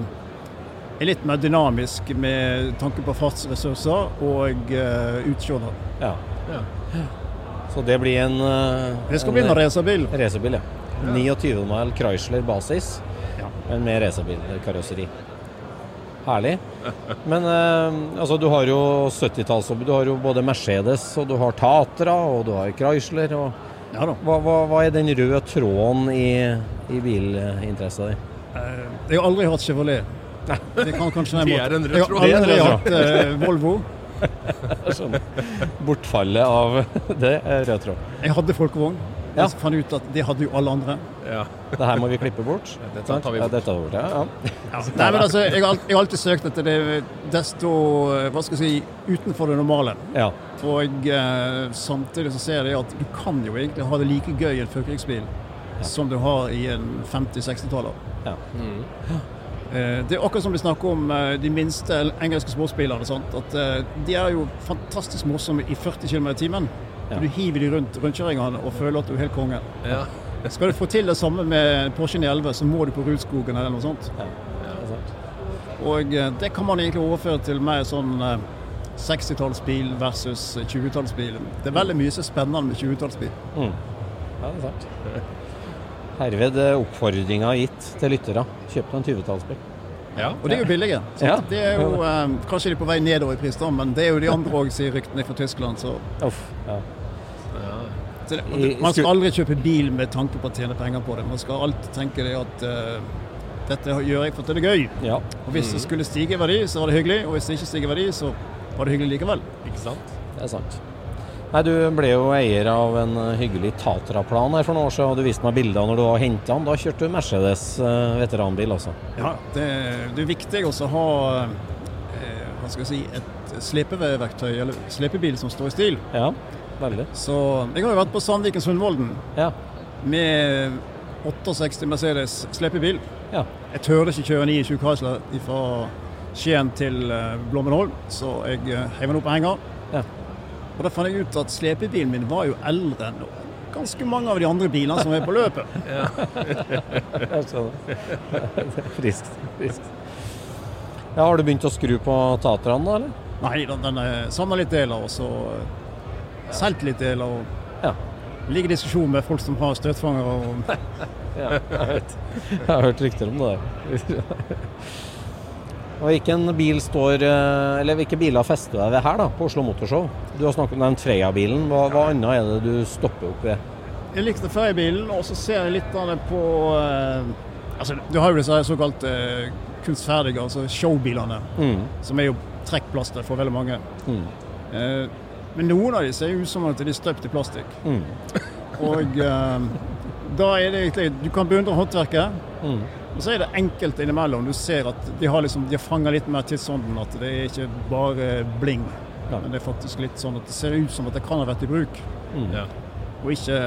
er 1.01 1.09
litt 1.09 1.24
mer 1.26 1.39
dynamisk 1.41 2.11
med 2.13 2.76
tanke 2.82 3.01
på 3.05 3.15
fartsressurser 3.17 4.22
og 4.22 4.69
uh, 4.69 5.17
utseendet. 5.32 5.88
ja. 6.03 6.13
Ja. 6.51 6.61
Så 7.73 7.81
det 7.87 7.97
blir 8.03 8.17
en 8.25 8.37
eh, 8.43 8.95
Det 9.09 9.19
skal 9.23 9.33
bli 9.35 9.41
en 9.45 9.55
racerbil. 9.55 10.07
racerbil, 10.11 10.57
ja. 10.59 10.61
29 11.15 11.63
mile 11.65 11.91
Chrysler 11.97 12.41
basis, 12.45 13.01
Ja. 13.39 13.47
men 13.69 13.83
med 13.87 14.01
racerbilkarosseri. 14.03 15.07
Herlig. 16.25 16.57
Men 17.25 17.43
eh, 17.49 18.19
altså, 18.21 18.37
du 18.37 18.47
har 18.51 18.67
jo 18.69 18.77
70-talls 19.09 19.71
Du 19.85 19.91
har 19.91 20.05
jo 20.05 20.15
både 20.21 20.43
Mercedes, 20.45 21.05
og 21.17 21.27
du 21.31 21.37
har 21.41 21.51
Tatra, 21.57 22.13
og 22.13 22.45
du 22.45 22.51
har 22.53 22.71
Chrysler. 22.77 23.33
Og 23.33 23.51
Ja 23.93 24.05
da. 24.07 24.13
hva, 24.23 24.37
hva, 24.39 24.57
hva 24.69 24.83
er 24.85 24.91
den 24.95 25.09
røde 25.17 25.41
tråden 25.49 26.05
i, 26.13 26.27
i 26.95 26.99
bilinteressen 27.03 28.11
din? 28.11 28.21
Eh, 28.55 28.83
Jeg 29.09 29.17
har 29.19 29.25
aldri 29.31 29.47
hatt 29.49 29.65
Chevrolet. 29.65 30.03
Det 30.75 30.93
kan 30.97 31.11
kanskje 31.13 31.41
er 31.55 31.73
en 31.75 31.83
rød 31.87 31.95
Jeg 31.95 32.03
har 32.03 32.07
tråd. 32.07 32.21
Det 32.21 32.31
er 32.31 32.37
en 32.37 32.43
aldri 32.43 32.59
hatt 32.67 32.87
eh, 32.99 33.33
Volvo. 33.47 33.73
Skjønner. 34.95 35.24
Bortfallet 35.88 36.45
av 36.45 36.82
det 37.24 37.38
er 37.41 37.65
rød 37.69 37.88
tråd. 37.88 38.05
Jeg 38.22 38.38
hadde 38.38 38.55
folkevogn. 38.57 38.99
Ja. 39.32 39.45
Jeg 39.45 39.61
fant 39.61 39.78
ut 39.80 39.93
at 39.95 40.07
det 40.11 40.24
hadde 40.28 40.43
jo 40.43 40.49
alle 40.59 40.72
andre. 40.76 40.97
Ja. 41.24 41.45
Det 41.72 41.88
her 41.88 41.99
må 42.01 42.09
vi 42.11 42.17
klippe 42.19 42.43
bort. 42.43 42.74
dette 42.95 43.05
tar 43.07 43.32
vi 43.32 43.39
Ja, 43.39 43.45
bort. 43.45 43.53
dette 43.53 43.65
tar 43.69 43.78
vi 43.78 43.86
bort, 43.86 43.93
ja. 43.95 44.26
ja. 44.74 44.82
Nei, 44.99 45.05
men 45.05 45.19
altså, 45.22 45.43
jeg 45.45 45.63
har, 45.63 45.80
alltid 46.01 46.19
søkt 46.19 46.47
etter 46.49 46.67
det 46.67 46.76
desto 47.32 47.72
eh, 48.17 48.28
hva 48.34 48.43
skal 48.43 48.59
jeg 48.59 48.82
si, 48.82 49.13
utenfor 49.15 49.53
det 49.53 49.59
normale. 49.61 49.95
ja. 50.17 50.32
Og 50.61 51.07
eh, 51.09 51.72
samtidig 51.74 52.34
så 52.36 52.39
ser 52.43 52.67
jeg 52.69 52.78
at 52.78 52.91
du 52.99 53.05
kan 53.15 53.39
jo 53.47 53.55
egentlig 53.55 53.88
ha 53.88 53.97
det 53.97 54.05
like 54.11 54.36
gøy 54.38 54.59
i 54.59 54.61
en 54.61 54.69
førkrigsbil 54.69 55.24
som 55.82 56.09
du 56.11 56.19
har 56.22 56.51
i 56.53 56.67
en 56.76 56.84
50-60-taller. 57.09 57.95
Ja. 58.28 58.36
Eh, 58.36 59.15
det 59.72 60.17
er 60.17 60.24
akkurat 60.26 60.43
som 60.43 60.55
vi 60.55 60.59
snakker 60.59 60.91
om 60.91 61.11
eh, 61.15 61.34
de 61.41 61.49
minste 61.53 61.99
engelske 62.22 62.51
småspillerne. 62.51 63.05
Sant? 63.07 63.36
At 63.38 63.55
eh, 63.55 63.86
De 64.07 64.15
er 64.19 64.34
jo 64.36 64.47
fantastisk 64.67 65.26
morsomme 65.30 65.63
i 65.67 65.76
40 65.76 66.11
km 66.11 66.28
i 66.34 66.39
timen. 66.43 66.69
Ja. 67.11 67.19
Du 67.19 67.28
hiver 67.28 67.59
de 67.59 67.72
rundt 67.76 67.99
rundkjøringene 68.03 68.59
og 68.63 68.74
føler 68.74 68.99
at 68.99 69.07
du 69.07 69.15
er 69.15 69.26
helt 69.26 69.36
konge. 69.36 69.59
Ja. 69.88 70.03
Skal 70.49 70.72
du 70.72 70.74
få 70.74 70.88
til 70.89 71.07
det 71.07 71.17
samme 71.17 71.43
med 71.45 71.91
Porsche 71.95 72.19
911, 72.19 72.53
så 72.53 72.65
må 72.65 72.86
du 72.86 72.91
på 72.95 73.03
Rudskogen 73.05 73.55
eller 73.55 73.69
noe 73.69 73.84
sånt. 73.84 74.11
Ja. 74.17 74.26
Og 75.82 76.13
eh, 76.13 76.34
det 76.39 76.53
kan 76.53 76.65
man 76.65 76.80
egentlig 76.80 77.01
overføre 77.01 77.41
til 77.45 77.61
mer 77.63 77.84
sånn 77.88 78.17
eh, 78.22 78.41
60-tallsbil 79.01 79.95
versus 80.01 80.57
20-tallsbil. 80.69 81.39
Det 81.63 81.72
er 81.72 81.78
veldig 81.78 81.95
mye 81.97 82.11
som 82.13 82.26
er 82.26 82.30
spennende 82.30 82.61
med 82.69 82.82
20-tallsbil. 82.82 83.32
Mm. 83.55 83.72
Ja, 84.41 84.49
det 84.49 84.57
er 84.57 84.65
sant. 84.67 84.89
Herved 86.22 86.57
er 86.61 86.78
oppfordringa 86.78 87.51
gitt 87.57 87.91
til 87.99 88.13
lyttere. 88.13 88.43
Kjøp 88.69 88.91
deg 88.91 88.97
en 88.99 89.05
20-tallsbil. 89.09 89.61
ja. 90.19 90.28
Og 90.36 90.43
det 90.49 90.57
er 90.57 90.61
jo 90.61 90.67
billige. 90.69 90.99
Ja. 91.24 91.38
Det 91.49 91.61
er 91.72 91.80
jo, 91.82 92.01
eh, 92.05 92.36
kanskje 92.51 92.69
de 92.69 92.76
er 92.76 92.82
på 92.82 92.88
vei 92.89 92.99
nedover 93.01 93.34
i 93.38 93.41
pris, 93.41 93.57
da, 93.57 93.69
men 93.74 93.93
det 93.97 94.05
er 94.05 94.11
jo 94.13 94.19
de 94.22 94.30
andre 94.30 94.51
òg, 94.59 94.69
sier 94.76 94.93
ryktene 94.93 95.26
fra 95.26 95.34
Tyskland. 95.39 95.82
Så, 95.82 95.95
Uff. 96.28 96.43
Ja. 96.67 96.78
så 98.28 98.38
det, 98.38 98.76
man 98.80 98.93
skal 98.93 99.09
aldri 99.15 99.32
kjøpe 99.36 99.57
bil 99.63 99.89
med 99.91 100.11
tanke 100.13 100.38
på 100.39 100.51
å 100.51 100.53
tjene 100.55 100.78
penger 100.78 101.01
på 101.07 101.17
det. 101.17 101.26
Man 101.28 101.41
skal 101.41 101.65
alltid 101.67 101.89
tenke 101.97 102.24
det 102.28 102.36
at 102.38 102.63
uh, 102.67 103.01
dette 103.72 103.97
gjør 104.05 104.28
jeg 104.28 104.36
for 104.38 104.43
at 104.45 104.53
det 104.53 104.61
er 104.61 104.69
gøy. 104.69 104.86
ja. 105.09 105.17
Og 105.47 105.51
hvis 105.55 105.74
det 105.74 105.82
skulle 105.84 106.05
stige 106.07 106.38
i 106.38 106.39
verdi, 106.39 106.61
så 106.67 106.84
var 106.84 106.91
det 106.91 106.99
hyggelig. 107.01 107.19
Og 107.26 107.36
hvis 107.36 107.49
det 107.49 107.57
ikke 107.57 107.72
stiger 107.74 107.89
i 107.89 107.93
verdi, 107.95 108.07
så 108.15 108.32
var 108.78 108.86
det 108.86 108.93
hyggelig 108.97 109.17
likevel. 109.17 109.41
Ikke 109.65 109.84
sant? 109.89 110.15
Det 110.38 110.45
er 110.45 110.53
sant. 110.59 110.80
Nei, 111.51 111.61
Du 111.67 111.71
ble 111.97 112.09
jo 112.13 112.29
eier 112.31 112.67
av 112.71 112.93
en 113.01 113.17
eh, 113.19 113.33
hyggelig 113.41 113.73
Tatra-plan 113.81 114.53
her 114.55 114.63
for 114.63 114.77
noen 114.77 114.87
år 114.87 114.93
siden, 114.95 115.09
og 115.11 115.17
du 115.19 115.25
viste 115.25 115.43
meg 115.43 115.57
bilder 115.57 115.89
når 115.89 115.97
du 115.99 116.03
var 116.05 116.21
henta 116.21 116.53
den. 116.55 116.67
Da 116.69 116.77
kjørte 116.79 117.07
du 117.09 117.11
Mercedes 117.11 117.63
eh, 117.83 118.13
veteranbil, 118.21 118.71
altså. 118.77 118.93
Ja, 119.19 119.33
det, 119.55 119.65
det 120.15 120.23
er 120.23 120.29
viktig 120.29 120.61
også 120.69 120.87
å 120.87 120.91
ha 120.93 121.03
eh, 121.43 122.45
hva 122.61 122.69
skal 122.71 122.85
jeg 122.85 122.91
si, 122.93 123.01
et 123.19 123.57
slepeverktøy, 123.67 124.53
eller 124.63 124.77
slepebil 124.93 125.35
som 125.41 125.51
står 125.51 125.67
i 125.67 125.73
stil. 125.75 125.99
Ja, 126.15 126.29
veldig. 126.79 127.09
Så 127.19 127.35
jeg 127.75 127.83
har 127.83 127.91
jo 127.97 127.99
vært 127.99 128.15
på 128.15 128.23
Sandviken 128.23 128.63
Sundvolden 128.63 129.11
Ja. 129.35 129.49
med 130.07 130.79
68 131.27 131.83
Mercedes 131.91 132.37
slepebil. 132.55 133.01
Ja. 133.35 133.43
Jeg 133.75 133.83
tørde 133.89 134.15
ikke 134.15 134.29
kjøre 134.31 134.47
29 134.47 134.79
Chrysler 134.81 135.19
fra 135.45 135.59
Skien 136.31 136.71
til 136.79 137.11
Blommenholm, 137.51 137.91
så 138.11 138.37
jeg 138.47 138.63
heiv 138.71 139.11
den 139.11 139.19
opp 139.19 139.27
på 139.27 139.35
henger. 139.35 139.59
Ja. 140.82 140.84
Og 140.84 140.88
da 140.88 140.89
fant 140.89 141.07
jeg 141.11 141.21
ut 141.27 141.36
at 141.38 141.51
slepebilen 141.53 142.09
min 142.11 142.23
var 142.29 142.47
jo 142.49 142.55
eldre 142.65 143.11
enn 143.11 143.19
ganske 143.71 144.05
mange 144.05 144.27
av 144.34 144.39
de 144.41 144.45
andre 144.49 144.67
bilene 144.67 144.97
som 144.99 145.13
er 145.13 145.21
på 145.23 145.32
løpet. 145.32 145.65
Jeg 147.32 147.43
skjønner. 147.47 147.71
friskt. 148.97 149.29
friskt. 149.59 149.86
Ja, 151.15 151.25
har 151.27 151.38
du 151.38 151.43
begynt 151.43 151.63
å 151.67 151.71
skru 151.71 151.97
på 152.03 152.15
Tatraen 152.43 152.86
da, 152.88 152.97
eller? 152.97 153.11
Nei, 153.41 153.65
den, 153.69 153.82
den 153.86 153.97
er 154.01 154.27
samla 154.34 154.57
litt 154.59 154.71
deler, 154.73 155.05
og 155.05 155.11
så 155.11 155.27
eh, 155.53 155.63
solgt 156.55 156.84
litt 156.88 156.99
deler. 157.01 157.25
og 157.25 157.86
Ja. 157.86 157.93
ligger 158.49 158.71
i 158.71 158.75
diskusjon 158.75 159.11
med 159.11 159.23
folk 159.23 159.39
som 159.41 159.55
har 159.61 159.75
støtfangere. 159.79 160.25
Og, 160.25 160.55
Ja, 161.38 161.49
jeg 161.71 161.88
vet. 161.93 162.17
Jeg 162.51 162.67
har 162.67 162.82
hørt 162.84 163.01
rykter 163.01 163.29
om 163.32 163.38
det 163.39 163.53
der. 163.53 164.19
Og 166.01 166.07
Hvilken 166.09 166.47
bil 166.57 166.79
står, 166.81 167.21
eh, 167.21 167.79
eller 167.81 167.95
hvilke 167.99 168.17
biler 168.17 168.43
fester 168.43 168.73
du 168.73 168.81
deg 168.81 168.91
ved 168.95 169.03
her 169.05 169.17
da, 169.21 169.27
på 169.37 169.45
Oslo 169.45 169.61
Motorshow? 169.67 170.07
Du 170.39 170.45
har 170.47 170.53
snakket, 170.55 170.79
nevnt 170.81 171.03
Freia-bilen. 171.03 171.67
Hva, 171.69 171.83
hva 171.93 172.07
annet 172.09 172.31
er 172.39 172.47
det 172.49 172.61
du 172.65 172.85
stopper 172.89 173.29
opp 173.29 173.43
ved? 173.45 173.57
Jeg 174.15 174.25
likte 174.25 174.49
Ferjebilen, 174.51 175.05
og 175.13 175.21
så 175.23 175.35
ser 175.37 175.59
jeg 175.67 175.75
litt 175.77 175.93
av 175.95 176.09
det 176.09 176.17
på 176.27 176.39
eh, 176.75 177.29
altså, 177.79 177.95
Du 178.11 178.17
har 178.19 178.31
jo 178.33 178.41
disse 178.41 178.57
såkalte 178.67 178.71
såkalt 178.71 179.05
eh, 179.11 179.51
kunstferdige, 179.85 180.41
altså 180.41 180.65
showbilene, 180.69 181.37
Mm. 181.57 181.85
som 182.05 182.19
er 182.19 182.31
jo 182.31 182.35
trekkplaster 182.65 183.23
for 183.23 183.37
veldig 183.39 183.53
mange. 183.53 183.77
Mm. 184.07 184.25
Eh, 184.73 185.05
men 185.55 185.67
noen 185.67 185.95
av 185.95 186.01
dem 186.05 186.13
ser 186.13 186.33
ut 186.33 186.47
som 186.49 186.65
at 186.69 186.77
de 186.81 186.89
er 186.89 186.97
støpt 186.97 187.25
i 187.25 187.31
plastikk. 187.33 187.77
Mm. 187.85 188.01
Og 188.81 189.17
eh, 189.21 189.69
da 190.37 190.49
er 190.57 190.71
det 190.73 190.81
egentlig 190.87 191.11
Du 191.23 191.29
kan 191.29 191.47
beundre 191.47 191.75
håndverket, 191.77 192.41
Mm. 192.61 192.81
Og 193.16 193.22
så 193.22 193.34
er 193.36 193.41
det 193.43 193.47
enkelte 193.59 194.03
innimellom. 194.05 194.45
Du 194.47 194.53
ser 194.55 194.88
at 194.91 195.09
de 195.20 195.28
har 195.28 195.41
liksom, 195.43 195.66
de 195.70 195.76
har 195.76 195.84
fanga 195.84 196.12
litt 196.16 196.28
mer 196.32 196.45
tidsånden. 196.47 196.97
At 197.01 197.18
det 197.20 197.32
er 197.32 197.49
ikke 197.49 197.68
bare 197.91 198.30
bling. 198.62 198.84
Ja. 199.32 199.39
Men 199.39 199.51
det 199.51 199.62
er 199.62 199.66
faktisk 199.66 199.99
litt 200.03 200.18
sånn 200.20 200.38
at 200.39 200.47
det 200.47 200.55
ser 200.55 200.76
ut 200.76 200.91
som 200.91 201.07
at 201.07 201.16
det 201.16 201.24
kan 201.28 201.39
ha 201.43 201.45
vært 201.49 201.64
i 201.64 201.72
bruk, 201.72 202.01
Mm. 202.32 202.45
Ja. 202.55 202.62
og 203.26 203.32
ikke 203.34 203.57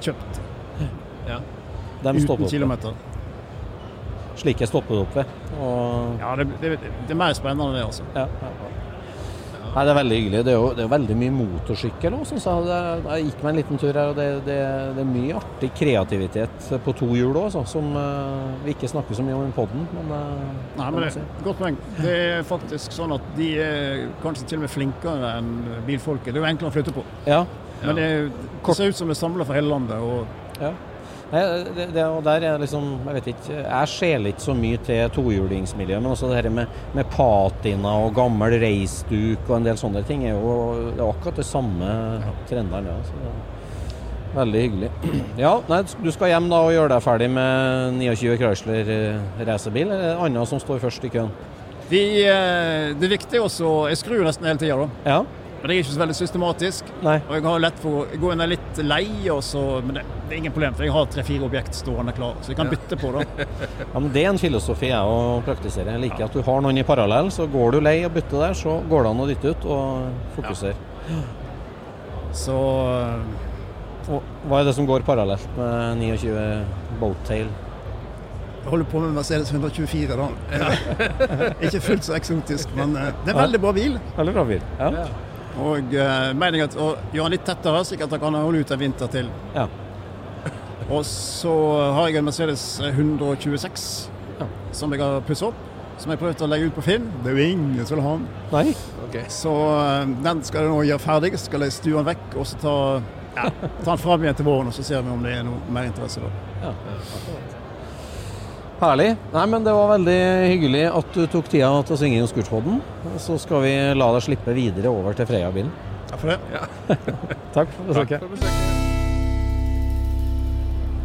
kjøpt 0.00 0.38
Dem 2.04 2.16
uten 2.16 2.48
kilometer. 2.48 2.94
Slike 4.36 4.66
stopper 4.66 4.94
du 4.94 5.00
opp 5.04 5.14
ved. 5.16 5.26
Og 5.60 6.18
Ja, 6.20 6.34
det, 6.36 6.46
det, 6.60 6.72
det 6.80 7.14
er 7.14 7.18
mer 7.20 7.32
spennende 7.36 7.68
enn 7.70 7.76
det, 7.78 7.84
altså. 7.86 8.04
Ja, 8.14 8.24
ja, 8.26 8.50
ja. 8.50 8.70
Nei, 9.74 9.82
Det 9.84 9.90
er 9.90 9.96
veldig 9.98 10.18
hyggelig. 10.20 10.40
Det 10.46 10.52
er 10.52 10.58
jo, 10.60 10.66
det 10.76 10.82
er 10.84 10.90
veldig 10.92 11.14
mye 11.18 11.32
motorsykkel 11.34 12.14
òg, 12.14 12.22
syns 12.30 12.44
jeg. 12.46 12.66
Jeg 13.08 13.24
gikk 13.26 13.40
meg 13.42 13.50
en 13.50 13.58
liten 13.58 13.80
tur 13.82 13.90
her, 13.90 14.12
og 14.12 14.18
det, 14.20 14.26
det, 14.46 14.58
det 14.94 15.02
er 15.02 15.08
mye 15.08 15.40
artig 15.40 15.70
kreativitet 15.80 16.68
på 16.84 16.94
to 17.00 17.08
hjul 17.18 17.40
òg, 17.40 17.58
som 17.72 17.90
uh, 17.98 18.54
vi 18.62 18.76
ikke 18.76 18.92
snakker 18.92 19.18
så 19.18 19.26
mye 19.26 19.34
om 19.34 19.50
i 19.50 19.56
poden. 19.56 19.82
Men, 19.96 20.14
eh, 20.14 20.62
Nei, 20.78 20.88
men 20.94 21.00
det, 21.02 21.10
si. 21.16 21.26
Godt 21.42 21.60
poeng. 21.64 21.80
Det 21.98 22.14
er 22.14 22.46
faktisk 22.46 22.94
sånn 22.94 23.16
at 23.18 23.26
de 23.34 23.50
er 23.66 24.06
kanskje 24.22 24.46
til 24.52 24.62
og 24.62 24.66
med 24.68 24.74
flinkere 24.76 25.34
enn 25.40 25.52
bilfolket. 25.88 26.30
Det 26.30 26.38
er 26.38 26.44
jo 26.44 26.50
enklere 26.52 26.70
å 26.70 26.76
flytte 26.78 26.94
på. 26.94 27.06
Ja. 27.26 27.42
Men 27.82 27.98
det, 27.98 28.08
det 28.30 28.78
ser 28.78 28.94
ut 28.94 29.02
som 29.02 29.10
det 29.10 29.18
samler 29.18 29.48
for 29.48 29.58
hele 29.58 29.74
landet. 29.74 29.98
Og 29.98 30.62
ja. 30.62 30.70
Det, 31.34 31.86
det, 31.94 32.04
og 32.04 32.20
der 32.26 32.44
er 32.46 32.60
liksom, 32.62 32.84
jeg 33.08 33.16
vet 33.16 33.30
ikke, 33.32 33.56
jeg 33.56 33.90
skjeler 33.90 34.32
ikke 34.32 34.44
så 34.44 34.54
mye 34.58 34.82
til 34.86 35.14
tohjulingsmiljøet, 35.16 36.02
men 36.02 36.12
også 36.12 36.30
det 36.30 36.38
her 36.38 36.50
med, 36.54 36.76
med 36.94 37.08
patina 37.10 37.96
og 38.04 38.14
gammel 38.16 38.58
reisduk 38.62 39.48
og 39.48 39.56
en 39.58 39.66
del 39.66 39.80
sånne 39.80 40.04
ting 40.06 40.26
er 40.28 40.36
jo 40.36 40.54
det 40.92 41.00
er 41.00 41.08
akkurat 41.08 41.40
det 41.40 41.48
samme 41.48 41.90
trendene. 42.50 42.94
Ja, 42.94 43.00
så 43.08 43.18
det 43.22 43.32
er 43.32 44.38
veldig 44.38 44.62
hyggelig. 44.66 44.92
Ja, 45.44 45.56
nei, 45.70 45.80
du 46.04 46.12
skal 46.14 46.34
hjem 46.34 46.46
da 46.52 46.62
og 46.68 46.74
gjøre 46.74 46.92
deg 46.94 47.02
ferdig 47.08 47.32
med 47.34 47.98
29 47.98 48.38
Chrysler 48.42 48.94
eh, 48.94 49.42
racerbil, 49.48 49.90
eller 49.90 50.14
er 50.14 50.24
andre 50.28 50.46
som 50.50 50.62
står 50.62 50.82
først 50.86 51.08
i 51.08 51.12
køen? 51.16 51.34
de, 51.90 52.02
eh, 52.24 52.92
det 52.96 53.08
er 53.08 53.16
viktig 53.16 53.40
også 53.44 53.72
Jeg 53.90 54.00
skrur 54.00 54.24
nesten 54.24 54.48
hele 54.48 54.60
tida, 54.60 54.76
da. 54.80 54.88
Ja, 55.04 55.18
Men 55.64 55.70
det 55.70 55.76
er 55.78 55.80
ikke 55.80 55.92
så 55.94 56.00
veldig 56.02 56.14
systematisk. 56.18 56.88
nei, 57.00 57.12
Og 57.24 57.30
jeg 57.38 57.42
har 57.46 57.60
lett 57.64 57.78
for 57.80 58.02
å 58.02 58.16
gå 58.20 58.32
inn 58.34 58.40
der 58.42 58.50
litt 58.50 58.80
lei, 58.84 59.06
og 59.32 59.38
så, 59.40 59.62
men 59.80 59.96
det, 59.96 60.02
det 60.28 60.34
er 60.34 60.42
ingen 60.42 60.52
problem, 60.52 60.74
for 60.76 60.84
jeg 60.84 60.92
har 60.92 61.08
tre-fire 61.14 61.46
objekt 61.46 61.78
stående 61.78 62.12
klar, 62.12 62.34
så 62.44 62.52
jeg 62.52 62.58
kan 62.58 62.68
bytte 62.68 62.98
på. 63.00 63.12
da. 63.14 63.46
ja, 63.80 63.86
men 63.94 64.10
det 64.12 64.26
er 64.26 64.28
en 64.34 64.40
filosofi 64.42 64.90
jeg 64.90 65.14
å 65.14 65.40
praktisere. 65.48 65.96
Jeg 65.96 66.04
liker 66.04 66.26
at 66.28 66.36
du 66.36 66.44
har 66.44 66.60
noen 66.68 66.82
i 66.82 66.84
parallell, 66.84 67.32
så 67.32 67.48
går 67.48 67.78
du 67.78 67.80
lei 67.88 67.96
og 68.04 68.12
bytter 68.18 68.44
der, 68.44 68.60
så 68.60 68.76
går 68.92 69.08
det 69.08 69.14
an 69.14 69.24
å 69.24 69.30
dytte 69.32 69.56
ut 69.56 69.66
og 69.78 70.22
fokusere. 70.36 71.18
Så 72.44 72.60
eh, 72.92 73.42
Og 74.12 74.48
hva 74.50 74.60
er 74.60 74.68
det 74.68 74.76
som 74.76 74.92
går 74.92 75.08
parallelt 75.08 75.48
med 75.56 76.04
29 76.04 76.48
Boattail? 77.00 77.48
jeg 78.64 78.72
holder 78.72 78.86
på 78.92 79.00
med 79.00 79.16
Mercedes 79.16 79.48
124, 79.52 80.16
da. 80.16 80.28
ikke 81.64 81.80
fullt 81.84 82.04
så 82.04 82.20
eksotisk, 82.20 82.76
men 82.76 82.98
eh, 83.00 83.14
det 83.24 83.32
er 83.32 83.46
veldig 83.46 83.60
bra 83.64 83.72
bil. 83.76 84.02
Veldig 84.16 84.42
bra 84.42 84.50
bil. 84.52 84.74
Ja. 84.80 85.06
Og 85.62 85.92
uh, 85.94 86.32
meningen 86.34 86.66
er 86.66 86.80
å 86.82 86.88
gjøre 87.14 87.28
den 87.28 87.34
litt 87.36 87.44
tettere, 87.46 87.84
slik 87.86 88.02
at 88.02 88.10
den 88.10 88.22
kan 88.22 88.34
holde 88.34 88.64
ut 88.64 88.72
en 88.74 88.80
vinter 88.80 89.10
til. 89.12 89.28
Ja. 89.54 89.68
Og 90.94 91.04
så 91.06 91.52
har 91.96 92.08
jeg 92.10 92.18
en 92.20 92.26
Mercedes 92.26 92.64
126 92.82 93.86
Ja. 94.40 94.48
som 94.74 94.92
jeg 94.92 95.00
har 95.00 95.22
pusset 95.28 95.48
opp. 95.52 95.62
Som 96.02 96.10
jeg 96.10 96.18
prøvde 96.18 96.42
å 96.42 96.50
legge 96.50 96.66
ut 96.66 96.74
på 96.74 96.82
Finn. 96.82 97.04
Det 97.22 97.30
er 97.30 97.36
jo 97.38 97.50
ingen 97.54 97.86
som 97.86 98.00
vil 98.00 98.02
ha 98.04 98.14
den. 98.18 98.24
Nei? 98.50 98.64
Så 99.30 99.52
eh, 99.78 100.08
den 100.24 100.40
skal 100.42 100.64
jeg 100.66 100.72
nå 100.72 100.80
gjøre 100.88 101.04
ferdig. 101.04 101.30
Så 101.38 101.46
skal 101.46 101.62
jeg 101.62 101.76
stue 101.76 102.00
den 102.00 102.08
vekk 102.08 102.34
og 102.34 102.48
så 102.50 102.58
ta, 102.58 102.72
ja, 103.36 103.44
ta 103.54 103.92
den 103.92 104.02
fram 104.02 104.26
igjen 104.26 104.40
til 104.40 104.48
våren. 104.48 104.72
Og 104.72 104.74
så 104.74 104.82
ser 104.90 105.06
vi 105.06 105.14
om 105.14 105.22
det 105.22 105.36
er 105.38 105.46
noe 105.46 105.60
mer 105.70 105.86
interesse 105.86 106.18
da. 106.24 106.32
Ja. 106.66 106.72
Herlig. 108.84 109.14
Nei, 109.32 109.46
men 109.48 109.64
Det 109.64 109.72
var 109.72 109.92
veldig 109.94 110.20
hyggelig 110.50 110.84
at 110.92 111.16
du 111.16 111.24
tok 111.32 111.48
tida 111.48 111.70
til 111.88 111.96
å 111.96 112.00
synge 112.00 112.20
i 112.20 112.28
Skurtspodden. 112.28 112.82
Så 113.22 113.38
skal 113.40 113.64
vi 113.64 113.72
la 113.96 114.10
deg 114.12 114.26
slippe 114.26 114.56
videre 114.56 114.92
over 114.92 115.16
til 115.16 115.28
Freia-bilen. 115.30 115.72
Takk 116.10 116.20
for 116.20 116.34
det. 116.34 116.64
Takk 117.56 117.72
for 117.78 117.88
besøket. 117.88 118.26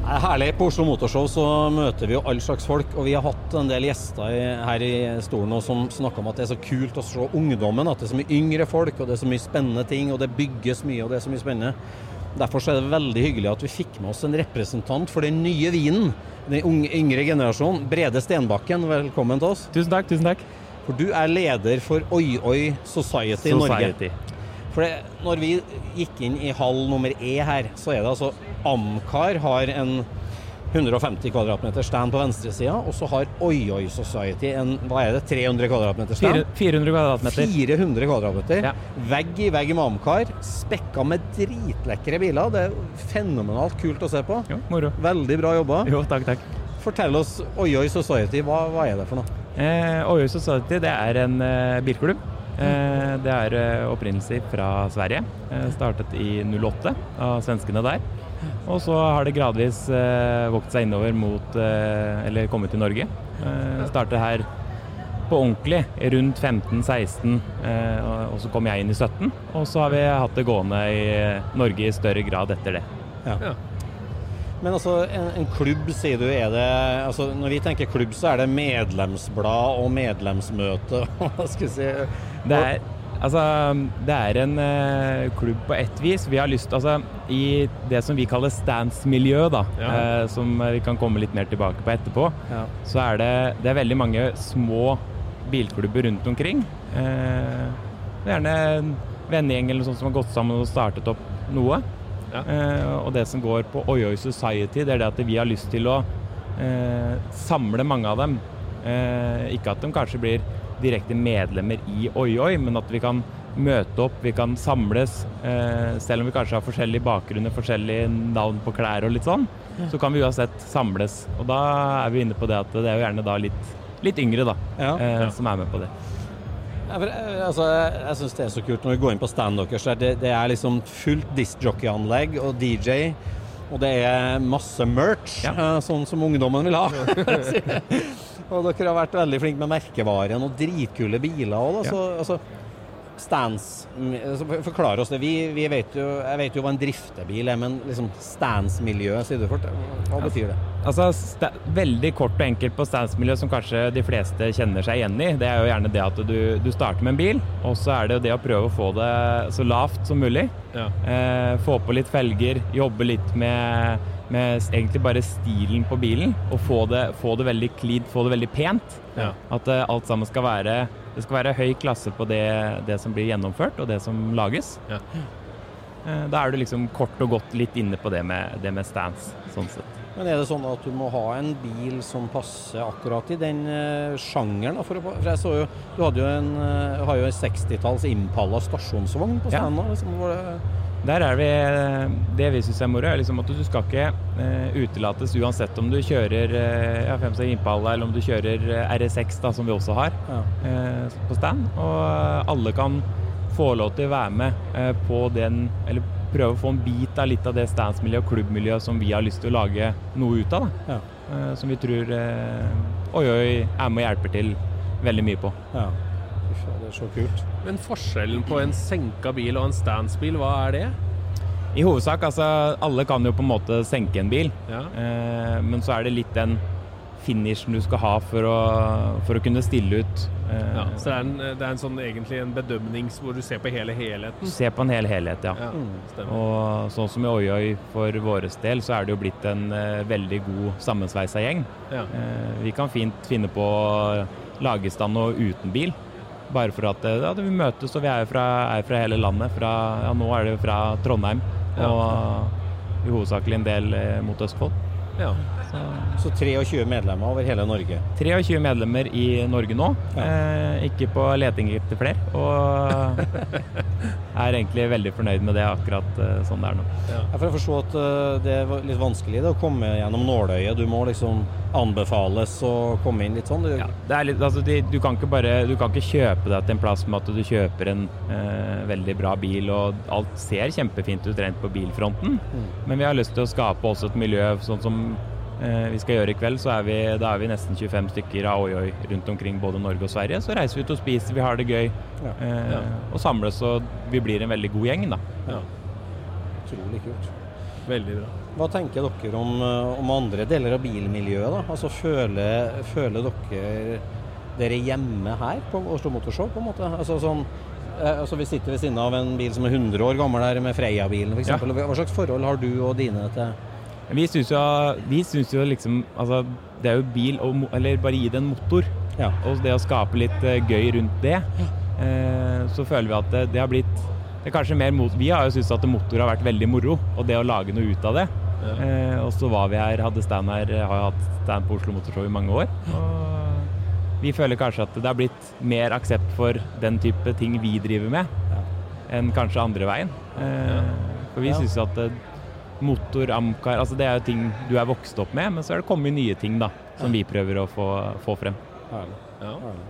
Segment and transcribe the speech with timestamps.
[0.09, 0.49] Det er herlig.
[0.57, 2.91] På Oslo Motorshow så møter vi jo all slags folk.
[2.97, 6.31] Og vi har hatt en del gjester i, her i stolen nå som snakker om
[6.31, 7.87] at det er så kult å se ungdommen.
[7.87, 10.19] At det er så mye yngre folk, og det er så mye spennende ting, og
[10.19, 11.75] det bygges mye, og det er så mye spennende.
[12.39, 15.39] Derfor så er det veldig hyggelig at vi fikk med oss en representant for den
[15.45, 16.11] nye vinen.
[16.49, 17.83] Den unge, yngre generasjonen.
[17.89, 19.67] Brede Stenbakken, velkommen til oss.
[19.73, 20.41] Tusen takk, tusen takk.
[20.87, 24.09] For du er leder for Oi Oi Society, Society.
[24.09, 24.37] Norge.
[24.73, 25.51] For det, når vi
[25.97, 28.31] gikk inn i hall nummer E her, så er det altså
[28.65, 29.93] Amcar har en
[30.73, 35.23] 150 kvadratmeter stand på venstresida, og så har Oi Oi Society en hva er det,
[35.31, 36.45] 300 kvadratmeter stand?
[36.59, 37.49] 400 kvadratmeter.
[37.55, 38.69] 400 kvadratmeter.
[38.69, 38.73] Ja.
[39.09, 40.29] Vegg i vegg med Amcar.
[40.45, 42.53] Spekka med dritlekre biler.
[42.53, 42.77] Det er
[43.09, 44.43] fenomenalt kult å se på.
[44.51, 44.93] Jo, moro.
[45.01, 45.83] Veldig bra jobba.
[45.89, 46.47] Jo, takk, takk.
[46.83, 49.39] Fortell oss Oi Oi Society, hva, hva er det for noe?
[49.59, 52.21] Eh, Oi Society det er en eh, bilklubb.
[52.59, 55.21] Eh, det er eh, opprinnelse fra Sverige.
[55.51, 56.91] Eh, startet i 08
[57.23, 58.01] av svenskene der.
[58.69, 59.81] Og så har det gradvis
[60.53, 63.03] vokst seg innover mot Eller kommet til Norge.
[63.43, 64.43] Eh, startet her
[65.29, 65.81] på ordentlig
[66.13, 67.99] rundt 15-16, eh,
[68.31, 69.31] og- så kom jeg inn i 17.
[69.53, 72.83] Og så har vi hatt det gående i Norge i større grad etter det.
[74.61, 78.33] Men altså, en, en klubb, sier du, er det altså, Når vi tenker klubb, så
[78.33, 81.05] er det medlemsblad og medlemsmøte.
[81.19, 81.87] Hva skal vi si?
[82.47, 82.79] Det er,
[83.19, 83.41] altså,
[84.07, 86.27] det er en uh, klubb på ett vis.
[86.31, 89.89] Vi har lyst altså, I det som vi kaller stands-miljø, da, Ja.
[90.23, 92.63] uh, som vi kan komme litt mer tilbake på etterpå, Ja.
[92.87, 93.31] så er det,
[93.63, 94.97] det er veldig mange små
[95.51, 96.63] bilklubber rundt omkring.
[96.95, 97.67] Uh,
[98.23, 98.95] det er gjerne en
[99.29, 101.19] vennegjeng eller noe sånt som har gått sammen og startet opp
[101.53, 101.81] noe.
[102.29, 102.43] Ja.
[103.01, 105.71] Og det som går på Oi Oi Society, det er det at vi har lyst
[105.73, 106.03] til å
[107.33, 108.35] samle mange av dem.
[109.49, 110.43] Ikke at de kanskje blir
[110.81, 113.23] direkte medlemmer i Oi Oi, men at vi kan
[113.59, 115.25] møte opp, vi kan samles.
[115.43, 119.47] Eh, selv om vi kanskje har forskjellige bakgrunner, forskjellige navn på klær og litt sånn,
[119.91, 121.25] så kan vi uansett samles.
[121.39, 121.57] Og da
[122.05, 123.73] er vi inne på det at det er jo gjerne da litt,
[124.05, 124.93] litt yngre, da, Ja.
[124.97, 125.89] eh, som er med på det.
[126.89, 127.65] Ja, for, eh, altså,
[128.07, 129.83] jeg syns det er så kult når vi går inn på stand deres.
[129.99, 133.13] Det, det er liksom fullt discjockeyanlegg og DJ.
[133.71, 135.51] Og det er masse merch, Ja.
[135.51, 136.87] eh, sånn som ungdommen vil ha.
[138.49, 141.99] Og dere har vært veldig flinke med merkevaren og dritkule biler òg, ja.
[142.23, 142.39] Altså
[143.19, 143.65] Stands
[143.99, 145.17] altså, Forklar oss det.
[145.19, 149.41] Vi, vi vet jo, jeg vet jo hva en driftebil er, men liksom stands-miljø, sier
[149.41, 149.65] du fort.
[150.07, 150.55] Hva betyr det?
[150.87, 155.19] Altså, sta- Veldig kort og enkelt på standsmiljø, som kanskje de fleste kjenner seg igjen
[155.19, 157.91] i, det er jo gjerne det at du, du starter med en bil, og så
[157.97, 159.11] er det jo det å prøve å få det
[159.57, 160.47] så lavt som mulig.
[160.77, 160.87] Ja.
[161.03, 163.99] Eh, få på litt felger, jobbe litt med,
[164.33, 168.35] med egentlig bare stilen på bilen, og få det, få det veldig clean, få det
[168.35, 168.97] veldig pent.
[169.17, 169.31] Ja.
[169.51, 170.75] At uh, alt sammen skal være
[171.15, 172.43] Det skal være høy klasse på det,
[172.87, 174.77] det som blir gjennomført, og det som lages.
[174.91, 174.99] Ja.
[176.05, 178.87] Uh, da er du liksom kort og godt litt inne på det med, det med
[178.87, 179.95] stands, sånn sett.
[180.19, 183.61] Men er det sånn at du må ha en bil som passer akkurat i den
[183.71, 184.81] eh, sjangeren?
[184.83, 186.49] For, for jeg så jo Du hadde jo en,
[187.07, 189.61] har jo en 60-talls Impala stasjonsvogn på Ja.
[189.61, 189.85] standa.
[189.87, 190.17] Liksom,
[191.07, 191.45] Der er vi
[192.37, 194.09] Det vi syns er moro, er liksom at du skal ikke
[194.43, 198.93] eh, utelates uansett om du kjører eh, ja, 5 Impala eller om du kjører eh,
[198.99, 200.41] RS6, da, som vi også har Ja.
[200.67, 201.65] eh, på stand.
[201.77, 202.99] Og eh, alle kan
[203.55, 207.17] få lov til å være med eh, på den Eller prøve å få en bit
[207.19, 210.43] av litt av det standsmiljøet og klubbmiljøet som vi har lyst til å lage noe
[210.43, 210.67] ut av.
[210.87, 210.99] Ja.
[211.33, 214.51] Eh, som vi tror eh, Oi Oi er med og hjelper til
[215.03, 215.51] veldig mye på.
[215.73, 215.87] ja.
[216.79, 217.43] Det er så kult.
[217.65, 220.87] Men forskjellen på en senka bil og en standsbil, hva er det?
[221.77, 224.81] I hovedsak, altså alle kan jo på en måte senke en bil, Ja.
[224.97, 226.57] eh, men så er det litt den
[227.21, 228.57] finishen du skal ha for å,
[229.27, 230.21] for å kunne stille ut.
[230.49, 233.41] Eh, Ja, så det er, en, det er en sånn, egentlig en bedømnings hvor du
[233.45, 234.47] ser på hele helheten.
[234.49, 235.53] Se på en hel helhet, ja.
[235.59, 235.69] Ja,
[236.13, 236.31] stemmer.
[236.33, 239.67] Og sånn som i Oi Oi for våres del, så er det jo blitt en
[239.75, 241.65] eh, veldig god sammensveisa gjeng.
[241.91, 242.01] Ja.
[242.07, 245.93] Eh, vi kan fint finne på lagestand lage stand noe uten bil.
[246.53, 248.45] Bare for at eh, ja, vi møtes, og vi er jo fra,
[248.77, 249.53] er fra hele landet.
[249.57, 249.71] Fra,
[250.07, 251.43] ja, nå er det fra Trondheim,
[251.77, 254.73] og i hovedsakelig en del eh, mot Østfold.
[255.19, 255.33] Ja.
[256.19, 257.99] Så 23 medlemmer over hele Norge.
[258.19, 259.91] 23 medlemmer i Norge nå.
[260.17, 260.25] Ja.
[260.25, 262.17] Eh, ikke på leting etter flere.
[262.33, 263.21] Og
[264.39, 266.85] er egentlig veldig fornøyd med det akkurat eh, sånn det er nå.
[267.11, 270.77] Ja, for Jeg forstår at eh, det er litt vanskelig det, å komme gjennom nåløyet.
[270.79, 271.43] Du må liksom
[271.77, 272.73] anbefales å
[273.05, 273.65] komme inn litt sånn.
[273.67, 276.51] Du, Ja, det er litt, altså, de, du, kan ikke bare, du kan ikke kjøpe
[276.51, 280.37] deg til en plass med at du kjøper en eh, veldig bra bil, og alt
[280.39, 282.39] ser kjempefint ut rent på bilfronten.
[282.89, 285.03] Men vi har lyst til å skape også et miljø sånn som
[285.59, 286.59] vi skal gjøre i kveld.
[286.63, 289.81] Så er vi, da er vi nesten 25 stykker av Oi Oi rundt omkring både
[289.83, 290.39] Norge og Sverige.
[290.45, 291.89] Så reiser vi ut og spiser, vi har det gøy.
[292.23, 292.33] Ja.
[292.39, 292.81] Eh, Ja.
[293.13, 295.19] Og samles, og vi blir en veldig god gjeng, da.
[295.49, 295.59] ja.
[296.65, 297.29] Utrolig kult.
[297.89, 298.27] Veldig bra.
[298.59, 301.49] Hva tenker dere om, eh, om andre deler av bilmiljøet?
[301.51, 301.63] da?
[301.73, 303.99] Altså Føler, føler dere
[304.59, 306.49] dere hjemme her på Oslo Motorshow?
[306.53, 306.83] på en måte?
[306.99, 307.45] Altså sånn
[308.01, 310.59] eh, altså Vi sitter ved siden av en bil som er 100 år gammel her
[310.59, 311.47] med Freia-bilen f.eks.
[311.47, 311.55] Ja.
[311.55, 311.73] eksempel.
[311.79, 313.53] Hva slags forhold har du og dine til
[314.15, 314.59] Vi syns jo,
[315.09, 316.43] vi syns jo liksom Altså,
[316.81, 318.87] det er jo bil og Eller bare gi det en motor.
[319.19, 319.31] Ja.
[319.45, 321.35] Og det å skape litt eh, gøy rundt det,
[321.99, 324.05] eh, så føler vi at det, det har blitt
[324.39, 326.93] det er kanskje mer mot, Vi har jo syntes at motor har vært veldig moro,
[327.19, 328.23] og det å lage noe ut av det.
[328.63, 331.91] Eh, og så var vi her, hadde stand her, har jo hatt stand på Oslo
[331.97, 332.71] Motorshow i mange år.
[332.95, 337.75] Og vi føler kanskje at det har blitt mer aksept for den type ting vi
[337.83, 338.31] driver med,
[339.11, 340.15] enn kanskje andre veien.
[340.39, 340.89] Eh,
[341.35, 341.59] for vi Ja.
[341.59, 341.99] syns at
[342.81, 345.81] motor, Amcar altså Det er jo ting du er vokst opp med, men så er
[345.81, 346.69] det kommet nye ting da,
[346.99, 347.87] som vi prøver å få,
[348.25, 348.55] få frem.
[348.91, 349.17] Herlig.
[349.41, 349.53] Ja.
[349.59, 349.87] herlig.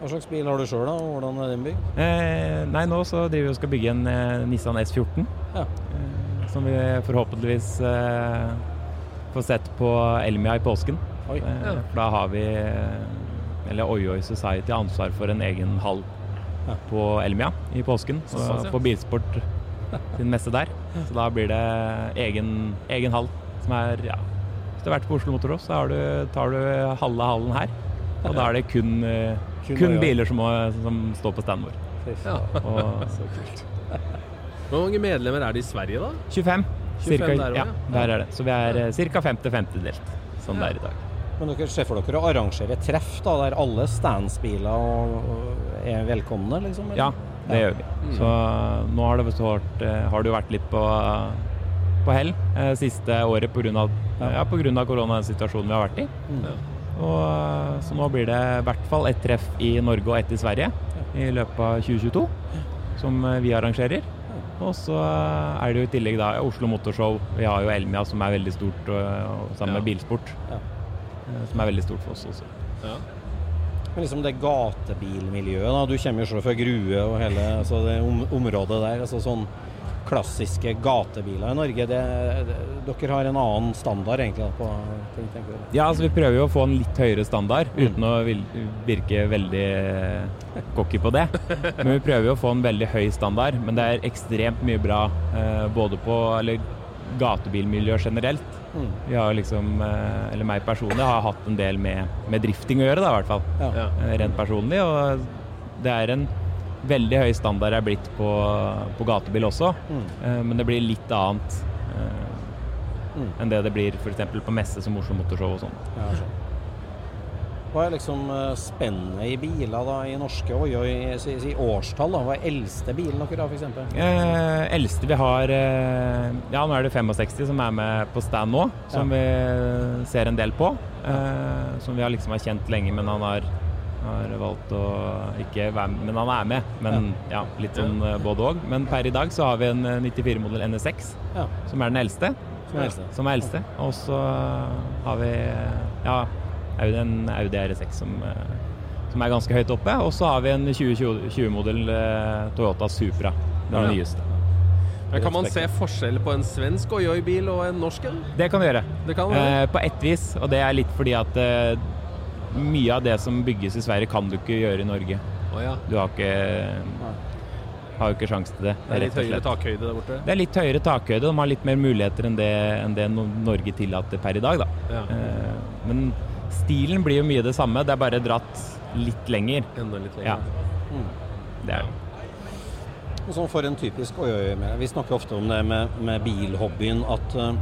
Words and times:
Hva 0.00 0.08
slags 0.08 0.26
bil 0.30 0.46
har 0.48 0.56
du 0.56 0.64
sjøl, 0.64 0.86
da? 0.88 0.92
og 0.96 1.10
Hvordan 1.18 1.38
er 1.44 1.50
den 1.52 1.64
bygd? 1.66 1.88
Eh, 2.00 2.62
nei, 2.72 2.86
nå 2.88 3.02
så 3.04 3.26
driver 3.28 3.50
vi 3.50 3.52
og 3.52 3.58
skal 3.58 3.72
bygge 3.74 3.90
en 3.92 4.06
eh, 4.08 4.46
Nissan 4.48 4.78
S14. 4.80 5.26
Ja. 5.54 5.66
Eh, 5.98 6.46
som 6.48 6.64
vi 6.64 6.72
forhåpentligvis 7.06 7.68
eh, 7.84 8.46
får 9.34 9.44
sett 9.50 9.68
på 9.78 9.90
Elmia 10.24 10.56
i 10.56 10.62
påsken. 10.64 10.96
Oi. 11.30 11.36
Eh, 11.38 11.60
Ja. 11.68 11.74
for 11.90 12.00
da 12.00 12.06
har 12.16 12.28
vi, 12.32 12.46
eh, 12.48 13.70
eller 13.70 13.84
Oi 13.92 14.08
Oi 14.16 14.20
Society, 14.24 14.72
ansvar 14.72 15.12
for 15.18 15.28
en 15.30 15.42
egen 15.42 15.76
hall 15.84 16.00
Ja. 16.66 16.74
på 16.90 17.04
Elmia 17.24 17.52
i 17.76 17.82
påsken. 17.82 18.22
Så 18.26 18.38
på 18.72 18.80
Bilsport 18.82 19.36
sin 20.16 20.30
messe 20.32 20.52
der. 20.54 20.70
Så 21.08 21.14
da 21.16 21.28
blir 21.34 21.48
det 21.50 21.60
egen, 22.26 22.74
egen 22.88 23.14
hall 23.14 23.28
som 23.64 23.74
er 23.76 24.02
ja. 24.06 24.16
Hvis 24.74 24.84
du 24.84 24.90
har 24.90 24.98
vært 24.98 25.08
på 25.10 25.18
Oslo 25.18 25.34
Motorås, 25.34 25.66
så 25.68 25.76
har 25.76 25.90
du, 25.92 25.98
tar 26.34 26.54
du 26.54 26.60
halve 27.02 27.30
hallen 27.32 27.52
her. 27.56 27.72
Og 28.24 28.34
da 28.36 28.46
er 28.48 28.58
det 28.58 28.66
kun, 28.72 29.02
eh, 29.04 29.36
Kun 29.66 29.76
kun 29.76 29.98
biler 30.00 30.28
som, 30.28 30.40
må, 30.40 30.48
som 30.82 31.02
står 31.20 31.34
på 31.36 31.44
standen 31.44 31.68
vår. 31.68 31.76
Ja. 32.24 32.38
Og 32.62 33.04
Så 33.12 33.26
kult. 33.36 33.64
Hvor 34.70 34.86
mange 34.86 35.00
medlemmer 35.02 35.42
er 35.42 35.52
det 35.56 35.64
i 35.64 35.66
Sverige, 35.66 36.00
da? 36.00 36.10
25. 36.30 36.64
25 37.00 37.04
cirka, 37.04 37.28
der 37.40 37.54
ja, 37.56 37.64
der 37.90 38.12
er 38.14 38.24
det. 38.24 38.26
Så 38.36 38.44
vi 38.44 38.52
er 38.52 38.80
ca. 38.92 39.22
50-50 39.24 39.84
delt, 39.84 40.10
som 40.44 40.60
det 40.60 40.68
er 40.68 40.80
i 40.80 40.84
dag. 40.84 41.06
Men 41.40 41.54
dere 41.56 41.72
ser 41.72 41.86
for 41.88 41.96
dere 42.04 42.20
å 42.20 42.28
arrangere 42.28 42.76
treff 42.84 43.14
da, 43.24 43.36
der 43.40 43.56
alle 43.58 43.86
standsbiler 43.88 45.14
er 45.88 46.04
velkomne, 46.08 46.60
liksom? 46.66 46.90
eller? 46.92 47.00
Ja, 47.00 47.29
det 47.50 47.60
gjør 47.62 47.74
vi. 47.78 47.84
Så 48.18 48.28
nå 48.94 49.06
har 49.08 49.16
det, 49.20 49.26
vært, 49.30 49.82
eh, 49.86 50.08
har 50.12 50.22
det 50.22 50.30
jo 50.30 50.36
vært 50.36 50.50
litt 50.54 50.66
på, 50.72 50.82
på 52.06 52.14
hell 52.16 52.32
eh, 52.56 52.72
siste 52.80 53.20
året 53.26 53.52
pga. 53.54 53.88
Ja, 54.20 54.44
på 54.44 54.58
grunn 54.60 54.76
av 54.80 54.86
koronasituasjonen 54.88 55.68
vi 55.70 55.74
har 55.76 55.88
vært 55.88 55.98
i. 56.04 56.06
Og, 57.00 57.18
eh, 57.24 57.74
så 57.86 57.96
nå 57.96 58.08
blir 58.12 58.26
det 58.28 58.38
i 58.60 58.64
hvert 58.68 58.86
fall 58.90 59.06
ett 59.08 59.20
treff 59.24 59.44
i 59.60 59.74
Norge 59.80 60.08
og 60.08 60.18
ett 60.18 60.32
i 60.32 60.40
Sverige 60.40 60.70
i 61.16 61.30
løpet 61.34 61.58
av 61.64 61.80
2022, 61.82 62.26
som 63.00 63.22
eh, 63.24 63.38
vi 63.44 63.54
arrangerer. 63.56 64.02
Og 64.60 64.74
så 64.76 64.92
er 65.00 65.72
det 65.72 65.80
jo 65.80 65.86
i 65.88 65.92
tillegg 65.94 66.18
da 66.20 66.34
Oslo 66.44 66.68
Motorshow. 66.68 67.14
Vi 67.38 67.46
har 67.48 67.62
jo 67.64 67.70
Elmia 67.72 68.02
som 68.04 68.20
er 68.26 68.34
veldig 68.36 68.52
stort, 68.52 68.90
og, 68.92 69.00
og 69.48 69.54
sammen 69.56 69.72
Ja. 69.72 69.80
med 69.80 69.86
Bilsport. 69.88 70.34
Ja. 70.50 70.58
eh, 71.30 71.46
Som 71.48 71.60
er 71.64 71.70
veldig 71.72 71.84
stort 71.86 72.02
for 72.04 72.12
oss 72.12 72.26
også. 72.28 72.44
Ja. 72.84 72.98
Men 73.94 74.04
liksom 74.04 74.22
det 74.22 74.36
gatebilmiljøet, 74.42 75.66
da. 75.66 75.82
Du 75.88 75.96
kommer 75.98 76.24
jo 76.24 76.30
selv 76.30 76.46
fra 76.46 76.54
Grue 76.58 77.02
og 77.02 77.18
hele 77.20 77.48
altså 77.58 77.82
det 77.86 77.98
om, 78.04 78.22
området 78.30 78.78
der. 78.84 79.04
altså 79.06 79.22
sånn 79.24 79.48
klassiske 80.10 80.72
gatebiler 80.82 81.52
i 81.52 81.56
Norge. 81.58 81.86
Det, 81.86 82.00
det, 82.48 82.56
dere 82.88 83.12
har 83.14 83.28
en 83.30 83.38
annen 83.38 83.74
standard 83.76 84.22
egentlig 84.22 84.46
da, 84.46 84.50
på 84.58 84.68
ting, 85.14 85.28
tenker 85.34 85.54
du? 85.54 85.76
Ja, 85.76 85.86
altså 85.86 86.06
vi 86.06 86.12
prøver 86.14 86.38
jo 86.40 86.46
å 86.46 86.50
få 86.50 86.64
en 86.66 86.76
litt 86.80 87.00
høyere 87.04 87.26
standard, 87.28 87.70
mm. 87.76 87.82
uten 87.84 88.08
å 88.08 88.14
virke 88.88 89.26
veldig 89.30 89.68
cocky 90.78 91.02
på 91.02 91.14
det. 91.14 91.26
Men 91.82 91.94
vi 91.94 92.02
prøver 92.08 92.30
jo 92.30 92.34
å 92.34 92.40
få 92.40 92.54
en 92.56 92.64
veldig 92.66 92.90
høy 92.94 93.06
standard. 93.14 93.60
Men 93.66 93.78
det 93.78 93.86
er 93.86 94.10
ekstremt 94.10 94.64
mye 94.66 94.82
bra 94.82 95.04
eh, 95.36 95.66
både 95.76 96.00
på 96.04 96.20
eller, 96.40 96.62
gatebilmiljø 97.18 97.98
generelt. 97.98 98.58
Mm. 98.74 98.90
Vi 99.08 99.16
har 99.18 99.34
liksom, 99.34 99.80
eh, 99.82 100.32
eller 100.32 100.46
meg 100.46 100.64
personlig, 100.66 101.02
har 101.02 101.22
hatt 101.24 101.48
en 101.48 101.56
del 101.58 101.78
med, 101.78 102.06
med 102.30 102.42
drifting 102.44 102.82
å 102.82 102.86
gjøre, 102.86 103.02
da, 103.02 103.10
i 103.10 103.18
hvert 103.18 103.30
fall. 103.30 103.42
Ja. 103.60 103.88
Eh, 103.88 104.14
rent 104.22 104.36
personlig. 104.38 104.80
Og 104.84 105.24
det 105.84 105.96
er 105.96 106.14
en 106.14 106.28
veldig 106.90 107.24
høy 107.24 107.32
standard 107.36 107.76
er 107.76 107.84
blitt 107.84 108.06
på, 108.16 108.28
på 108.96 109.08
gatebil 109.08 109.48
også, 109.50 109.74
mm. 109.90 110.04
Eh, 110.24 110.38
men 110.46 110.60
det 110.60 110.68
blir 110.68 110.80
litt 110.84 111.12
annet 111.12 111.58
mm. 113.10 113.32
enn 113.42 113.50
det 113.50 113.58
det 113.66 113.72
blir 113.74 113.96
f.eks. 113.98 114.22
på 114.46 114.54
messe 114.54 114.80
som 114.84 114.96
Oslo 114.96 115.18
Motorshow 115.18 115.58
og 115.58 115.64
sånn. 115.66 115.76
Ja, 115.98 116.12
hva 117.70 117.86
er 117.86 117.94
liksom 117.94 118.26
spennet 118.58 119.24
i 119.28 119.36
biler 119.40 119.86
da, 119.86 119.96
i 120.08 120.16
norske 120.18 120.54
oi, 120.56 120.70
oi, 120.78 120.92
si, 121.22 121.36
si 121.42 121.54
årstall? 121.54 122.16
da, 122.16 122.22
Hva 122.26 122.36
er 122.36 122.46
eldste 122.50 122.94
bilen 122.96 123.22
dere 123.22 123.46
har, 123.46 123.54
f.eks.? 123.54 123.94
Eh, 123.94 124.64
eldste 124.76 125.10
vi 125.10 125.18
har 125.20 125.54
eh, 125.54 126.28
Ja, 126.50 126.64
nå 126.64 126.76
er 126.76 126.86
det 126.86 126.94
65 126.94 127.46
som 127.52 127.62
er 127.62 127.74
med 127.78 128.12
på 128.14 128.22
stand 128.24 128.54
nå, 128.56 128.66
som 128.92 129.14
ja. 129.14 129.20
vi 129.20 130.06
ser 130.10 130.30
en 130.30 130.38
del 130.38 130.54
på. 130.58 130.74
Eh, 131.06 131.80
som 131.84 131.96
vi 131.96 132.04
har 132.04 132.12
liksom 132.12 132.34
har 132.34 132.42
kjent 132.42 132.70
lenge, 132.72 132.92
men 132.96 133.08
han 133.08 133.24
har 133.24 133.46
har 134.00 134.30
valgt 134.40 134.72
å 134.72 134.84
ikke 135.42 135.70
være 135.76 135.92
med, 135.92 136.04
men 136.08 136.18
han 136.22 136.30
er 136.34 136.46
med. 136.52 136.70
Men 136.84 137.10
ja, 137.32 137.44
litt 137.62 137.76
sånn 137.76 138.00
eh, 138.06 138.18
både 138.22 138.46
òg. 138.52 138.62
Men 138.70 138.86
per 138.90 139.08
i 139.08 139.14
dag 139.14 139.32
så 139.34 139.50
har 139.50 139.60
vi 139.60 139.70
en 139.70 139.84
94-modell 140.06 140.64
eh, 140.64 140.72
NSX, 140.72 141.12
ja. 141.36 141.46
som 141.70 141.82
er 141.82 141.92
den 141.92 142.00
eldste. 142.04 142.32
Som 142.70 142.78
er 142.78 142.86
eldste. 142.86 143.08
Som 143.16 143.28
er 143.28 143.38
eldste. 143.38 143.62
Og 143.82 143.92
så 143.96 144.18
har 145.06 145.20
vi 145.20 145.30
ja, 146.06 146.18
en 146.78 147.28
Audi 147.34 147.58
RS6 147.58 148.02
som, 148.02 148.16
eh, 148.22 148.56
som 149.12 149.22
er 149.22 149.32
ganske 149.34 149.54
høyt 149.54 149.70
oppe. 149.74 149.96
Og 150.06 150.12
så 150.14 150.30
har 150.30 150.44
vi 150.46 150.54
en 150.54 150.66
2020-modell 150.70 151.86
Toyota 152.56 152.88
Supra. 152.88 153.32
Den 153.70 153.82
ja. 153.82 153.94
nyeste. 153.94 154.30
Men 155.10 155.22
Kan 155.22 155.32
man 155.34 155.46
se 155.50 155.64
forskjell 155.74 156.20
på 156.22 156.32
en 156.36 156.44
svensk 156.46 156.92
Oi-Oi-bil 156.94 157.48
og 157.50 157.64
en 157.66 157.80
norsk 157.82 158.04
en? 158.06 158.20
Det 158.38 158.46
kan 158.50 158.62
du 158.62 158.68
gjøre. 158.68 158.84
Det 159.08 159.16
kan 159.18 159.32
eh, 159.34 159.64
på 159.70 159.82
ett 159.82 160.04
vis, 160.06 160.26
og 160.38 160.46
det 160.52 160.60
er 160.62 160.76
litt 160.76 160.92
fordi 160.98 161.16
at 161.18 161.40
eh, 161.40 161.88
mye 162.54 162.94
av 162.94 163.02
det 163.02 163.16
som 163.22 163.42
bygges 163.46 163.78
i 163.80 163.82
Sverige, 163.82 164.10
kan 164.10 164.30
du 164.30 164.38
ikke 164.38 164.60
gjøre 164.60 164.84
i 164.84 164.86
Norge. 164.86 165.18
Oh, 165.50 165.58
ja. 165.64 165.74
Du 165.90 165.96
har 165.98 166.12
ikke 166.14 166.30
har 168.00 168.12
jo 168.12 168.16
ikke 168.16 168.30
sjanse 168.30 168.54
til 168.56 168.70
det. 168.70 168.76
Det 168.86 168.94
er 168.96 169.02
litt 169.02 169.18
høyere 169.18 169.40
takhøyde 169.44 169.82
der 169.82 169.96
borte? 169.98 170.18
Det 170.24 170.32
er 170.32 170.38
litt 170.40 170.58
høyere 170.62 170.80
takhøyde. 170.86 171.24
De 171.26 171.32
har 171.42 171.50
litt 171.50 171.66
mer 171.68 171.80
muligheter 171.80 172.28
enn 172.30 172.38
det, 172.38 172.52
enn 172.80 172.94
det 172.96 173.08
Norge 173.12 173.74
tillater 173.76 174.22
per 174.22 174.38
i 174.38 174.44
dag. 174.44 174.62
Da. 174.62 174.68
Ja. 174.94 175.02
Eh, 175.16 175.58
men 175.90 176.06
stilen 176.64 177.04
blir 177.06 177.20
jo 177.20 177.26
mye 177.26 177.42
det 177.44 177.54
samme, 177.56 177.82
det 177.86 177.94
er 177.94 178.00
bare 178.00 178.22
dratt 178.22 178.68
litt 178.98 179.32
lenger. 179.32 179.66
Enda 179.78 180.00
litt 180.02 180.16
lenger. 180.18 180.36
Ja. 180.36 180.38
Mm. 180.90 181.10
Det 181.66 181.74
er 181.80 181.88
det. 181.88 181.98
Sånn 183.30 183.50
for 183.50 183.66
en 183.66 183.76
typisk 183.78 184.16
oi, 184.18 184.30
oi, 184.32 184.54
oi, 184.56 184.70
Vi 184.80 184.88
snakker 184.90 185.14
ofte 185.14 185.36
om 185.36 185.46
det 185.50 185.60
med, 185.68 185.92
med 186.02 186.24
bilhobbyen 186.24 187.04
at 187.06 187.36
uh, 187.38 187.52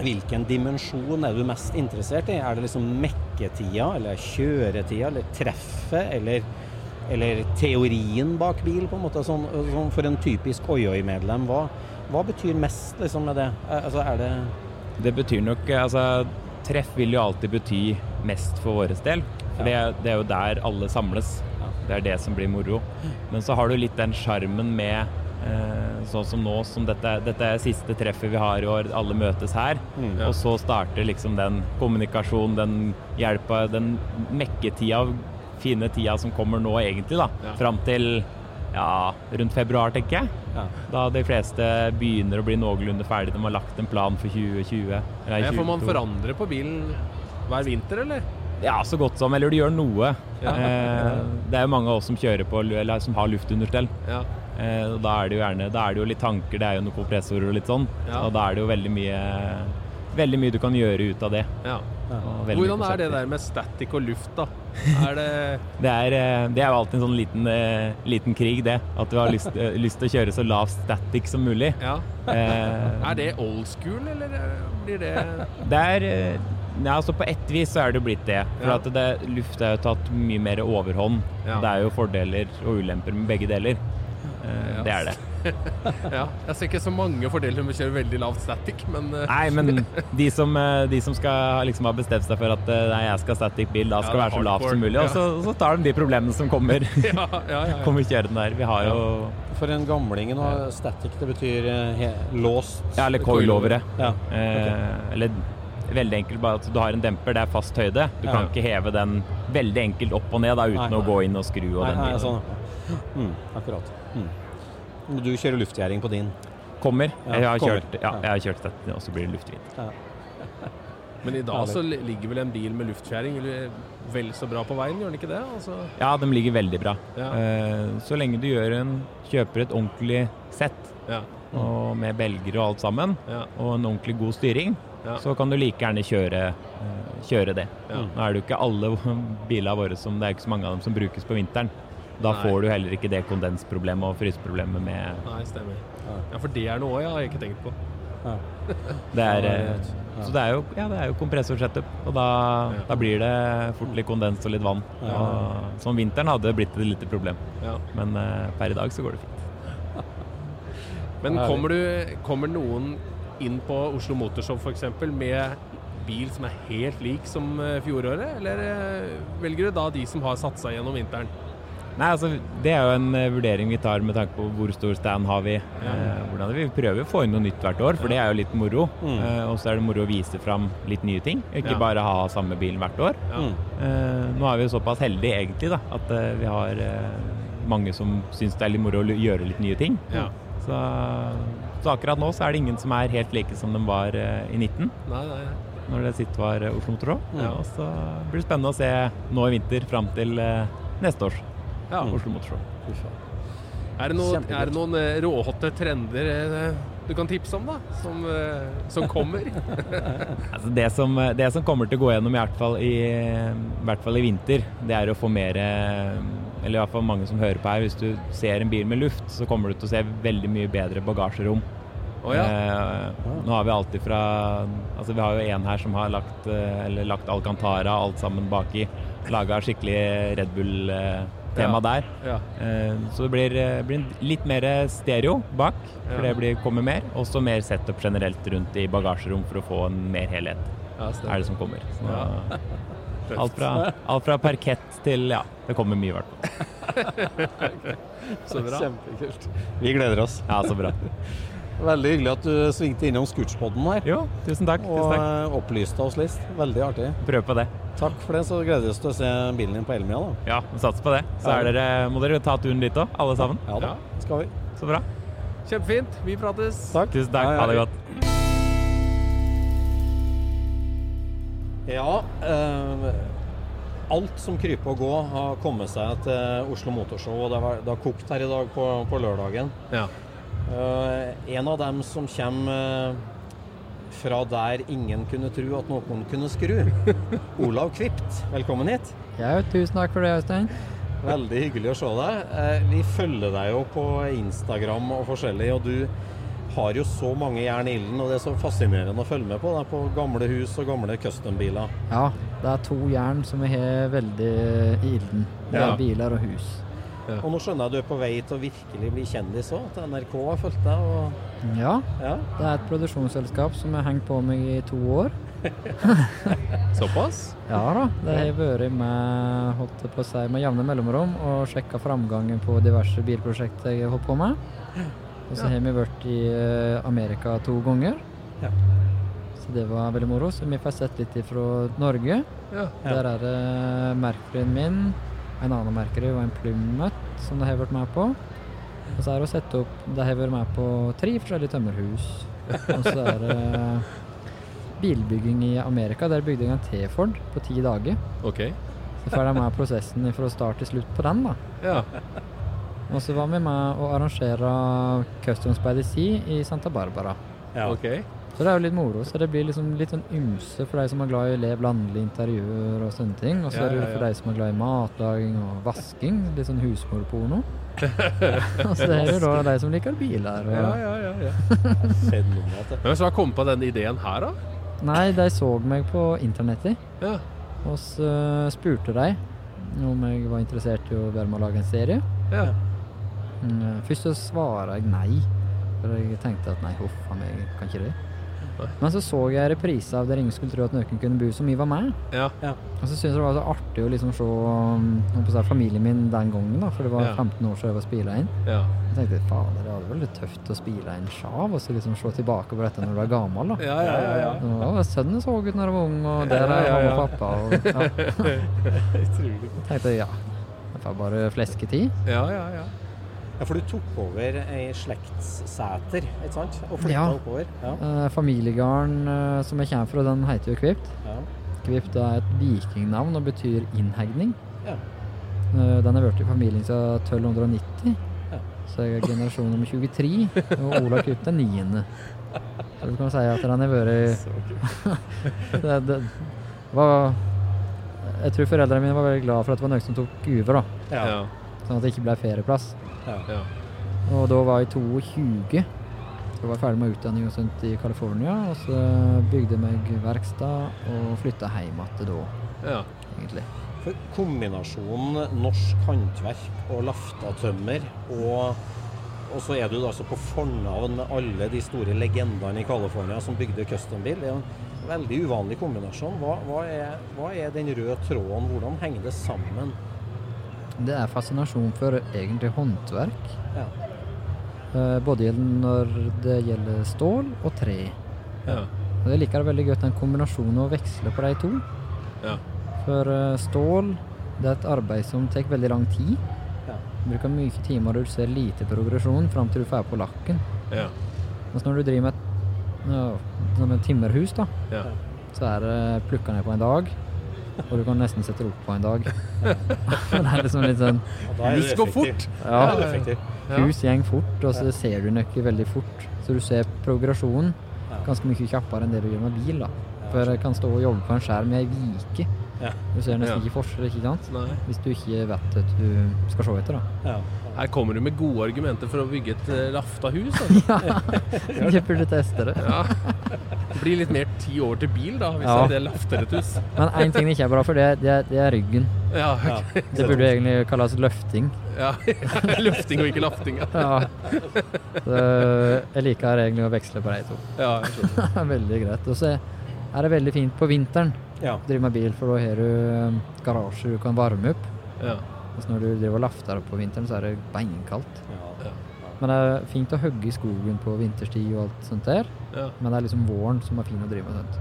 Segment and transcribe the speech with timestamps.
[0.00, 2.38] Hvilken dimensjon er du mest interessert i?
[2.40, 6.46] Er det liksom mekketida, eller kjøretida, eller treffet, eller,
[7.12, 9.20] eller teorien bak bil, på en måte?
[9.26, 11.66] Sånn, sånn for en typisk oi-oi-medlem, hva,
[12.08, 13.50] hva, betyr mest liksom, med det?
[13.68, 14.30] Altså, er det
[15.04, 16.06] Det betyr nok altså,
[16.64, 17.84] Treff vil jo alltid bety
[18.26, 19.24] mest for vår del.
[19.56, 21.38] For det, det, er jo der alle samles.
[21.88, 22.78] Det er det som blir moro.
[23.32, 25.08] Men så har du litt den sjarmen med
[25.40, 29.16] Eh, sånn som nå, som dette, dette, er siste treffet vi har i år, alle
[29.16, 29.78] møtes her.
[29.96, 30.28] Mm, ja.
[30.28, 32.74] Og så starter liksom den kommunikasjonen, den
[33.20, 33.94] hjelpa, den
[34.36, 35.06] mekketida,
[35.60, 37.30] fine tida som kommer nå egentlig, da.
[37.46, 37.56] Ja.
[37.60, 38.20] Fram til
[38.74, 40.42] ja, rundt februar, tenker jeg.
[40.54, 40.66] Ja.
[40.92, 41.64] Da de fleste
[41.98, 43.34] begynner å bli noenlunde ferdige.
[43.36, 44.92] De har lagt en plan for 2020.
[45.26, 46.82] Eller ja, får man forandre på bilen
[47.50, 48.22] hver vinter, eller?
[48.62, 49.34] Ja, så godt som.
[49.34, 50.14] Eller du gjør noe.
[50.42, 50.52] Ja.
[50.52, 51.20] Eh,
[51.50, 53.88] det er jo mange av oss som kjører på, eller som har luftunderstell.
[54.08, 54.22] Ja.
[54.60, 56.82] Eh, da er det jo gjerne Da er det jo litt tanker, det er jo
[56.88, 57.88] noen kompressorer og litt sånn.
[58.08, 58.26] Ja.
[58.26, 59.22] Og da er det jo veldig mye
[60.10, 61.44] Veldig mye du kan gjøre ut av det.
[61.62, 61.76] Ja.
[62.10, 64.48] Hvordan er det der med static og luft, da?
[65.06, 65.26] Er det
[65.84, 67.46] det, er, eh, det er jo alltid en sånn liten,
[68.10, 68.80] liten krig, det.
[68.98, 71.70] At du har lyst, lyst, til å kjøre så lav static som mulig.
[71.78, 72.00] Ja.
[72.26, 74.34] Uh, er det old school, eller
[74.82, 75.14] blir det
[75.70, 76.08] Det er
[76.84, 78.42] ja, altså På ett vis så er det jo blitt det.
[78.60, 78.76] For ja.
[78.80, 81.24] at det, luft er jo tatt mye mer overhånd.
[81.46, 81.58] Ja.
[81.62, 83.80] Det er jo fordeler og ulemper med begge deler.
[84.44, 84.84] Eh, ja.
[84.84, 85.18] Det er det.
[86.12, 89.22] ja, jeg ser ikke så mange fordeler med å kjøre veldig lavt static, men uh,
[89.24, 89.80] Nei, men
[90.20, 93.38] de som, eh, de som skal liksom ha bestemt seg for at nei, jeg skal
[93.38, 95.06] static bil, da skal ja, være så lavt som mulig, ja.
[95.06, 96.84] og så, så, tar de de problemene som kommer.
[97.08, 98.58] ja, ja, ja, kommer kjørende der.
[98.58, 98.98] Vi har jo
[99.60, 103.80] For en gamling nå, static det betyr he, låst Ja, eller coilovere.
[104.00, 104.12] Ja.
[104.12, 104.44] Okay.
[104.44, 105.32] Eh, eller
[105.96, 108.06] veldig enkelt bare at du har en demper, det er fast høyde.
[108.20, 109.18] Du kan ikke heve den
[109.54, 111.00] veldig enkelt opp og ned da, uten nei, nei.
[111.00, 111.66] å gå inn og skru.
[111.72, 112.40] Og nei, den nei, sånn.
[113.16, 113.92] mm, akkurat.
[114.14, 114.28] Mm.
[115.24, 116.30] Du kjører luftgjæring på din?
[116.80, 117.12] Kommer.
[117.26, 117.80] Ja, jeg, har kommer.
[117.80, 119.62] Kjørt, ja, jeg har kjørt dette, og så blir det.
[119.76, 119.88] Ja.
[121.24, 123.40] Men i dag så ligger vel en bil med luftfjæring
[124.10, 125.40] vel så bra på veien, gjør den ikke det?
[125.56, 125.76] Altså...
[126.00, 126.94] Ja, de ligger veldig bra.
[127.18, 127.28] Ja.
[127.34, 128.94] Uh, så lenge du en,
[129.28, 130.22] kjøper et ordentlig
[130.54, 131.20] sett, ja.
[131.52, 133.44] og med belger og alt sammen, ja.
[133.58, 134.78] og en ordentlig god styring,
[135.22, 136.40] så kan du like gjerne kjøre,
[136.80, 137.66] uh, kjøre det.
[137.90, 138.90] Nå er det jo ikke alle
[139.50, 141.70] bilene våre som Det er ikke så mange av dem som brukes på vinteren.
[142.20, 142.42] Da Nei.
[142.42, 145.78] får du heller ikke det kondensproblemet og fryseproblemet med Nei, stemmer.
[146.04, 147.72] Ja, for det er noe jeg har ikke tenkt på.
[148.20, 148.34] Ja.
[149.16, 149.90] det er, eh,
[150.20, 152.26] så det er jo, ja, det er jo kompressorsetup, og da,
[152.74, 152.82] ja.
[152.90, 153.30] da, blir det
[153.78, 154.82] fort litt kondens og litt vann.
[155.00, 157.40] Og, som vinteren hadde det blitt et lite problem,
[157.96, 159.46] men uh, per i dag så går det fint.
[161.24, 162.92] men kommer, du, kommer noen
[163.44, 164.86] inn på Oslo Motorshow f.eks.
[165.10, 165.68] med
[166.08, 168.64] bil som er helt lik som eh, fjoråret, eller
[169.42, 171.30] velger du da de som har satt seg gjennom vinteren?
[171.98, 172.30] Nei, altså
[172.64, 175.42] Det er jo en uh, vurdering vi tar med tanke på hvor stor stand har
[175.44, 175.56] vi.
[175.58, 175.94] Ja.
[176.30, 178.54] hvordan Vi prøver å få inn noe nytt hvert år, for det er jo litt
[178.56, 178.86] moro.
[179.02, 179.18] Mm.
[179.50, 181.80] Og så er det moro å vise fram litt nye ting, ikke ja.
[181.82, 183.18] bare ha samme bilen hvert år.
[183.34, 183.42] Ja.
[184.38, 186.80] nå er vi jo såpass heldige egentlig da, at vi har
[187.68, 189.98] mange som syns det er litt moro å gjøre litt nye ting.
[190.14, 190.28] Ja.
[190.66, 190.78] Så,
[191.82, 194.44] så akkurat nå så er det ingen som er helt like som de var eh,
[194.52, 195.86] i 19, Nei, nei, nei.
[195.90, 197.22] når det sitt var eh, Oslo Motor Show.
[197.40, 197.54] Ja.
[197.56, 197.86] Og så
[198.30, 198.90] blir det spennende å se
[199.32, 201.40] nå i vinter fram til eh, neste års
[201.90, 202.04] Ja.
[202.04, 203.16] Oslo Motor Show.
[204.00, 206.28] Er det, noen, er det noen råhotte trender
[207.04, 207.74] du kan tipse om, da?
[208.00, 208.22] Som,
[208.92, 209.48] som kommer?
[210.54, 213.88] Altså det, som, det som kommer til å gå gjennom, i hvert fall i, i
[213.88, 215.58] hvert fall i vinter, det er å få mer
[216.62, 217.80] Eller i hvert fall mange som hører på her.
[217.86, 220.68] Hvis du ser en bil med luft, så kommer du til å se veldig mye
[220.72, 221.62] bedre bagasjerom.
[222.20, 222.42] Oh, ja.
[222.44, 224.18] Eh, nå har vi alltid fra
[224.98, 228.50] Altså Vi har jo en her som har lagt, eh, eller lagt Alcantara alt sammen
[228.52, 228.84] baki.
[229.32, 231.80] Laga skikkelig Red Bull-tema Ja.
[231.80, 232.04] der.
[232.26, 232.36] Ja.
[232.60, 235.74] Eh, så det blir, eh, blir litt mer stereo bak,
[236.10, 237.00] for det blir, kommer mer.
[237.14, 240.58] Og så mer setup generelt rundt i bagasjerom for å få en mer helhet.
[240.98, 241.80] Ja, er det som kommer.
[241.96, 242.58] Så, Ja.
[243.38, 247.96] Alt, fra, alt fra parkett til Ja, det kommer mye, i hvert fall.
[248.50, 248.78] Så bra.
[248.78, 249.48] Kjempekult.
[249.80, 250.40] Vi gleder oss.
[250.48, 250.92] Ja, så bra.
[251.80, 254.02] Veldig hyggelig at du svingte innom Scootspodden her.
[254.06, 254.84] Jo, tusen takk.
[254.84, 255.22] Og Tusen takk.
[255.24, 256.36] eh, opplyste oss litt.
[256.58, 257.08] Veldig artig.
[257.26, 257.64] Prøv på det.
[257.98, 260.20] Takk for det, så gleder vi oss til å se bilen din på Elmia.
[260.20, 260.50] da.
[260.52, 261.22] Ja, vi satser på det.
[261.42, 263.58] Så er dere, må dere ta turen dit òg, alle sammen.
[263.68, 264.50] Ja da, skal vi.
[264.78, 265.00] Så bra.
[265.70, 266.20] Kjempefint.
[266.28, 266.84] Vi prates.
[266.92, 267.10] Takk.
[267.16, 267.48] Tusen takk.
[267.48, 267.60] Ja, ja.
[267.64, 268.39] Ha det godt.
[271.90, 273.06] Ja, eh,
[274.14, 277.90] alt som kryper og går har kommet seg til Oslo Motorshow, og det har, det
[277.94, 279.72] har kokt her i dag på, på lørdagen.
[279.94, 280.04] Ja.
[280.70, 283.18] Eh, en av dem som kommer eh,
[284.20, 286.78] fra der ingen kunne tro at noen kunne skru.
[287.66, 289.12] Olav Kvipt, velkommen hit.
[289.40, 290.70] Ja, tusen takk for det, Øystein.
[291.20, 292.52] Veldig hyggelig å se deg.
[292.62, 296.29] Eh, Vi følger deg jo på Instagram og forskjellig, og du
[296.74, 299.60] har jo så mange jern i ilden, og det er så fascinerende å følge med
[299.62, 301.88] på Det er på gamle hus og gamle custom-biler.
[302.10, 302.26] Ja,
[302.62, 304.52] det er to jern som vi har veldig
[305.02, 305.46] i ilden.
[305.70, 305.96] Det er Ja.
[305.96, 306.70] biler og hus.
[307.30, 309.84] Og nå skjønner jeg at du er på vei til å virkelig bli kjendis òg,
[309.92, 310.98] at NRK har fulgt deg.
[310.98, 311.32] Og
[311.78, 312.36] Ja, ja.
[312.58, 315.30] det er et produksjonsselskap som har hengt på meg i to år.
[316.98, 317.54] Såpass?
[317.68, 321.68] Ja da, det har vært med, holdt jeg på å si, med jevne mellomrom og
[321.70, 324.56] sjekka framgangen på diverse bilprosjekter jeg har holdt på med.
[325.50, 328.20] Og så har vi vært i eh, Amerika to ganger.
[328.62, 328.70] Ja.
[329.60, 330.50] Så det var veldig moro.
[330.54, 331.64] Så vi får sett litt fra
[331.98, 332.42] Norge.
[332.70, 332.86] Ja.
[333.02, 333.56] Der er det
[334.22, 335.00] merkeren min,
[335.60, 338.30] en annen merker og en Plymouth som de har vært med på.
[339.10, 340.86] Og så er det å sette opp De har vært med på
[341.18, 342.28] tre forskjellige tømmerhus.
[342.94, 343.56] Og så er det
[345.00, 346.28] bilbygging i Amerika.
[346.30, 348.18] Der bygde jeg en T-Ford på ti dager.
[348.46, 348.62] Ok.
[349.24, 351.56] Så får de med prosessen fra start til slutt på den, da.
[351.84, 351.98] Ja.
[353.12, 354.68] Og så var vi med å arrangere
[355.44, 357.34] Customs by the Sea i Santa Barbara.
[357.74, 357.88] Ja.
[357.90, 358.04] Ok.
[358.56, 359.22] Så det er jo litt moro.
[359.24, 362.20] Så det blir liksom litt sånn ymse for de som er glad i lev landlig
[362.26, 363.62] interiør og sånne ting.
[363.64, 364.28] Og så Ja, er det jo for ja.
[364.28, 366.40] de som er glad i matlaging og vasking.
[366.58, 367.62] Litt sånn husmorporno.
[368.88, 370.66] og så er det jo da de som liker biler.
[370.66, 370.74] Og...
[370.76, 371.54] Ja, ja, ja, ja.
[372.26, 372.92] Fenomenalt.
[373.02, 374.76] Hvem som har kommet på denne ideen her, da?
[375.08, 377.38] Nei, de så meg på internettet, Ja.
[377.88, 378.28] og så
[378.74, 379.30] spurte de
[380.04, 382.20] om jeg var interessert i å være med å lage en serie.
[382.52, 382.66] Ja.
[383.62, 385.40] Mm, Først så jeg nei,
[386.00, 388.12] for jeg tenkte at nei, huff a meg, kan ikke det.
[389.00, 391.68] Men så så jeg reprise av Der ingen skulle tro at noen kunne bo som
[391.68, 392.12] vi var med.
[392.32, 392.48] Ja.
[392.62, 396.52] Og så syntes jeg det var så artig å liksom se um, familien min den
[396.52, 397.34] gangen, da, for det var Ja.
[397.36, 398.48] 15 år siden jeg var spila inn.
[398.66, 398.80] Ja.
[399.10, 402.16] Jeg tenkte fader, det hadde vært litt tøft å spile inn sjav, og så liksom
[402.16, 403.76] se tilbake på dette når du er gammel, da.
[403.84, 404.52] Ja, ja, ja, ja.
[404.88, 407.30] Og, sønnen så ut når jeg var ung, og der Ja, er ja, mamma og
[407.30, 407.48] pappa.
[407.60, 408.00] Og, ja.
[409.20, 410.28] jeg tenkte ja,
[410.94, 412.10] det får bare flesketid.
[412.28, 412.88] Ja, ja, ja.
[413.60, 416.78] Ja, for du tok over ei slektssæter, ikke sant?
[416.90, 417.26] Og flytta Ja.
[417.34, 417.66] oppover.
[417.82, 417.92] Ja.
[418.24, 421.10] Eh, familiegarden eh, som jeg kommer fra, den heter jo Kvipt.
[421.26, 421.34] Ja.
[421.84, 424.54] Kvipt er et vikingnavn og betyr innhegning.
[424.86, 424.94] Ja.
[425.76, 428.16] Eh, Den har blitt i familien siden 1290.
[428.50, 428.58] Ja.
[428.88, 430.48] Så jeg er generasjon nummer 23,
[430.80, 432.04] og Ola Kvipt er niende.
[433.00, 434.46] Så du kan si at den har vært
[435.82, 436.22] det, det
[436.92, 437.32] var
[438.42, 440.80] Jeg tror foreldrene mine var veldig glad for at det var noen som tok over,
[440.80, 440.82] da.
[441.12, 441.24] Ja.
[441.28, 441.46] Ja.
[441.86, 442.94] Sånn at det ikke ble ferieplass.
[443.26, 443.38] Ja.
[443.48, 443.60] Ja.
[444.36, 445.82] Og da var jeg 22.
[446.60, 448.54] Så var jeg ferdig med utdanning og sånt i California.
[448.70, 448.96] Og så
[449.50, 452.40] bygde jeg meg verkstad og flytta hjem igjen da,
[452.90, 453.02] Ja.
[453.38, 453.64] egentlig.
[454.04, 458.76] For kombinasjonen norsk håndverk og laftatømmer, og,
[459.54, 463.56] og så er du altså på fornavn med alle de store legendene i California som
[463.60, 464.40] bygde custombil.
[464.40, 464.64] Det er en
[465.08, 466.38] veldig uvanlig kombinasjon.
[466.40, 468.70] Hva, hva, er, hva er den røde tråden?
[468.72, 469.92] Hvordan henger det sammen?
[471.06, 473.52] Det er fascinasjon for egentlig håndverk.
[473.76, 473.86] Ja.
[474.94, 476.10] Eh, Både når
[476.44, 478.10] det gjelder stål og tre.
[478.66, 478.82] Ja.
[479.24, 481.70] Og jeg liker veldig godt den kombinasjonen å veksle på de to.
[482.44, 482.56] Ja.
[483.06, 484.12] For eh, stål
[484.60, 486.36] det er et arbeid som tar veldig lang tid.
[486.88, 486.96] Ja.
[487.28, 490.58] bruker mye timer og du ser lite progresjon fram til du får på lakken.
[490.92, 491.06] Ja.
[491.72, 492.46] Mens når du driver med et
[493.10, 493.24] ja,
[493.94, 495.04] et timmerhus, da, Ja.
[495.56, 497.06] så er det plukka ned på en dag.
[497.90, 499.28] Og du kan nesten sette det opp på en dag.
[500.32, 501.20] det er liksom litt sånn
[501.60, 502.48] Hus går fort.
[502.64, 502.82] Ja.
[503.76, 506.26] Hus gjeng fort, og så ser du nøkker veldig fort.
[506.46, 507.72] Så du ser progresjonen
[508.26, 509.84] ganske mye kjappere enn det du gjør med bil.
[509.84, 509.90] da.
[510.30, 512.46] For jeg kan stå og jobbe på en skjerm i ei vike.
[512.80, 512.90] Ja.
[513.14, 514.46] Du ser nesten ikke forskjell, ikke sant?
[514.54, 514.66] Nei.
[514.86, 516.06] Hvis du ikke vet at du
[516.52, 517.32] skal se etter, da.
[517.32, 517.38] Ja.
[517.76, 520.56] Her kommer du med gode argumenter for å bygge et eh, lafta hus.
[520.88, 520.98] ja,
[521.92, 522.74] Jeg burde teste det.
[522.82, 523.02] Ja.
[523.90, 525.86] Det blir litt mer ti år til bil, da, hvis Ja.
[525.92, 526.72] det lafter et hus.
[526.96, 529.06] Men én ting det ikke er bra for, det, er- det, er- det er ryggen.
[529.34, 530.00] Ja, ok.
[530.16, 531.70] Det burde egentlig kalles løfting.
[532.00, 532.12] ja.
[532.86, 533.78] Løfting og ikke lafting.
[533.94, 534.24] Ja.
[535.24, 535.42] Så
[536.16, 537.58] jeg liker egentlig å veksle på de to.
[537.78, 537.92] Ja,
[538.50, 539.28] er veldig greit.
[539.30, 539.54] Og så
[540.14, 541.32] er det veldig fint på vinteren
[541.62, 541.76] Ja.
[541.86, 544.86] drive med bil, for da har du garasjer garasje du kan varme opp.
[545.22, 545.36] Ja.
[545.74, 548.40] Mens når du driver og lafter opp på vinteren, så er det beinkaldt.
[548.50, 548.90] Ja.
[549.40, 552.44] Men det er fint å hogge i skogen på vinterstid og alt sånt der.
[552.76, 552.90] Ja.
[553.00, 554.78] Men det er liksom våren som er fin å drive med sånt.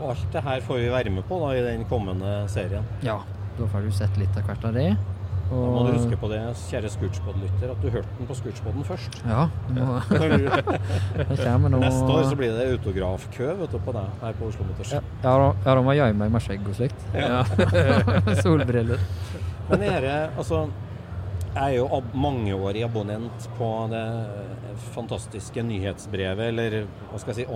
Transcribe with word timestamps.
Og 0.00 0.10
alt 0.10 0.26
det 0.32 0.42
her 0.44 0.60
får 0.60 0.76
vi 0.82 0.88
være 0.92 1.10
med 1.14 1.24
på 1.28 1.38
da 1.40 1.54
i 1.56 1.62
den 1.64 1.84
kommende 1.88 2.34
serien. 2.52 2.84
Ja, 3.02 3.20
da 3.58 3.66
får 3.66 3.86
du 3.86 3.90
sett 3.96 4.16
litt 4.20 4.36
av 4.36 4.44
hvert 4.44 4.64
av 4.68 4.74
det. 4.76 4.90
Da 5.50 5.56
må 5.56 5.82
du 5.86 5.90
huske 5.94 6.16
på 6.18 6.28
det, 6.32 6.38
kjære 6.70 6.88
Scootspod-lytter, 6.94 7.72
at 7.74 7.82
du 7.82 7.88
hørte 7.92 8.08
den 8.18 8.28
på 8.30 8.36
Scootspoden 8.38 8.86
først. 8.88 9.18
Ja, 9.28 9.44
det 9.70 11.52
må 11.60 11.68
nå 11.70 11.80
Neste 11.82 12.08
år 12.10 12.24
så 12.30 12.38
blir 12.38 12.54
det 12.56 12.64
autografkø 12.72 13.50
vet 13.60 13.74
du, 13.74 13.78
på 13.84 13.94
deg 13.94 14.22
her 14.22 14.38
på 14.38 14.48
Oslo 14.48 14.66
Motors. 14.68 14.94
Ja, 14.96 15.02
ja, 15.22 15.52
da- 15.66 15.76
må 15.84 15.92
jeg 15.94 16.00
gjemme 16.08 16.24
meg 16.24 16.32
med 16.32 16.42
skjegg 16.46 16.64
og 16.70 16.78
slikt. 16.78 17.04
Ja. 17.14 17.44
Solbriller. 18.44 19.02
Men 19.68 19.80
dere, 19.84 20.16
altså 20.36 20.64
Jeg 21.54 21.62
er 21.62 21.76
jo 21.78 22.00
mangeårig 22.18 22.82
abonnent 22.82 23.44
på 23.58 23.68
det 23.92 24.00
eh, 24.02 24.80
fantastiske 24.96 25.62
nyhetsbrevet, 25.62 26.48
eller 26.50 26.80
hva 27.12 27.20
skal 27.22 27.30
jeg 27.36 27.44
si, 27.44 27.52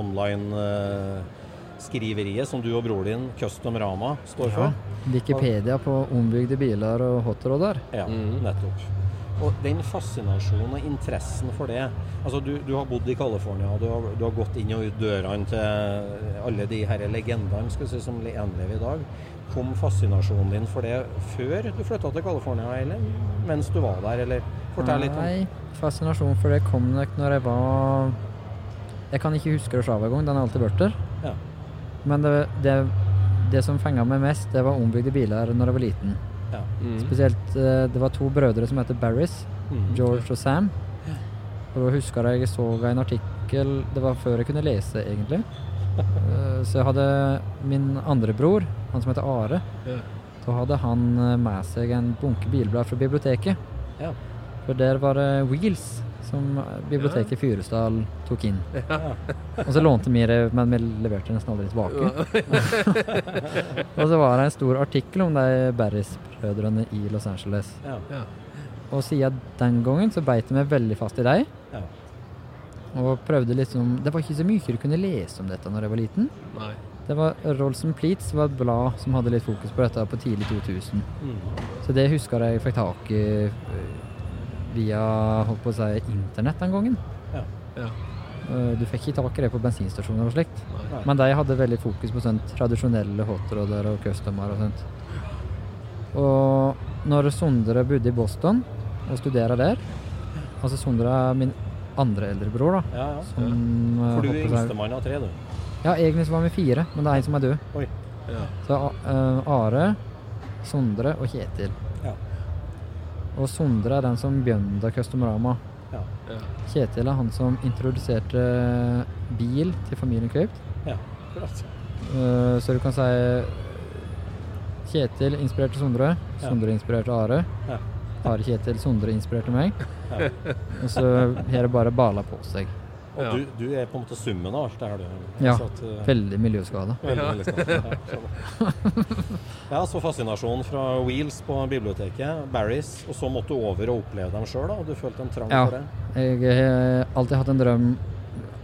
online-skriveriet 1.78 2.48
som 2.48 2.60
du 2.62 2.74
og 2.74 2.84
broren 2.84 3.04
din, 3.06 3.30
Custom 3.38 3.78
Rama, 3.78 4.16
står 4.26 4.50
for. 4.50 4.72
Wikipedia 5.12 5.78
på 5.78 6.06
ombygde 6.12 6.56
biler 6.56 7.00
og 7.00 7.22
hotroder. 7.24 7.78
Ja, 7.92 8.06
nettopp. 8.06 8.86
Og 9.40 9.52
den 9.62 9.78
fascinasjonen 9.86 10.72
og 10.74 10.82
interessen 10.84 11.48
for 11.54 11.68
det 11.68 11.84
Altså, 12.24 12.40
du, 12.42 12.58
du 12.66 12.74
har 12.74 12.84
bodd 12.84 13.06
i 13.06 13.14
California, 13.14 13.68
og 13.70 13.78
du 13.78 13.86
har, 13.86 14.02
du 14.18 14.24
har 14.24 14.32
gått 14.34 14.56
inn 14.58 14.72
og 14.74 14.82
ut 14.82 14.96
dørene 14.98 15.46
til 15.46 16.42
alle 16.42 16.66
de 16.66 16.80
her 16.84 17.04
legendene 17.08 17.70
skal 17.70 17.86
si, 17.86 18.00
som 18.02 18.18
gjenlever 18.20 18.74
i 18.74 18.80
dag. 18.82 19.04
Kom 19.54 19.70
fascinasjonen 19.78 20.50
din 20.50 20.66
for 20.66 20.82
det 20.82 21.04
før 21.36 21.70
du 21.70 21.84
flytta 21.86 22.10
til 22.10 22.26
California, 22.26 22.66
eller 22.82 22.98
mens 23.46 23.70
du 23.70 23.78
var 23.80 24.02
der, 24.02 24.24
eller 24.26 24.42
fortell 24.74 25.06
litt 25.06 25.14
om 25.14 25.22
Nei, 25.22 25.46
fascinasjonen 25.78 26.42
for 26.42 26.52
det 26.52 26.64
kom 26.66 26.90
nok 26.98 27.14
når 27.16 27.38
jeg 27.38 27.46
var 27.46 28.10
Jeg 29.12 29.22
kan 29.22 29.38
ikke 29.38 29.54
huske 29.54 29.78
det 29.78 29.86
sjøl 29.86 30.02
engang, 30.04 30.26
den 30.26 30.34
har 30.34 30.48
alltid 30.48 30.66
vært 30.66 30.82
der. 30.82 30.98
Men 32.08 32.24
det, 32.24 32.32
det, 32.64 32.74
det 33.52 33.62
som 33.66 33.78
fenga 33.82 34.04
meg 34.08 34.20
mest, 34.24 34.48
det 34.54 34.64
var 34.66 34.76
ombygde 34.80 35.12
biler 35.14 35.52
når 35.54 35.70
jeg 35.72 35.76
var 35.78 35.84
liten. 35.86 36.16
Ja. 36.52 36.60
Mm. 36.80 36.98
Spesielt 37.04 37.56
eh, 37.60 37.84
Det 37.92 38.00
var 38.00 38.12
to 38.14 38.28
brødre 38.32 38.66
som 38.70 38.78
heter 38.80 38.96
Barris. 38.96 39.42
mm. 39.70 39.90
George 39.98 40.30
og 40.32 40.38
Sam. 40.40 40.70
Og 41.74 41.82
da 41.84 41.90
husker 41.92 42.24
jeg 42.32 42.40
jeg 42.40 42.48
så 42.48 42.64
en 42.88 42.98
artikkel 43.02 43.72
Det 43.94 44.00
var 44.02 44.14
før 44.22 44.38
jeg 44.40 44.46
kunne 44.48 44.64
lese, 44.64 45.02
egentlig. 45.04 45.42
Eh, 45.98 46.60
Så 46.62 46.78
jeg 46.78 46.84
hadde 46.86 47.04
min 47.66 47.96
andre 48.06 48.32
bror, 48.32 48.62
han 48.92 49.02
som 49.02 49.10
heter 49.10 49.26
Are. 49.26 49.58
Ja. 49.86 49.96
Så 50.44 50.52
hadde 50.54 50.76
han 50.78 51.00
eh, 51.18 51.36
med 51.42 51.64
seg 51.66 51.90
en 51.90 52.12
bunke 52.20 52.46
bilblad 52.52 52.86
fra 52.86 52.96
biblioteket. 53.00 53.56
Ja. 53.98 54.12
For 54.66 54.78
der 54.78 55.00
var 55.02 55.18
det 55.18 55.26
Wheels, 55.50 55.82
som 56.28 56.58
eh, 56.58 56.64
biblioteket 56.90 57.32
i 57.32 57.38
Fyresdal 57.40 58.00
tok 58.28 58.44
inn. 58.48 58.58
Ja. 58.76 58.98
Og 59.66 59.72
så 59.74 59.82
lånte 59.82 60.12
vi 60.12 60.24
det, 60.28 60.38
men 60.56 60.74
vi 60.74 60.80
leverte 61.04 61.34
nesten 61.34 61.54
aldri 61.54 61.68
tilbake. 61.72 62.10
og 63.98 64.04
så 64.08 64.18
var 64.20 64.38
det 64.38 64.44
en 64.48 64.54
stor 64.54 64.80
artikkel 64.84 65.24
om 65.24 65.34
de 65.34 65.72
Barris-brødrene 65.76 66.86
i 66.94 67.08
Los 67.12 67.26
Angeles. 67.26 67.72
Ja. 67.84 67.96
Ja. 68.12 68.22
Og 68.94 69.02
siden 69.04 69.40
den 69.58 69.80
gangen 69.84 70.12
så 70.14 70.22
beit 70.24 70.52
vi 70.52 70.64
veldig 70.70 70.96
fast 71.00 71.18
i 71.18 71.26
dem. 71.26 71.48
Ja. 71.72 71.82
Og 72.98 73.18
prøvde 73.26 73.52
liksom 73.52 73.98
Det 74.04 74.12
var 74.14 74.22
ikke 74.22 74.38
så 74.38 74.46
mye 74.48 74.62
du 74.64 74.78
kunne 74.80 74.96
lese 74.96 75.42
om 75.42 75.50
dette 75.50 75.70
når 75.70 75.84
jeg 75.84 75.92
var 75.92 76.00
liten. 76.00 76.30
Nei. 76.56 76.72
Det 77.08 77.16
var 77.16 77.34
Rolson 77.44 77.90
and 77.90 77.96
Pleats 77.96 78.34
var 78.36 78.50
et 78.50 78.56
blad 78.58 78.98
som 79.00 79.14
hadde 79.16 79.32
litt 79.32 79.44
fokus 79.46 79.72
på 79.72 79.80
dette 79.80 80.04
på 80.10 80.18
tidlig 80.20 80.48
2000. 80.50 81.04
Mm. 81.24 81.38
Så 81.86 81.94
det 81.96 82.10
husker 82.12 82.44
jeg 82.44 82.60
fikk 82.60 82.76
tak 82.76 83.12
i 83.16 83.22
øh, 83.48 84.07
via 84.74 85.00
holdt 85.48 85.62
på 85.64 85.72
å 85.72 85.76
si, 85.78 85.88
internett 86.12 86.60
den 86.62 86.72
gangen. 86.74 86.96
Ja. 87.34 87.42
Ja. 87.76 87.88
Øh, 88.48 88.72
Du 88.78 88.84
fikk 88.86 89.08
ikke 89.08 89.22
tak 89.22 89.38
i 89.38 89.42
det 89.46 89.52
på 89.52 89.60
bensinstasjoner 89.62 90.26
og 90.26 90.32
slikt. 90.32 90.64
Nei. 90.92 91.02
Men 91.06 91.20
de 91.20 91.30
hadde 91.40 91.56
veldig 91.58 91.78
fokus 91.82 92.14
på 92.14 92.24
sånt 92.24 92.54
tradisjonelle 92.58 93.26
hotroder 93.28 93.92
og 93.92 94.02
customer 94.04 94.54
og 94.54 94.62
sånt. 94.64 94.84
Og 96.18 97.08
når 97.08 97.30
Sondre 97.34 97.84
bodde 97.86 98.08
i 98.08 98.16
Boston 98.16 98.62
og 99.08 99.18
studerte 99.20 99.56
der 99.60 99.76
Altså 100.58 100.76
Sondre 100.80 101.06
er 101.06 101.36
min 101.38 101.52
andre 101.98 102.32
eldrebror, 102.32 102.78
da. 102.78 102.96
Ja, 102.96 103.06
ja. 103.18 103.22
Som, 103.34 103.44
øh, 104.02 104.14
For 104.14 104.22
du 104.22 104.28
er 104.30 104.40
yngstemann 104.46 104.92
av 104.96 105.02
tre, 105.04 105.18
du. 105.22 105.28
Ja, 105.84 105.94
egentlig 105.94 106.26
så 106.26 106.32
var 106.34 106.42
vi 106.42 106.50
fire, 106.50 106.86
men 106.94 107.04
det 107.04 107.12
er 107.12 107.16
en 107.20 107.22
som 107.22 107.34
er 107.38 107.44
død. 107.44 107.58
Oi. 107.78 107.84
Ja. 108.28 108.40
Så 108.66 108.78
uh, 109.06 109.48
Are, 109.54 109.84
Sondre 110.66 111.14
og 111.18 111.30
Kjetil. 111.30 111.70
Og 113.38 113.48
Sondre 113.50 113.98
er 113.98 114.06
den 114.08 114.16
som 114.18 114.40
begynte 114.42 114.90
Customrama. 114.94 115.56
Ja. 115.92 116.02
Ja. 116.28 116.38
Kjetil 116.72 117.08
er 117.08 117.16
han 117.16 117.30
som 117.32 117.56
introduserte 117.64 118.42
bil 119.38 119.72
til 119.88 120.00
familien 120.00 120.30
Kaupt. 120.32 120.58
Ja, 120.86 120.96
akkurat. 121.30 121.62
Eh, 122.08 122.56
så 122.64 122.74
du 122.74 122.82
kan 122.82 122.92
si 122.96 123.06
Kjetil 124.92 125.38
inspirerte 125.38 125.78
Sondre. 125.80 126.16
Sondre 126.42 126.72
inspirerte 126.74 127.12
Are. 127.14 127.44
Ja. 127.68 127.78
Are 128.26 128.42
Kjetil, 128.42 128.78
Sondre 128.82 129.14
inspirerte 129.14 129.54
meg. 129.54 129.72
Ja. 130.10 130.30
Og 130.82 130.90
så 130.90 131.04
har 131.52 131.62
det 131.68 131.72
bare 131.72 131.92
bala 131.94 132.24
på 132.26 132.40
seg. 132.48 132.68
Og 133.18 133.24
Ja. 133.24 133.30
du, 133.34 133.46
du 133.58 133.72
er 133.74 133.86
på 133.90 133.98
en 133.98 134.04
måte 134.04 134.14
summen 134.16 134.54
av 134.54 134.68
alt 134.68 134.78
det 134.78 134.88
her, 134.88 134.98
du. 135.02 135.44
Ja, 135.44 135.54
at, 135.58 135.80
uh, 135.82 135.94
Veldig 136.06 136.38
miljøskade. 136.38 136.94
Veldig, 137.02 137.24
Ja. 137.24 137.32
veldig. 137.32 137.54
Ja, 138.60 138.76
ja, 139.74 139.80
så 139.90 140.00
fascinasjonen 140.00 140.62
fra 140.64 140.84
Wheels 141.04 141.40
på 141.46 141.56
biblioteket, 141.70 142.44
Barry's, 142.54 142.92
og 143.08 143.14
så 143.18 143.30
måtte 143.32 143.48
du 143.50 143.58
over 143.58 143.90
og 143.90 144.04
oppleve 144.04 144.30
dem 144.36 144.46
sjøl, 144.46 144.70
og 144.70 144.86
du 144.86 144.94
følte 144.94 145.24
en 145.26 145.32
trang 145.34 145.50
Ja. 145.50 145.64
for 145.66 145.78
det? 145.78 145.82
Jeg 146.14 146.62
har 146.62 147.06
alltid 147.16 147.36
hatt 147.42 147.48
en 147.54 147.58
drøm 147.64 147.90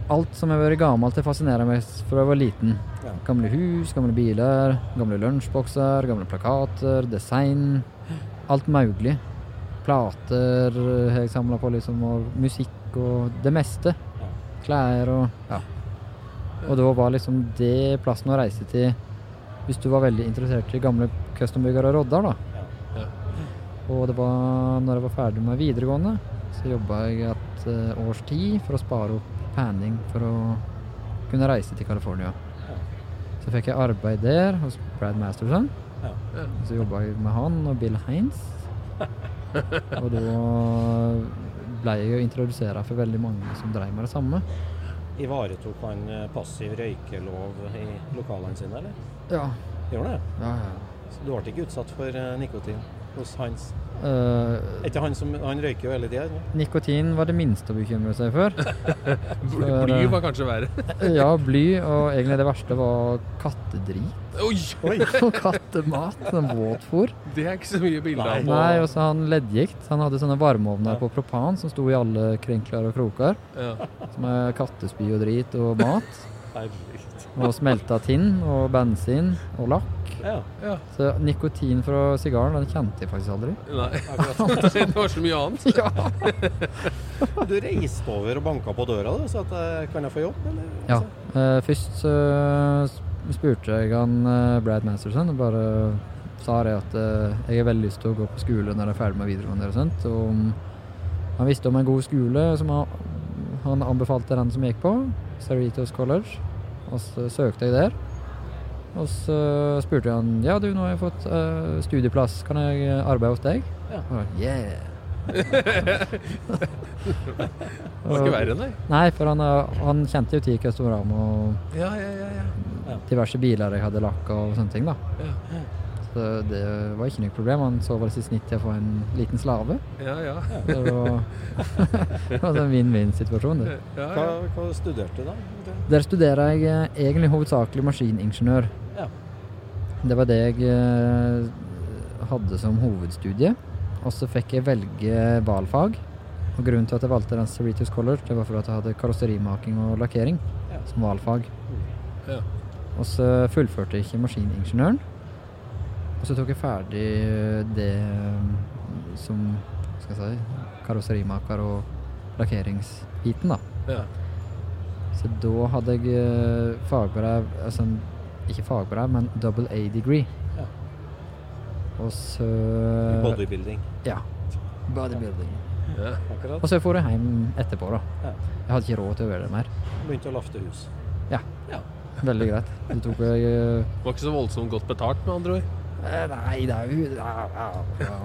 Alt 0.07 0.35
som 0.37 0.51
har 0.53 0.59
vært 0.61 0.77
gammelt, 0.77 1.15
det 1.17 1.23
fascinerer 1.25 1.65
meg 1.65 1.81
fra 2.05 2.19
jeg 2.21 2.27
var 2.29 2.37
liten. 2.37 2.75
Ja. 3.03 3.11
Gamle 3.25 3.49
hus, 3.49 3.91
gamle 3.91 4.13
biler, 4.13 4.75
gamle 4.95 5.17
lunsjbokser, 5.17 6.05
gamle 6.05 6.27
plakater, 6.29 7.07
design. 7.09 7.83
Alt 8.47 8.67
mulig. 8.69 9.15
Plater 9.83 10.69
har 11.09 11.23
jeg 11.23 11.31
samla 11.33 11.57
på, 11.57 11.71
liksom, 11.73 12.03
og 12.05 12.21
musikk 12.37 12.99
og 13.01 13.31
det 13.41 13.51
meste. 13.57 13.95
Klær 14.65 15.11
og 15.13 15.49
ja. 15.51 15.61
Og 16.65 16.77
da 16.79 16.91
var 16.97 17.11
liksom 17.13 17.41
det 17.59 17.99
plassen 18.01 18.31
å 18.33 18.37
reise 18.39 18.65
til 18.71 18.93
hvis 19.65 19.79
du 19.81 19.87
var 19.89 20.05
veldig 20.05 20.25
interessert 20.27 20.73
i 20.77 20.81
gamle 20.81 21.07
custombyggere 21.37 21.89
og 21.89 21.99
rodder, 21.99 22.27
da. 22.29 22.61
Ja. 22.95 23.01
Ja. 23.01 23.05
Og 23.93 24.07
det 24.09 24.15
var 24.17 24.81
når 24.81 24.99
jeg 24.99 25.05
var 25.05 25.15
ferdig 25.17 25.43
med 25.45 25.61
videregående, 25.61 26.15
så 26.57 26.69
jobba 26.69 26.99
jeg 27.09 27.31
et 27.33 27.65
eh, 27.69 28.03
års 28.05 28.21
tid 28.29 28.59
for 28.65 28.77
å 28.77 28.81
spare 28.81 29.17
opp 29.17 29.47
penning 29.55 29.97
for 30.11 30.25
å 30.25 30.35
kunne 31.31 31.49
reise 31.49 31.77
til 31.77 31.87
California. 31.87 32.33
Så 33.45 33.53
fikk 33.53 33.69
jeg 33.69 33.77
arbeid 33.77 34.23
der 34.25 34.57
hos 34.63 34.77
Brad 34.99 35.17
Masterson. 35.21 35.67
Så 36.65 36.77
jobba 36.77 37.03
jeg 37.05 37.17
med 37.21 37.33
han 37.33 37.59
og 37.69 37.77
Bill 37.81 37.97
Heinz. 38.07 38.41
og 40.01 40.07
da 40.13 40.23
ble 41.85 41.99
jeg 42.01 42.09
jo 42.15 42.23
introdusert 42.23 42.87
for 42.87 42.97
veldig 42.99 43.21
mange 43.21 43.55
som 43.59 43.73
drev 43.75 43.93
med 43.93 44.07
det 44.07 44.11
samme. 44.11 44.41
Ivaretok 45.21 45.85
han 45.85 46.03
eh, 46.11 46.25
passiv 46.33 46.73
røykelov 46.79 47.61
i 47.71 47.85
lokalene 48.17 48.57
sine, 48.59 48.81
eller? 48.81 48.99
Ja. 49.31 49.45
Gjorde 49.93 50.09
han 50.09 50.17
det? 50.17 50.43
ja, 50.43 50.51
ja. 50.65 50.84
Du 51.23 51.31
ble 51.31 51.53
ikke 51.53 51.65
utsatt 51.67 51.91
for 51.97 52.21
eh, 52.21 52.35
nikotin? 52.41 52.79
hos 53.15 53.35
Hans? 53.39 53.69
Uh, 54.03 54.59
ikke 54.85 54.99
han 54.99 55.15
som 55.15 55.31
Han 55.39 55.61
røyker 55.63 55.87
jo 55.87 55.93
hele 55.93 56.09
tida. 56.11 56.41
nikotin 56.57 57.13
var 57.15 57.29
det 57.29 57.35
minste 57.37 57.71
å 57.71 57.77
bekymre 57.77 58.11
seg 58.17 58.33
for. 58.35 58.53
For, 59.55 59.85
Bly 59.85 60.01
eh, 60.01 60.09
var 60.11 60.21
kanskje 60.25 60.47
verre. 60.47 60.85
Ja, 61.15 61.27
bly, 61.39 61.63
og 61.79 62.09
egentlig 62.11 62.37
det 62.41 62.47
verste 62.47 62.77
var 62.77 63.21
kattedrit. 63.41 64.21
Oi! 64.43 64.57
og 65.25 65.31
kattemat, 65.37 66.19
sånn 66.27 66.49
våtfôr. 66.51 67.13
Det 67.37 67.47
er 67.47 67.59
ikke 67.59 67.71
så 67.71 67.81
mye 67.83 68.03
bilder 68.03 68.33
av. 68.33 68.47
Nei, 68.49 68.75
og 68.83 68.89
så 68.91 69.09
han 69.09 69.25
leddgikt. 69.31 69.87
Han 69.91 70.03
hadde 70.03 70.19
sånne 70.21 70.37
varmeovner 70.41 70.99
på 70.99 71.09
propan 71.15 71.59
som 71.61 71.71
sto 71.71 71.87
i 71.91 71.95
alle 71.97 72.33
krinkler 72.43 72.89
og 72.89 72.97
kroker. 72.97 73.39
Ja. 73.55 73.89
Som 74.17 74.27
er 74.27 74.55
kattespy 74.57 75.07
og 75.15 75.23
drit 75.23 75.55
og 75.61 75.79
mat. 75.79 76.25
Herregud. 76.55 77.01
Og 77.35 77.51
smelta 77.51 77.97
tinn 77.99 78.37
og 78.47 78.69
bensin 78.71 79.33
og 79.59 79.67
lakk. 79.73 80.11
Ja. 80.23 80.37
Ja. 80.63 80.75
Så 80.95 81.09
nikotin 81.21 81.81
fra 81.85 82.15
sigaren, 82.21 82.55
den 82.55 82.67
kjente 82.71 83.03
jeg 83.03 83.11
faktisk 83.11 83.33
aldri. 83.35 83.51
Nei, 83.75 83.89
det 84.87 84.95
var 84.95 85.11
så 85.11 85.23
mye 85.23 85.41
annet. 85.41 85.67
Ja. 85.75 85.91
Du 87.49 87.53
reiste 87.63 88.11
over 88.11 88.39
og 88.41 88.43
banka 88.43 88.73
på 88.75 88.85
døra, 88.89 89.13
du, 89.21 89.27
så 89.31 89.43
at 89.45 89.51
eh, 89.55 89.85
kan 89.93 90.03
jeg 90.03 90.11
få 90.11 90.23
jobb, 90.25 90.39
eller? 90.49 90.65
Ja. 90.89 90.97
eh, 91.31 91.59
først 91.63 92.01
så 92.01 92.11
spurte 93.35 93.77
jeg 93.79 93.93
han 93.95 94.17
eh, 94.27 94.57
Brad 94.65 94.83
Masterson 94.87 95.31
og 95.31 95.37
bare 95.39 95.61
sa 96.43 96.57
det 96.67 96.73
at 96.77 96.97
jeg 97.47 97.57
har 97.61 97.65
veldig 97.69 97.87
lyst 97.87 98.01
til 98.03 98.11
å 98.11 98.17
gå 98.19 98.27
på 98.29 98.41
skole 98.43 98.75
når 98.75 98.91
jeg 98.91 98.93
er 98.93 98.99
ferdig 98.99 99.17
med 99.21 99.29
videregående. 99.31 99.69
og 99.71 99.77
sånt, 99.79 100.03
og 100.11 101.39
han 101.39 101.47
visste 101.49 101.71
om 101.71 101.79
en 101.79 101.87
god 101.87 102.03
skole 102.05 102.43
som 102.59 102.69
han, 102.75 102.91
han 103.63 103.85
anbefalte 103.87 104.37
den 104.37 104.51
som 104.53 104.67
gikk 104.67 104.83
på, 104.83 104.91
Cerritos 105.43 105.91
College. 105.95 106.39
Og 106.91 106.99
så 107.01 107.29
søkte 107.33 107.65
jeg 107.67 107.73
der. 107.75 107.95
Og 108.95 109.07
så 109.11 109.37
spurte 109.83 110.13
han 110.13 110.37
ja 110.45 110.55
du, 110.61 110.69
nå 110.71 110.85
har 110.85 110.93
jeg 110.93 111.01
fått 111.01 111.25
uh, 111.27 111.81
studieplass, 111.83 112.43
kan 112.47 112.61
jeg 112.61 112.93
arbeide 113.01 113.33
hos 113.35 113.43
deg? 113.43 113.65
Ja. 113.91 114.01
Og, 114.07 114.37
yeah. 114.39 114.91
Det 118.05 118.11
var 118.11 118.19
ikke 118.21 118.33
verre, 118.35 118.55
nei. 118.59 118.67
Nei, 118.91 119.05
for 119.17 119.31
han, 119.31 119.41
han 119.81 120.03
kjente 120.09 120.37
jo 120.37 120.43
til 120.45 120.59
Customram 120.61 121.11
og 121.17 121.75
Ja, 121.75 121.89
ja, 121.97 122.11
ja. 122.21 122.27
ja. 122.91 122.97
diverse 123.09 123.41
biler 123.41 123.73
jeg 123.73 123.83
hadde 123.87 124.03
lakka 124.05 124.37
og 124.45 124.53
sånne 124.57 124.71
ting. 124.75 124.85
da. 124.85 124.95
Ja. 126.15 126.41
Det 126.49 126.61
var 126.99 127.09
ikke 127.11 127.23
noe 127.25 127.33
problem. 127.35 127.59
Han 127.65 127.79
så 127.83 127.97
vel 128.01 128.11
sitt 128.15 128.27
snitt 128.29 128.45
til 128.49 128.57
å 128.57 128.63
få 128.63 128.71
en 128.77 128.87
liten 129.17 129.37
slave. 129.41 129.77
Ja, 129.99 130.15
ja. 130.23 130.35
Det 130.67 130.77
var, 130.85 131.19
det 132.29 132.39
var 132.41 132.59
en 132.63 132.71
vinn-vinn-situasjon. 132.71 133.65
Ja, 133.67 133.77
ja, 133.99 134.07
Hva, 134.15 134.25
hva 134.55 134.69
studerte 134.77 135.21
du 135.21 135.29
da? 135.29 135.35
Der 135.91 136.05
studerer 136.05 136.53
jeg 136.55 136.65
eh, 136.71 137.05
egentlig 137.09 137.29
hovedsakelig 137.33 137.83
maskiningeniør. 137.91 138.67
Ja. 138.97 139.07
Det 140.05 140.17
var 140.19 140.27
det 140.29 140.39
jeg 140.41 140.67
eh, 140.69 141.47
hadde 142.31 142.59
som 142.61 142.77
hovedstudie. 142.81 143.55
Og 144.05 144.13
så 144.13 144.27
fikk 144.29 144.53
jeg 144.59 144.65
velge 144.67 145.23
valfag. 145.47 145.95
Og 146.55 146.61
Grunnen 146.63 146.85
til 146.87 146.95
at 146.95 147.03
jeg 147.03 147.11
valgte 147.11 147.35
den 147.35 147.49
Cerritos 147.51 147.89
Color, 147.91 148.21
det 148.27 148.35
var 148.37 148.45
for 148.47 148.59
at 148.61 148.69
jeg 148.69 148.77
hadde 148.79 148.93
karosserimaking 149.01 149.79
og 149.89 149.97
lakkering 149.99 150.37
Ja. 150.71 150.79
som 150.87 151.03
valfag. 151.03 151.43
Ja. 152.29 152.37
Og 152.95 153.03
så 153.09 153.25
fullførte 153.51 153.97
jeg 153.97 154.05
ikke 154.05 154.21
maskiningeniøren. 154.23 155.01
Og 156.25 156.29
så 156.31 156.33
tok 156.39 156.47
jeg 156.49 156.57
ferdig 156.57 157.01
det 157.77 157.91
eh, 158.01 158.45
som 159.21 159.43
skal 160.01 160.15
jeg 160.15 160.39
si, 160.39 160.63
karosserimaker 160.87 161.61
og 161.61 162.39
lakkeringsbiten, 162.39 163.53
da. 163.53 163.59
ja. 163.85 163.99
Så 165.19 165.29
da 165.43 165.67
hadde 165.75 165.93
jeg 165.99 166.15
eh, 166.17 166.81
fagbrev 166.89 167.45
altså 167.67 167.85
ikke 168.49 168.65
fagbrev, 168.65 169.13
men 169.13 169.29
double 169.37 169.67
A-degree. 169.69 170.25
Ja. 170.57 170.65
Og 172.01 172.09
så 172.17 172.49
Bodybuilding. 173.21 173.85
Ja. 174.09 174.17
Bodybuilding. 174.97 175.53
ja. 175.99 176.17
Akkurat. 176.39 176.57
Og 176.57 176.67
så 176.73 176.81
for 176.81 176.97
jeg 176.97 177.05
hjem 177.19 177.31
etterpå, 177.53 177.93
da. 177.93 178.01
Ja. 178.25 178.35
Jeg 178.65 178.73
hadde 178.73 178.89
ikke 178.89 179.01
råd 179.03 179.15
til 179.21 179.29
å 179.29 179.33
gjøre 179.35 179.45
det 179.45 179.53
mer. 179.59 179.73
Begynte 180.09 180.33
å 180.33 180.37
lafte 180.41 180.65
hus. 180.65 180.87
Ja. 181.29 181.45
Veldig 182.25 182.53
greit. 182.55 182.77
Det 182.89 183.01
tok 183.11 183.25
jeg 183.29 183.49
eh, 183.53 183.97
Var 184.01 184.13
ikke 184.15 184.25
så 184.25 184.39
voldsomt 184.41 184.73
godt 184.73 184.89
betalt, 184.89 185.27
med 185.29 185.37
andre 185.37 185.59
ord. 185.61 185.73
Eh, 186.05 186.25
Nei, 186.31 186.59
det 186.69 186.75
er 186.75 186.85
jo 186.91 186.97
ja, 187.15 187.31
ja, 187.55 187.67
ja, 188.01 188.17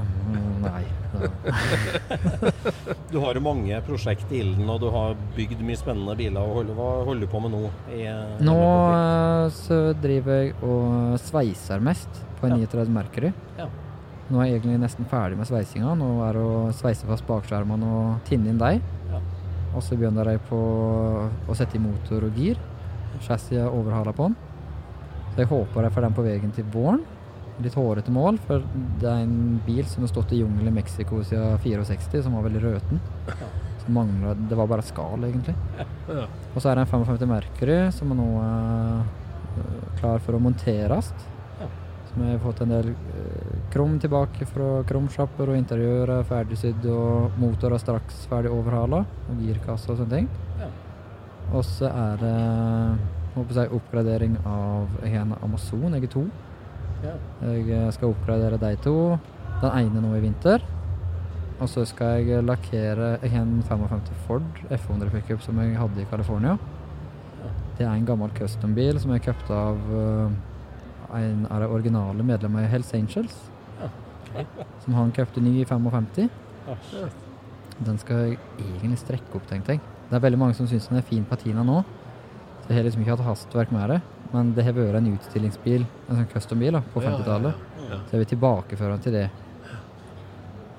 Nei. 0.65 0.85
Du 3.11 3.19
har 3.25 3.35
jo 3.35 3.41
mange 3.43 3.81
prosjekt 3.87 4.31
i 4.33 4.41
ilden, 4.45 4.69
og 4.71 4.79
du 4.83 4.89
har 4.95 5.17
bygd 5.37 5.63
mye 5.67 5.79
spennende 5.81 6.15
biler. 6.19 6.53
Hva 6.77 6.89
holder 7.09 7.25
du 7.27 7.31
på 7.33 7.41
med 7.45 7.51
nå? 7.57 7.63
I, 7.91 7.93
eh, 8.11 8.37
Nå 8.47 8.57
eh, 8.95 9.47
så 9.57 9.77
driver 10.01 10.33
jeg 10.45 10.55
og 10.63 11.19
sveiser 11.25 11.79
mest 11.85 12.11
på 12.41 12.47
en 12.49 12.53
Ja. 12.61 12.67
39 12.71 12.95
Mercury. 12.95 13.31
Ja. 13.59 13.67
Nå 14.31 14.37
er 14.41 14.45
jeg 14.47 14.55
egentlig 14.61 14.79
nesten 14.85 15.09
ferdig 15.11 15.37
med 15.41 15.47
sveisinga. 15.51 15.91
Nå 15.99 16.09
er 16.29 16.33
det 16.39 16.45
å 16.47 16.71
sveise 16.77 17.05
fast 17.09 17.27
bakskjermene 17.27 17.87
og 18.01 18.07
tinne 18.29 18.47
inn 18.53 18.61
dem. 18.61 18.79
Ja. 19.11 19.19
Og 19.75 19.81
så 19.83 19.93
begynner 19.99 20.27
jeg 20.31 20.41
på 20.49 20.59
å 21.51 21.57
sette 21.59 21.77
i 21.79 21.83
motor 21.83 22.21
og 22.29 22.39
gir. 22.39 22.57
Chassis 23.27 23.59
overhaler 23.67 24.15
på 24.17 24.31
den. 24.31 24.37
Så 25.35 25.43
jeg 25.43 25.51
håper 25.51 25.87
jeg 25.87 25.95
får 25.95 26.07
den 26.07 26.15
på 26.17 26.25
veien 26.27 26.53
til 26.55 26.67
våren. 26.75 27.03
Litt 27.61 27.77
hårete 27.77 28.13
mål, 28.15 28.39
for 28.47 28.63
det 29.01 29.09
er 29.09 29.25
en 29.25 29.59
bil 29.67 29.83
som 29.89 30.05
har 30.05 30.13
stått 30.13 30.33
i 30.33 30.41
jungelen 30.41 30.71
i 30.73 30.77
Mexico 30.79 31.21
siden 31.27 31.59
64, 31.61 32.23
som 32.25 32.37
var 32.39 32.47
veldig 32.47 32.63
røten. 32.65 33.03
Som 33.83 33.97
manglet, 33.97 34.49
Det 34.49 34.57
var 34.57 34.67
bare 34.71 34.85
skall, 34.87 35.25
egentlig. 35.29 35.55
Ja. 36.09 36.27
Og 36.55 36.63
så 36.63 36.71
er 36.71 36.79
det 36.79 36.87
en 36.87 36.93
55 37.05 37.29
Mercury 37.29 37.79
som 37.93 38.15
nå 38.17 38.31
er 38.45 39.05
klar 40.01 40.19
for 40.25 40.37
å 40.37 40.41
monteres. 40.43 41.13
Som 42.11 42.25
har 42.27 42.41
fått 42.43 42.65
en 42.65 42.73
del 42.73 42.89
eh, 42.91 43.51
krom 43.71 43.93
tilbake 44.03 44.47
fra 44.51 44.81
krumsjapper, 44.89 45.53
og 45.53 45.59
interiør 45.61 46.11
er 46.17 46.27
ferdigsydd, 46.27 46.89
og 46.91 47.39
motor 47.39 47.77
er 47.77 47.83
straks 47.83 48.25
ferdig 48.27 48.51
overhala, 48.51 49.05
og 49.31 49.45
girkasse 49.45 49.93
og 49.93 50.01
sånne 50.01 50.17
ting. 50.17 50.31
Ja. 50.59 50.71
Og 51.55 51.63
så 51.67 51.87
er 51.87 52.19
det 52.19 52.35
håper 53.37 53.61
jeg, 53.61 53.73
oppgradering 53.79 54.39
av 54.49 55.03
en 55.07 55.37
Amazon, 55.39 55.95
jeg 55.95 56.09
er 56.09 56.15
to. 56.17 56.25
Ja. 56.27 56.50
Jeg 57.01 57.65
eh, 57.73 57.89
skal 57.95 58.13
oppgradere 58.13 58.59
de 58.61 58.75
to. 58.85 58.97
Den 59.63 59.73
ene 59.79 60.03
nå 60.05 60.13
i 60.17 60.23
vinter. 60.25 60.65
Og 61.61 61.69
så 61.69 61.85
skal 61.89 62.25
jeg 62.25 62.45
lakkere 62.45 63.19
en 63.27 63.59
55 63.69 64.13
Ford 64.27 64.61
F100 64.73 65.11
pickup 65.13 65.43
som 65.45 65.59
jeg 65.61 65.77
hadde 65.77 66.01
i 66.01 66.09
California. 66.11 66.57
Det 67.77 67.87
er 67.87 67.93
en 67.93 68.07
gammel 68.09 68.33
custom-bil 68.37 69.01
som 69.01 69.13
jeg 69.15 69.25
kjøpte 69.29 69.57
av 69.57 69.91
eh, 69.97 70.39
en 71.21 71.47
av 71.51 71.65
de 71.65 71.69
originale 71.69 72.25
medlemmene 72.25 72.67
i 72.67 72.71
Hells 72.71 72.93
Angels. 72.95 73.37
Som 74.85 74.95
han 74.95 75.13
kjøpte 75.13 75.43
ny 75.43 75.57
i 75.61 75.67
55. 75.67 76.29
Ah. 76.71 76.77
Den 77.81 77.99
skal 77.99 78.25
jeg 78.25 78.39
egentlig 78.61 79.01
strekke 79.01 79.35
opp, 79.35 79.49
tenkte 79.49 79.75
jeg. 79.75 79.83
Det 80.11 80.19
er 80.19 80.23
veldig 80.23 80.39
mange 80.39 80.57
som 80.59 80.69
syns 80.69 80.89
den 80.91 81.01
er 81.01 81.07
fin 81.07 81.25
patina 81.25 81.65
nå. 81.67 81.81
Så 82.61 82.69
jeg 82.69 82.77
har 82.77 82.87
liksom 82.87 83.03
ikke 83.03 83.17
hatt 83.17 83.27
hastverk 83.27 83.73
med 83.75 83.95
det. 83.95 84.01
Men 84.33 84.53
det 84.55 84.63
har 84.65 84.73
vært 84.77 84.95
en 85.01 85.09
utstillingsbil, 85.17 85.85
en 86.09 86.17
sånn 86.21 86.29
custom-bil 86.33 86.77
på 86.95 87.03
Ja, 87.03 87.11
ja, 87.11 87.17
50-tallet. 87.19 87.55
ja. 87.91 87.97
Så 88.07 88.15
jeg 88.17 88.21
vil 88.25 88.31
tilbakeføre 88.37 88.93
den 88.97 89.01
til 89.07 89.13
det. 89.19 89.29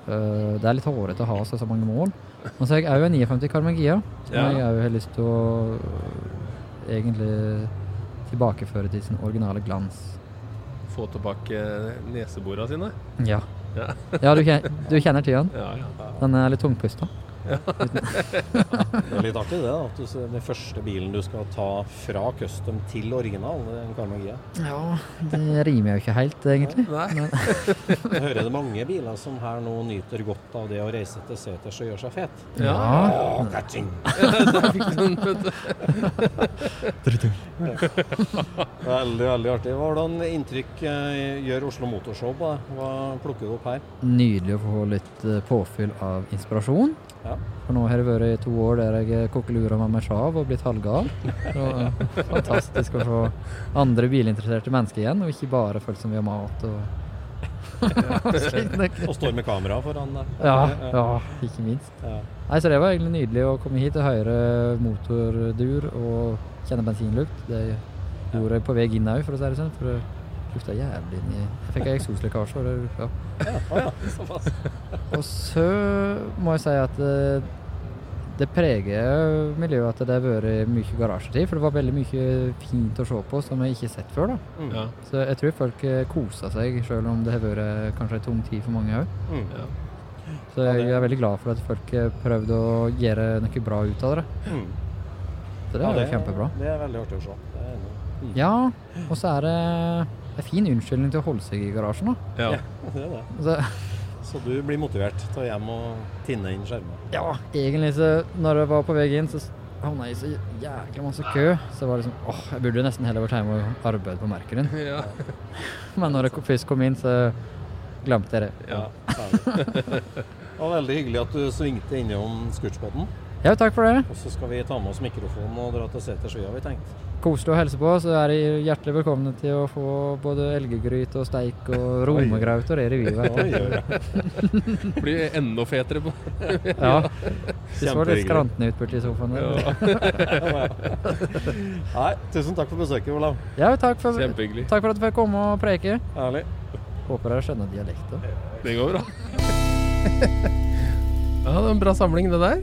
Uh, 0.02 0.58
det 0.58 0.66
er 0.66 0.74
litt 0.78 0.86
hårete 0.88 1.22
å 1.22 1.28
ha 1.30 1.36
så, 1.46 1.58
så 1.60 1.66
mange 1.68 1.86
mål. 1.86 2.10
Men 2.58 2.66
så 2.66 2.74
har 2.74 2.80
jeg 2.82 2.90
òg 2.90 3.04
en 3.06 3.14
59 3.20 3.50
Carmagia, 3.52 4.00
som 4.26 4.34
Ja. 4.34 4.48
jeg 4.50 4.64
òg 4.66 4.80
har 4.82 4.90
lyst 4.90 5.12
til 5.14 5.22
å 5.30 5.36
øh, 5.76 6.88
egentlig 6.90 7.68
tilbakeføre 8.32 8.90
til 8.90 9.02
sin 9.06 9.18
originale 9.22 9.60
glans. 9.62 10.00
Få 10.96 11.06
tilbake 11.12 11.60
neseborene 12.10 12.66
sine. 12.68 12.90
Ja. 13.28 13.38
Ja. 13.76 13.92
Ja, 14.20 14.34
du, 14.34 14.42
kjenner, 14.44 14.72
du 14.90 14.96
kjenner 15.00 15.22
til 15.24 15.38
den? 15.38 15.50
Ja, 15.62 15.68
ja. 15.78 16.08
Den 16.20 16.34
er 16.34 16.50
litt 16.52 16.60
tungpusta. 16.60 17.06
Det 19.02 19.18
er 19.18 19.24
litt 19.26 19.36
artig 19.36 19.58
det, 19.60 19.66
da. 19.66 19.86
At 19.86 19.96
du, 19.98 20.04
den 20.32 20.44
første 20.44 20.82
bilen 20.84 21.12
du 21.14 21.20
skal 21.24 21.46
ta 21.54 21.68
fra 22.04 22.24
custom 22.38 22.78
til 22.92 23.12
original, 23.16 23.62
det 23.66 23.74
er 23.76 23.82
en 23.84 23.94
Carmagia. 23.96 24.36
Ja, 24.62 24.80
det 25.32 25.64
rimer 25.68 25.96
jo 25.96 26.02
ikke 26.02 26.14
helt, 26.16 26.46
egentlig. 26.54 26.84
Nei. 26.90 27.08
Men, 27.18 27.28
Jeg 28.14 28.22
hører 28.26 28.40
det 28.42 28.52
mange 28.54 28.86
biler 28.88 29.16
som 29.20 29.38
her 29.42 29.60
nå 29.64 29.74
nyter 29.88 30.24
godt 30.26 30.56
av 30.58 30.68
det 30.72 30.80
å 30.84 30.88
reise 30.94 31.22
til 31.28 31.38
seters 31.40 31.80
og 31.82 31.90
gjøre 31.90 32.02
seg 32.04 32.12
fet. 32.16 32.44
Ja. 32.62 32.76
Oh, 33.12 33.46
catching! 33.52 33.88
Veldig, 38.82 39.26
veldig 39.26 39.50
artig. 39.52 39.72
Hvordan 39.78 40.16
inntrykk 40.26 40.82
eh, 40.88 41.42
gjør 41.46 41.68
Oslo 41.70 41.88
Motorshow 41.90 42.34
på 42.38 42.50
deg? 42.52 42.72
Hva 42.78 42.90
plukker 43.22 43.48
du 43.48 43.54
opp 43.56 43.66
her? 43.70 43.80
nydelig 44.02 44.56
å 44.58 44.62
få 44.62 44.84
litt 44.90 45.24
eh, 45.26 45.40
påfyll 45.48 45.92
av 46.04 46.28
inspirasjon. 46.34 46.94
Ja. 47.22 47.36
For 47.66 47.76
nå 47.76 47.84
har 47.86 48.00
det 48.00 48.06
vært 48.08 48.26
i 48.26 48.40
to 48.42 48.52
år 48.64 48.80
der 48.82 48.98
jeg 49.06 49.30
kokelura 49.34 49.78
med 49.78 49.94
meg 49.94 50.06
sjav 50.06 50.36
og 50.40 50.48
blitt 50.48 50.64
halvgal. 50.66 51.06
Og, 51.52 51.84
eh, 51.84 52.24
fantastisk 52.32 52.98
å 52.98 53.06
få 53.06 53.20
andre 53.84 54.10
bilinteresserte 54.10 54.72
mennesker 54.74 55.04
igjen, 55.04 55.22
og 55.22 55.30
ikke 55.30 55.50
bare 55.52 55.82
folk 55.84 56.00
som 56.00 56.10
vil 56.10 56.22
ha 56.22 56.26
mat 56.26 56.66
og 56.68 56.82
Og 59.08 59.14
står 59.16 59.34
med 59.34 59.44
kamera 59.46 59.80
foran 59.82 60.12
deg. 60.14 60.34
Ja, 60.42 60.70
ja, 60.92 61.06
ikke 61.42 61.64
minst. 61.66 61.92
Ja. 62.02 62.20
Nei, 62.48 62.58
så 62.60 62.70
det 62.70 62.78
var 62.82 62.92
egentlig 62.92 63.14
nydelig 63.16 63.46
å 63.48 63.56
komme 63.62 63.82
hit 63.82 63.96
og 63.98 64.06
høre 64.06 64.36
motordur 64.82 65.88
og 65.92 66.66
kjenne 66.68 66.84
bensinlukt. 66.86 67.46
Det 67.48 67.62
gjorde 68.32 68.58
jeg 68.58 68.66
på 68.66 68.76
vei 68.76 68.88
inn 68.98 69.10
òg, 69.10 69.24
for 69.26 69.36
å 69.36 69.40
si 69.40 69.48
det 69.48 69.58
sånn. 69.58 69.72
For 69.78 70.21
lukta 70.54 70.74
jævlig 70.76 71.18
inn 71.22 71.32
i 71.34 71.40
Jeg 71.42 71.72
fikk 71.76 71.90
eksoslekkasje, 71.96 72.62
det 72.66 72.76
ja. 72.98 73.08
Ja, 73.46 73.82
ja, 73.86 73.90
såpass. 74.16 74.48
Og 75.16 75.24
så 75.26 75.66
må 76.42 76.54
jeg 76.56 76.64
si 76.66 76.74
at 76.82 77.02
eh, 77.08 77.50
det 78.40 78.48
preger 78.54 79.52
miljøet 79.60 79.92
at 80.00 80.08
det 80.08 80.14
har 80.16 80.24
vært 80.24 80.68
mye 80.72 80.96
garasjetid, 80.98 81.44
for 81.50 81.58
det 81.60 81.64
var 81.66 81.74
veldig 81.76 81.92
mye 81.98 82.24
fint 82.64 83.00
å 83.02 83.06
se 83.06 83.20
på 83.30 83.42
som 83.44 83.60
jeg 83.62 83.76
ikke 83.76 83.86
har 83.88 83.94
sett 83.98 84.14
før. 84.16 84.32
da. 84.32 84.38
Mm. 84.58 84.70
Ja. 84.78 84.84
Så 85.10 85.20
jeg 85.22 85.38
tror 85.42 85.56
folk 85.60 85.84
eh, 85.88 86.02
koser 86.10 86.54
seg, 86.54 86.78
selv 86.88 87.10
om 87.12 87.22
det 87.26 87.34
har 87.36 87.44
vært 87.44 87.96
kanskje 88.00 88.18
en 88.20 88.26
tung 88.28 88.40
tid 88.48 88.64
for 88.64 88.74
mange 88.78 89.02
òg. 89.02 89.16
Mm. 89.30 89.44
Ja. 89.58 89.66
Så 90.54 90.64
jeg 90.64 90.88
er 90.92 91.02
veldig 91.02 91.18
glad 91.20 91.40
for 91.42 91.52
at 91.52 91.60
folk 91.66 91.92
prøvde 92.22 92.56
å 92.56 92.88
gjøre 93.00 93.26
noe 93.44 93.62
bra 93.66 93.82
ut 93.88 94.04
av 94.08 94.16
det. 94.20 94.24
Mm. 94.48 94.64
Så 95.72 95.78
det 95.80 95.84
Ja, 95.84 95.90
er 95.92 96.02
jo 96.04 96.10
kjempebra. 96.12 96.46
Det 96.58 96.68
er 96.68 96.80
veldig 96.82 97.00
artig 97.02 97.18
å 97.18 97.22
se. 97.24 97.36
Det 97.52 97.62
er. 97.68 97.78
Mm. 98.22 98.32
Ja, 98.38 98.50
og 99.10 99.16
så 99.18 99.30
er 99.36 99.46
det 99.46 99.54
en 100.36 100.46
fin 100.46 100.66
unnskyldning 100.66 101.10
til 101.12 101.20
å 101.20 101.24
holde 101.26 101.42
seg 101.46 101.62
i 101.66 101.72
garasjen. 101.74 102.12
da. 102.12 102.42
Ja. 102.42 102.50
Ja, 102.56 102.92
det 102.94 103.02
er 103.02 103.10
det. 103.16 103.24
Så, 103.44 103.56
Så 104.32 104.38
du 104.44 104.52
blir 104.62 104.78
motivert 104.78 105.18
til 105.34 105.42
å 105.42 105.46
hjem 105.48 105.68
og 105.68 105.96
tinne 106.26 106.52
inn 106.54 106.62
skjermer? 106.64 107.00
ja, 107.12 107.24
egentlig 107.52 107.94
så 107.96 108.12
når 108.40 108.62
jeg 108.62 108.68
var 108.70 108.82
på 108.86 108.94
vei 108.96 109.08
inn, 109.18 109.28
så 109.28 109.40
havna 109.82 110.06
jeg 110.06 110.14
i 110.14 110.20
så 110.20 110.28
jækla 110.62 111.02
masse 111.02 111.22
kø. 111.34 111.46
Så 111.78 111.88
var 111.90 111.98
det 111.98 112.04
liksom 112.06 112.28
åh, 112.30 112.42
jeg 112.52 112.62
burde 112.62 112.84
nesten 112.86 113.04
heller 113.08 113.24
vært 113.26 113.34
hjemme 113.40 113.56
og 113.58 113.88
arbeidet 113.90 114.20
på 114.22 114.30
Merkeren. 114.30 114.68
Ja. 114.78 115.00
Men 116.00 116.12
når 116.14 116.30
jeg 116.30 116.44
først 116.46 116.68
kom 116.70 116.82
inn, 116.86 116.94
så 116.96 117.32
glemte 118.06 118.38
jeg 118.38 118.46
det. 118.46 118.52
Ja. 118.70 118.86
Det 119.42 120.58
var 120.58 120.76
veldig 120.78 120.96
hyggelig 121.00 121.20
at 121.24 121.34
du 121.34 121.42
svingte 121.54 121.98
innom 121.98 122.44
Scootspoden. 122.54 123.08
Ja, 123.42 123.56
takk 123.58 123.74
for 123.74 123.82
det. 123.82 124.04
Og 124.06 124.14
så 124.14 124.30
skal 124.30 124.50
vi 124.52 124.60
ta 124.62 124.76
med 124.78 124.92
oss 124.92 125.00
mikrofonen 125.02 125.56
og 125.58 125.72
dra 125.74 125.88
til 125.90 126.02
Setersvia, 126.04 126.46
har 126.46 126.54
vi 126.54 126.60
tenkt. 126.62 126.90
Koselig 127.22 127.52
å 127.54 127.56
helse 127.58 127.78
på, 127.78 127.90
så 128.02 128.12
er 128.18 128.30
de 128.32 128.36
hjertelig 128.66 128.94
velkomne 128.96 129.32
til 129.38 129.54
å 129.60 129.66
få 129.70 129.82
både 130.22 130.48
elggryte 130.56 131.20
og 131.20 131.26
steik 131.26 131.68
og 131.74 132.02
romegraut 132.08 132.70
og 132.70 132.78
det 132.80 132.86
de 132.90 132.98
Ja. 133.12 133.82
Blir 135.04 135.36
enda 135.38 135.64
fetere 135.66 136.02
på 136.02 136.12
Ja. 136.72 136.96
Det 137.78 137.90
så 137.90 138.04
litt 138.06 138.24
skrantende 138.26 138.70
ut 138.70 138.78
borti 138.78 139.02
sofaen. 139.02 139.34
Nei, 141.94 142.12
tusen 142.34 142.58
takk 142.58 142.70
for 142.70 142.82
besøket, 142.82 143.10
Olav. 143.14 143.38
Ja, 143.58 143.72
takk 143.78 144.02
for, 144.02 144.18
Kjempehyggelig. 144.18 144.66
takk 144.70 144.82
for 144.82 144.90
at 144.94 144.98
du 144.98 145.06
fikk 145.06 145.18
komme 145.18 145.46
og 145.52 145.62
preke. 145.62 145.98
Ærlig. 146.14 146.44
Håper 147.08 147.34
dere 147.36 147.46
skjønner 147.46 147.70
dialekten. 147.74 148.22
Det 148.62 148.78
går 148.78 148.94
bra. 148.94 149.02
Ja, 151.42 151.50
det 151.56 151.62
var 151.64 151.72
en 151.72 151.80
bra 151.82 151.90
samling, 151.98 152.28
det 152.30 152.38
der. 152.38 152.60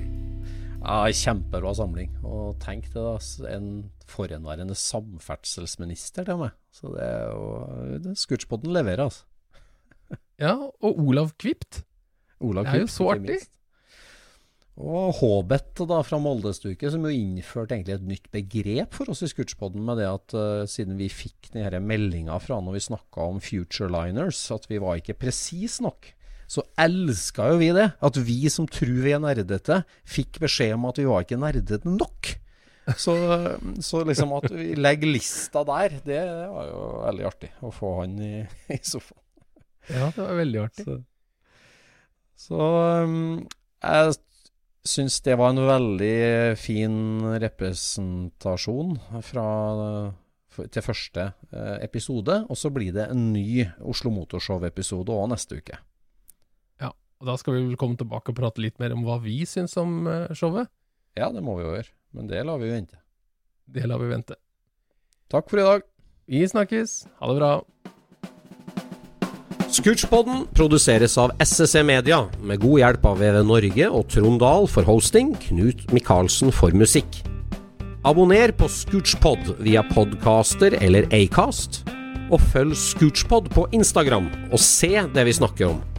Ja, 0.79 1.03
Kjempebra 1.11 1.73
samling. 1.75 2.11
Og 2.23 2.55
tenk 2.63 2.87
det, 2.93 3.03
da. 3.03 3.17
En 3.51 3.69
forhenværende 4.09 4.77
samferdselsminister 4.77 6.27
til 6.27 6.39
meg. 6.39 6.55
Så 6.73 6.93
det 6.95 7.05
er 7.05 7.29
jo 7.33 8.15
Scootspoden 8.17 8.73
leverer, 8.75 9.09
altså. 9.09 9.25
Ja, 10.39 10.55
og 10.55 10.99
Olav 11.03 11.33
Kvipt. 11.37 11.83
Olav 12.39 12.69
Kvipt 12.69 12.73
Det 12.73 12.79
er 12.79 12.85
jo 12.85 12.93
så 12.93 13.09
artig. 13.13 13.39
Og 14.79 15.17
Håbet 15.17 15.81
da 15.89 15.97
fra 16.07 16.17
Moldestuket, 16.23 16.93
som 16.93 17.03
jo 17.03 17.11
innførte 17.11 17.75
egentlig 17.75 17.97
et 17.97 18.05
nytt 18.13 18.29
begrep 18.31 18.95
for 18.95 19.11
oss 19.11 19.25
i 19.25 19.27
Scootspoden, 19.27 19.83
med 19.83 19.99
det 19.99 20.07
at 20.07 20.35
uh, 20.39 20.63
siden 20.71 20.95
vi 21.01 21.09
fikk 21.11 21.51
denne 21.51 21.81
meldinga 21.83 22.37
fra 22.39 22.61
når 22.63 22.77
vi 22.77 22.85
snakka 22.87 23.25
om 23.27 23.41
Future 23.43 23.91
Liners, 23.91 24.39
at 24.55 24.69
vi 24.71 24.79
var 24.79 25.01
ikke 25.01 25.17
presis 25.19 25.81
nok, 25.83 26.13
så 26.49 26.63
elska 26.81 27.51
jo 27.51 27.59
vi 27.61 27.69
det. 27.77 27.91
At 28.01 28.17
vi 28.25 28.41
som 28.49 28.67
tror 28.69 29.01
vi 29.05 29.13
er 29.13 29.21
nerdete, 29.21 29.83
fikk 30.07 30.41
beskjed 30.41 30.75
om 30.79 30.87
at 30.89 31.01
vi 31.01 31.05
var 31.09 31.25
ikke 31.25 31.39
nerdete 31.41 31.81
nok. 31.85 32.33
Så, 32.97 33.13
så 33.85 34.01
liksom 34.07 34.33
at 34.39 34.47
vi 34.49 34.71
legger 34.73 35.11
lista 35.13 35.61
der, 35.67 35.99
det 36.05 36.23
var 36.49 36.71
jo 36.71 36.79
veldig 37.03 37.27
artig 37.29 37.51
å 37.61 37.69
få 37.73 37.91
han 37.99 38.15
i, 38.17 38.33
i 38.73 38.79
sofaen. 38.81 39.21
Ja, 39.89 40.09
det 40.13 40.23
var 40.23 40.39
veldig 40.39 40.63
artig. 40.63 40.85
Så, 40.87 40.97
så 42.49 42.65
um, 43.05 43.45
jeg 43.85 44.17
syns 44.89 45.19
det 45.25 45.37
var 45.37 45.53
en 45.53 45.67
veldig 45.67 46.57
fin 46.57 46.97
representasjon 47.41 48.97
fra, 49.25 49.45
til 50.57 50.85
første 50.85 51.29
eh, 51.51 51.77
episode. 51.85 52.41
Og 52.49 52.57
så 52.57 52.71
blir 52.73 52.95
det 52.95 53.09
en 53.11 53.29
ny 53.33 53.67
Oslo 53.81 54.13
Motorshow-episode 54.15 55.13
òg 55.13 55.29
neste 55.33 55.59
uke. 55.61 55.77
Og 57.19 57.27
da 57.27 57.35
skal 57.39 57.57
vi 57.57 57.65
vel 57.67 57.79
komme 57.79 57.99
tilbake 57.99 58.31
og 58.31 58.37
prate 58.37 58.63
litt 58.63 58.77
mer 58.79 58.95
om 58.95 59.03
hva 59.07 59.17
vi 59.23 59.41
syns 59.47 59.75
om 59.79 60.07
eh, 60.07 60.29
showet. 60.37 60.71
Ja, 61.19 61.27
det 61.35 61.43
må 61.43 61.57
vi 61.57 61.65
jo 61.65 61.73
gjøre. 61.75 61.91
Men 62.15 62.29
det 62.29 62.45
lar 62.47 62.61
vi 62.61 62.69
jo 62.69 62.77
vente. 62.77 63.01
Det 63.69 63.83
lar 63.89 63.99
vi 63.99 64.07
vente. 64.13 64.39
Takk 65.29 65.51
for 65.51 65.59
i 65.59 65.67
dag. 65.67 65.83
Vi 66.29 66.45
snakkes. 66.47 67.03
Ha 67.19 67.29
det 67.29 67.41
bra. 67.41 67.51
Scootchpoden 69.69 70.47
produseres 70.57 71.13
av 71.21 71.31
SSC 71.43 71.83
Media, 71.85 72.23
med 72.41 72.63
god 72.63 72.79
hjelp 72.81 73.05
av 73.05 73.19
VV 73.21 73.37
Norge 73.45 73.89
og 73.99 74.07
Trond 74.09 74.39
Dahl 74.41 74.65
for 74.71 74.87
hosting, 74.87 75.35
Knut 75.43 75.85
Micaelsen 75.93 76.49
for 76.55 76.73
musikk. 76.73 77.21
Abonner 78.07 78.51
på 78.55 78.65
Scootchpod 78.71 79.53
via 79.61 79.83
podcaster 79.91 80.73
eller 80.81 81.05
Acast, 81.13 81.83
og 82.31 82.41
følg 82.49 82.73
Scootchpod 82.79 83.51
på 83.53 83.67
Instagram 83.75 84.31
og 84.49 84.59
se 84.63 84.95
det 85.13 85.29
vi 85.29 85.37
snakker 85.37 85.69
om. 85.75 85.98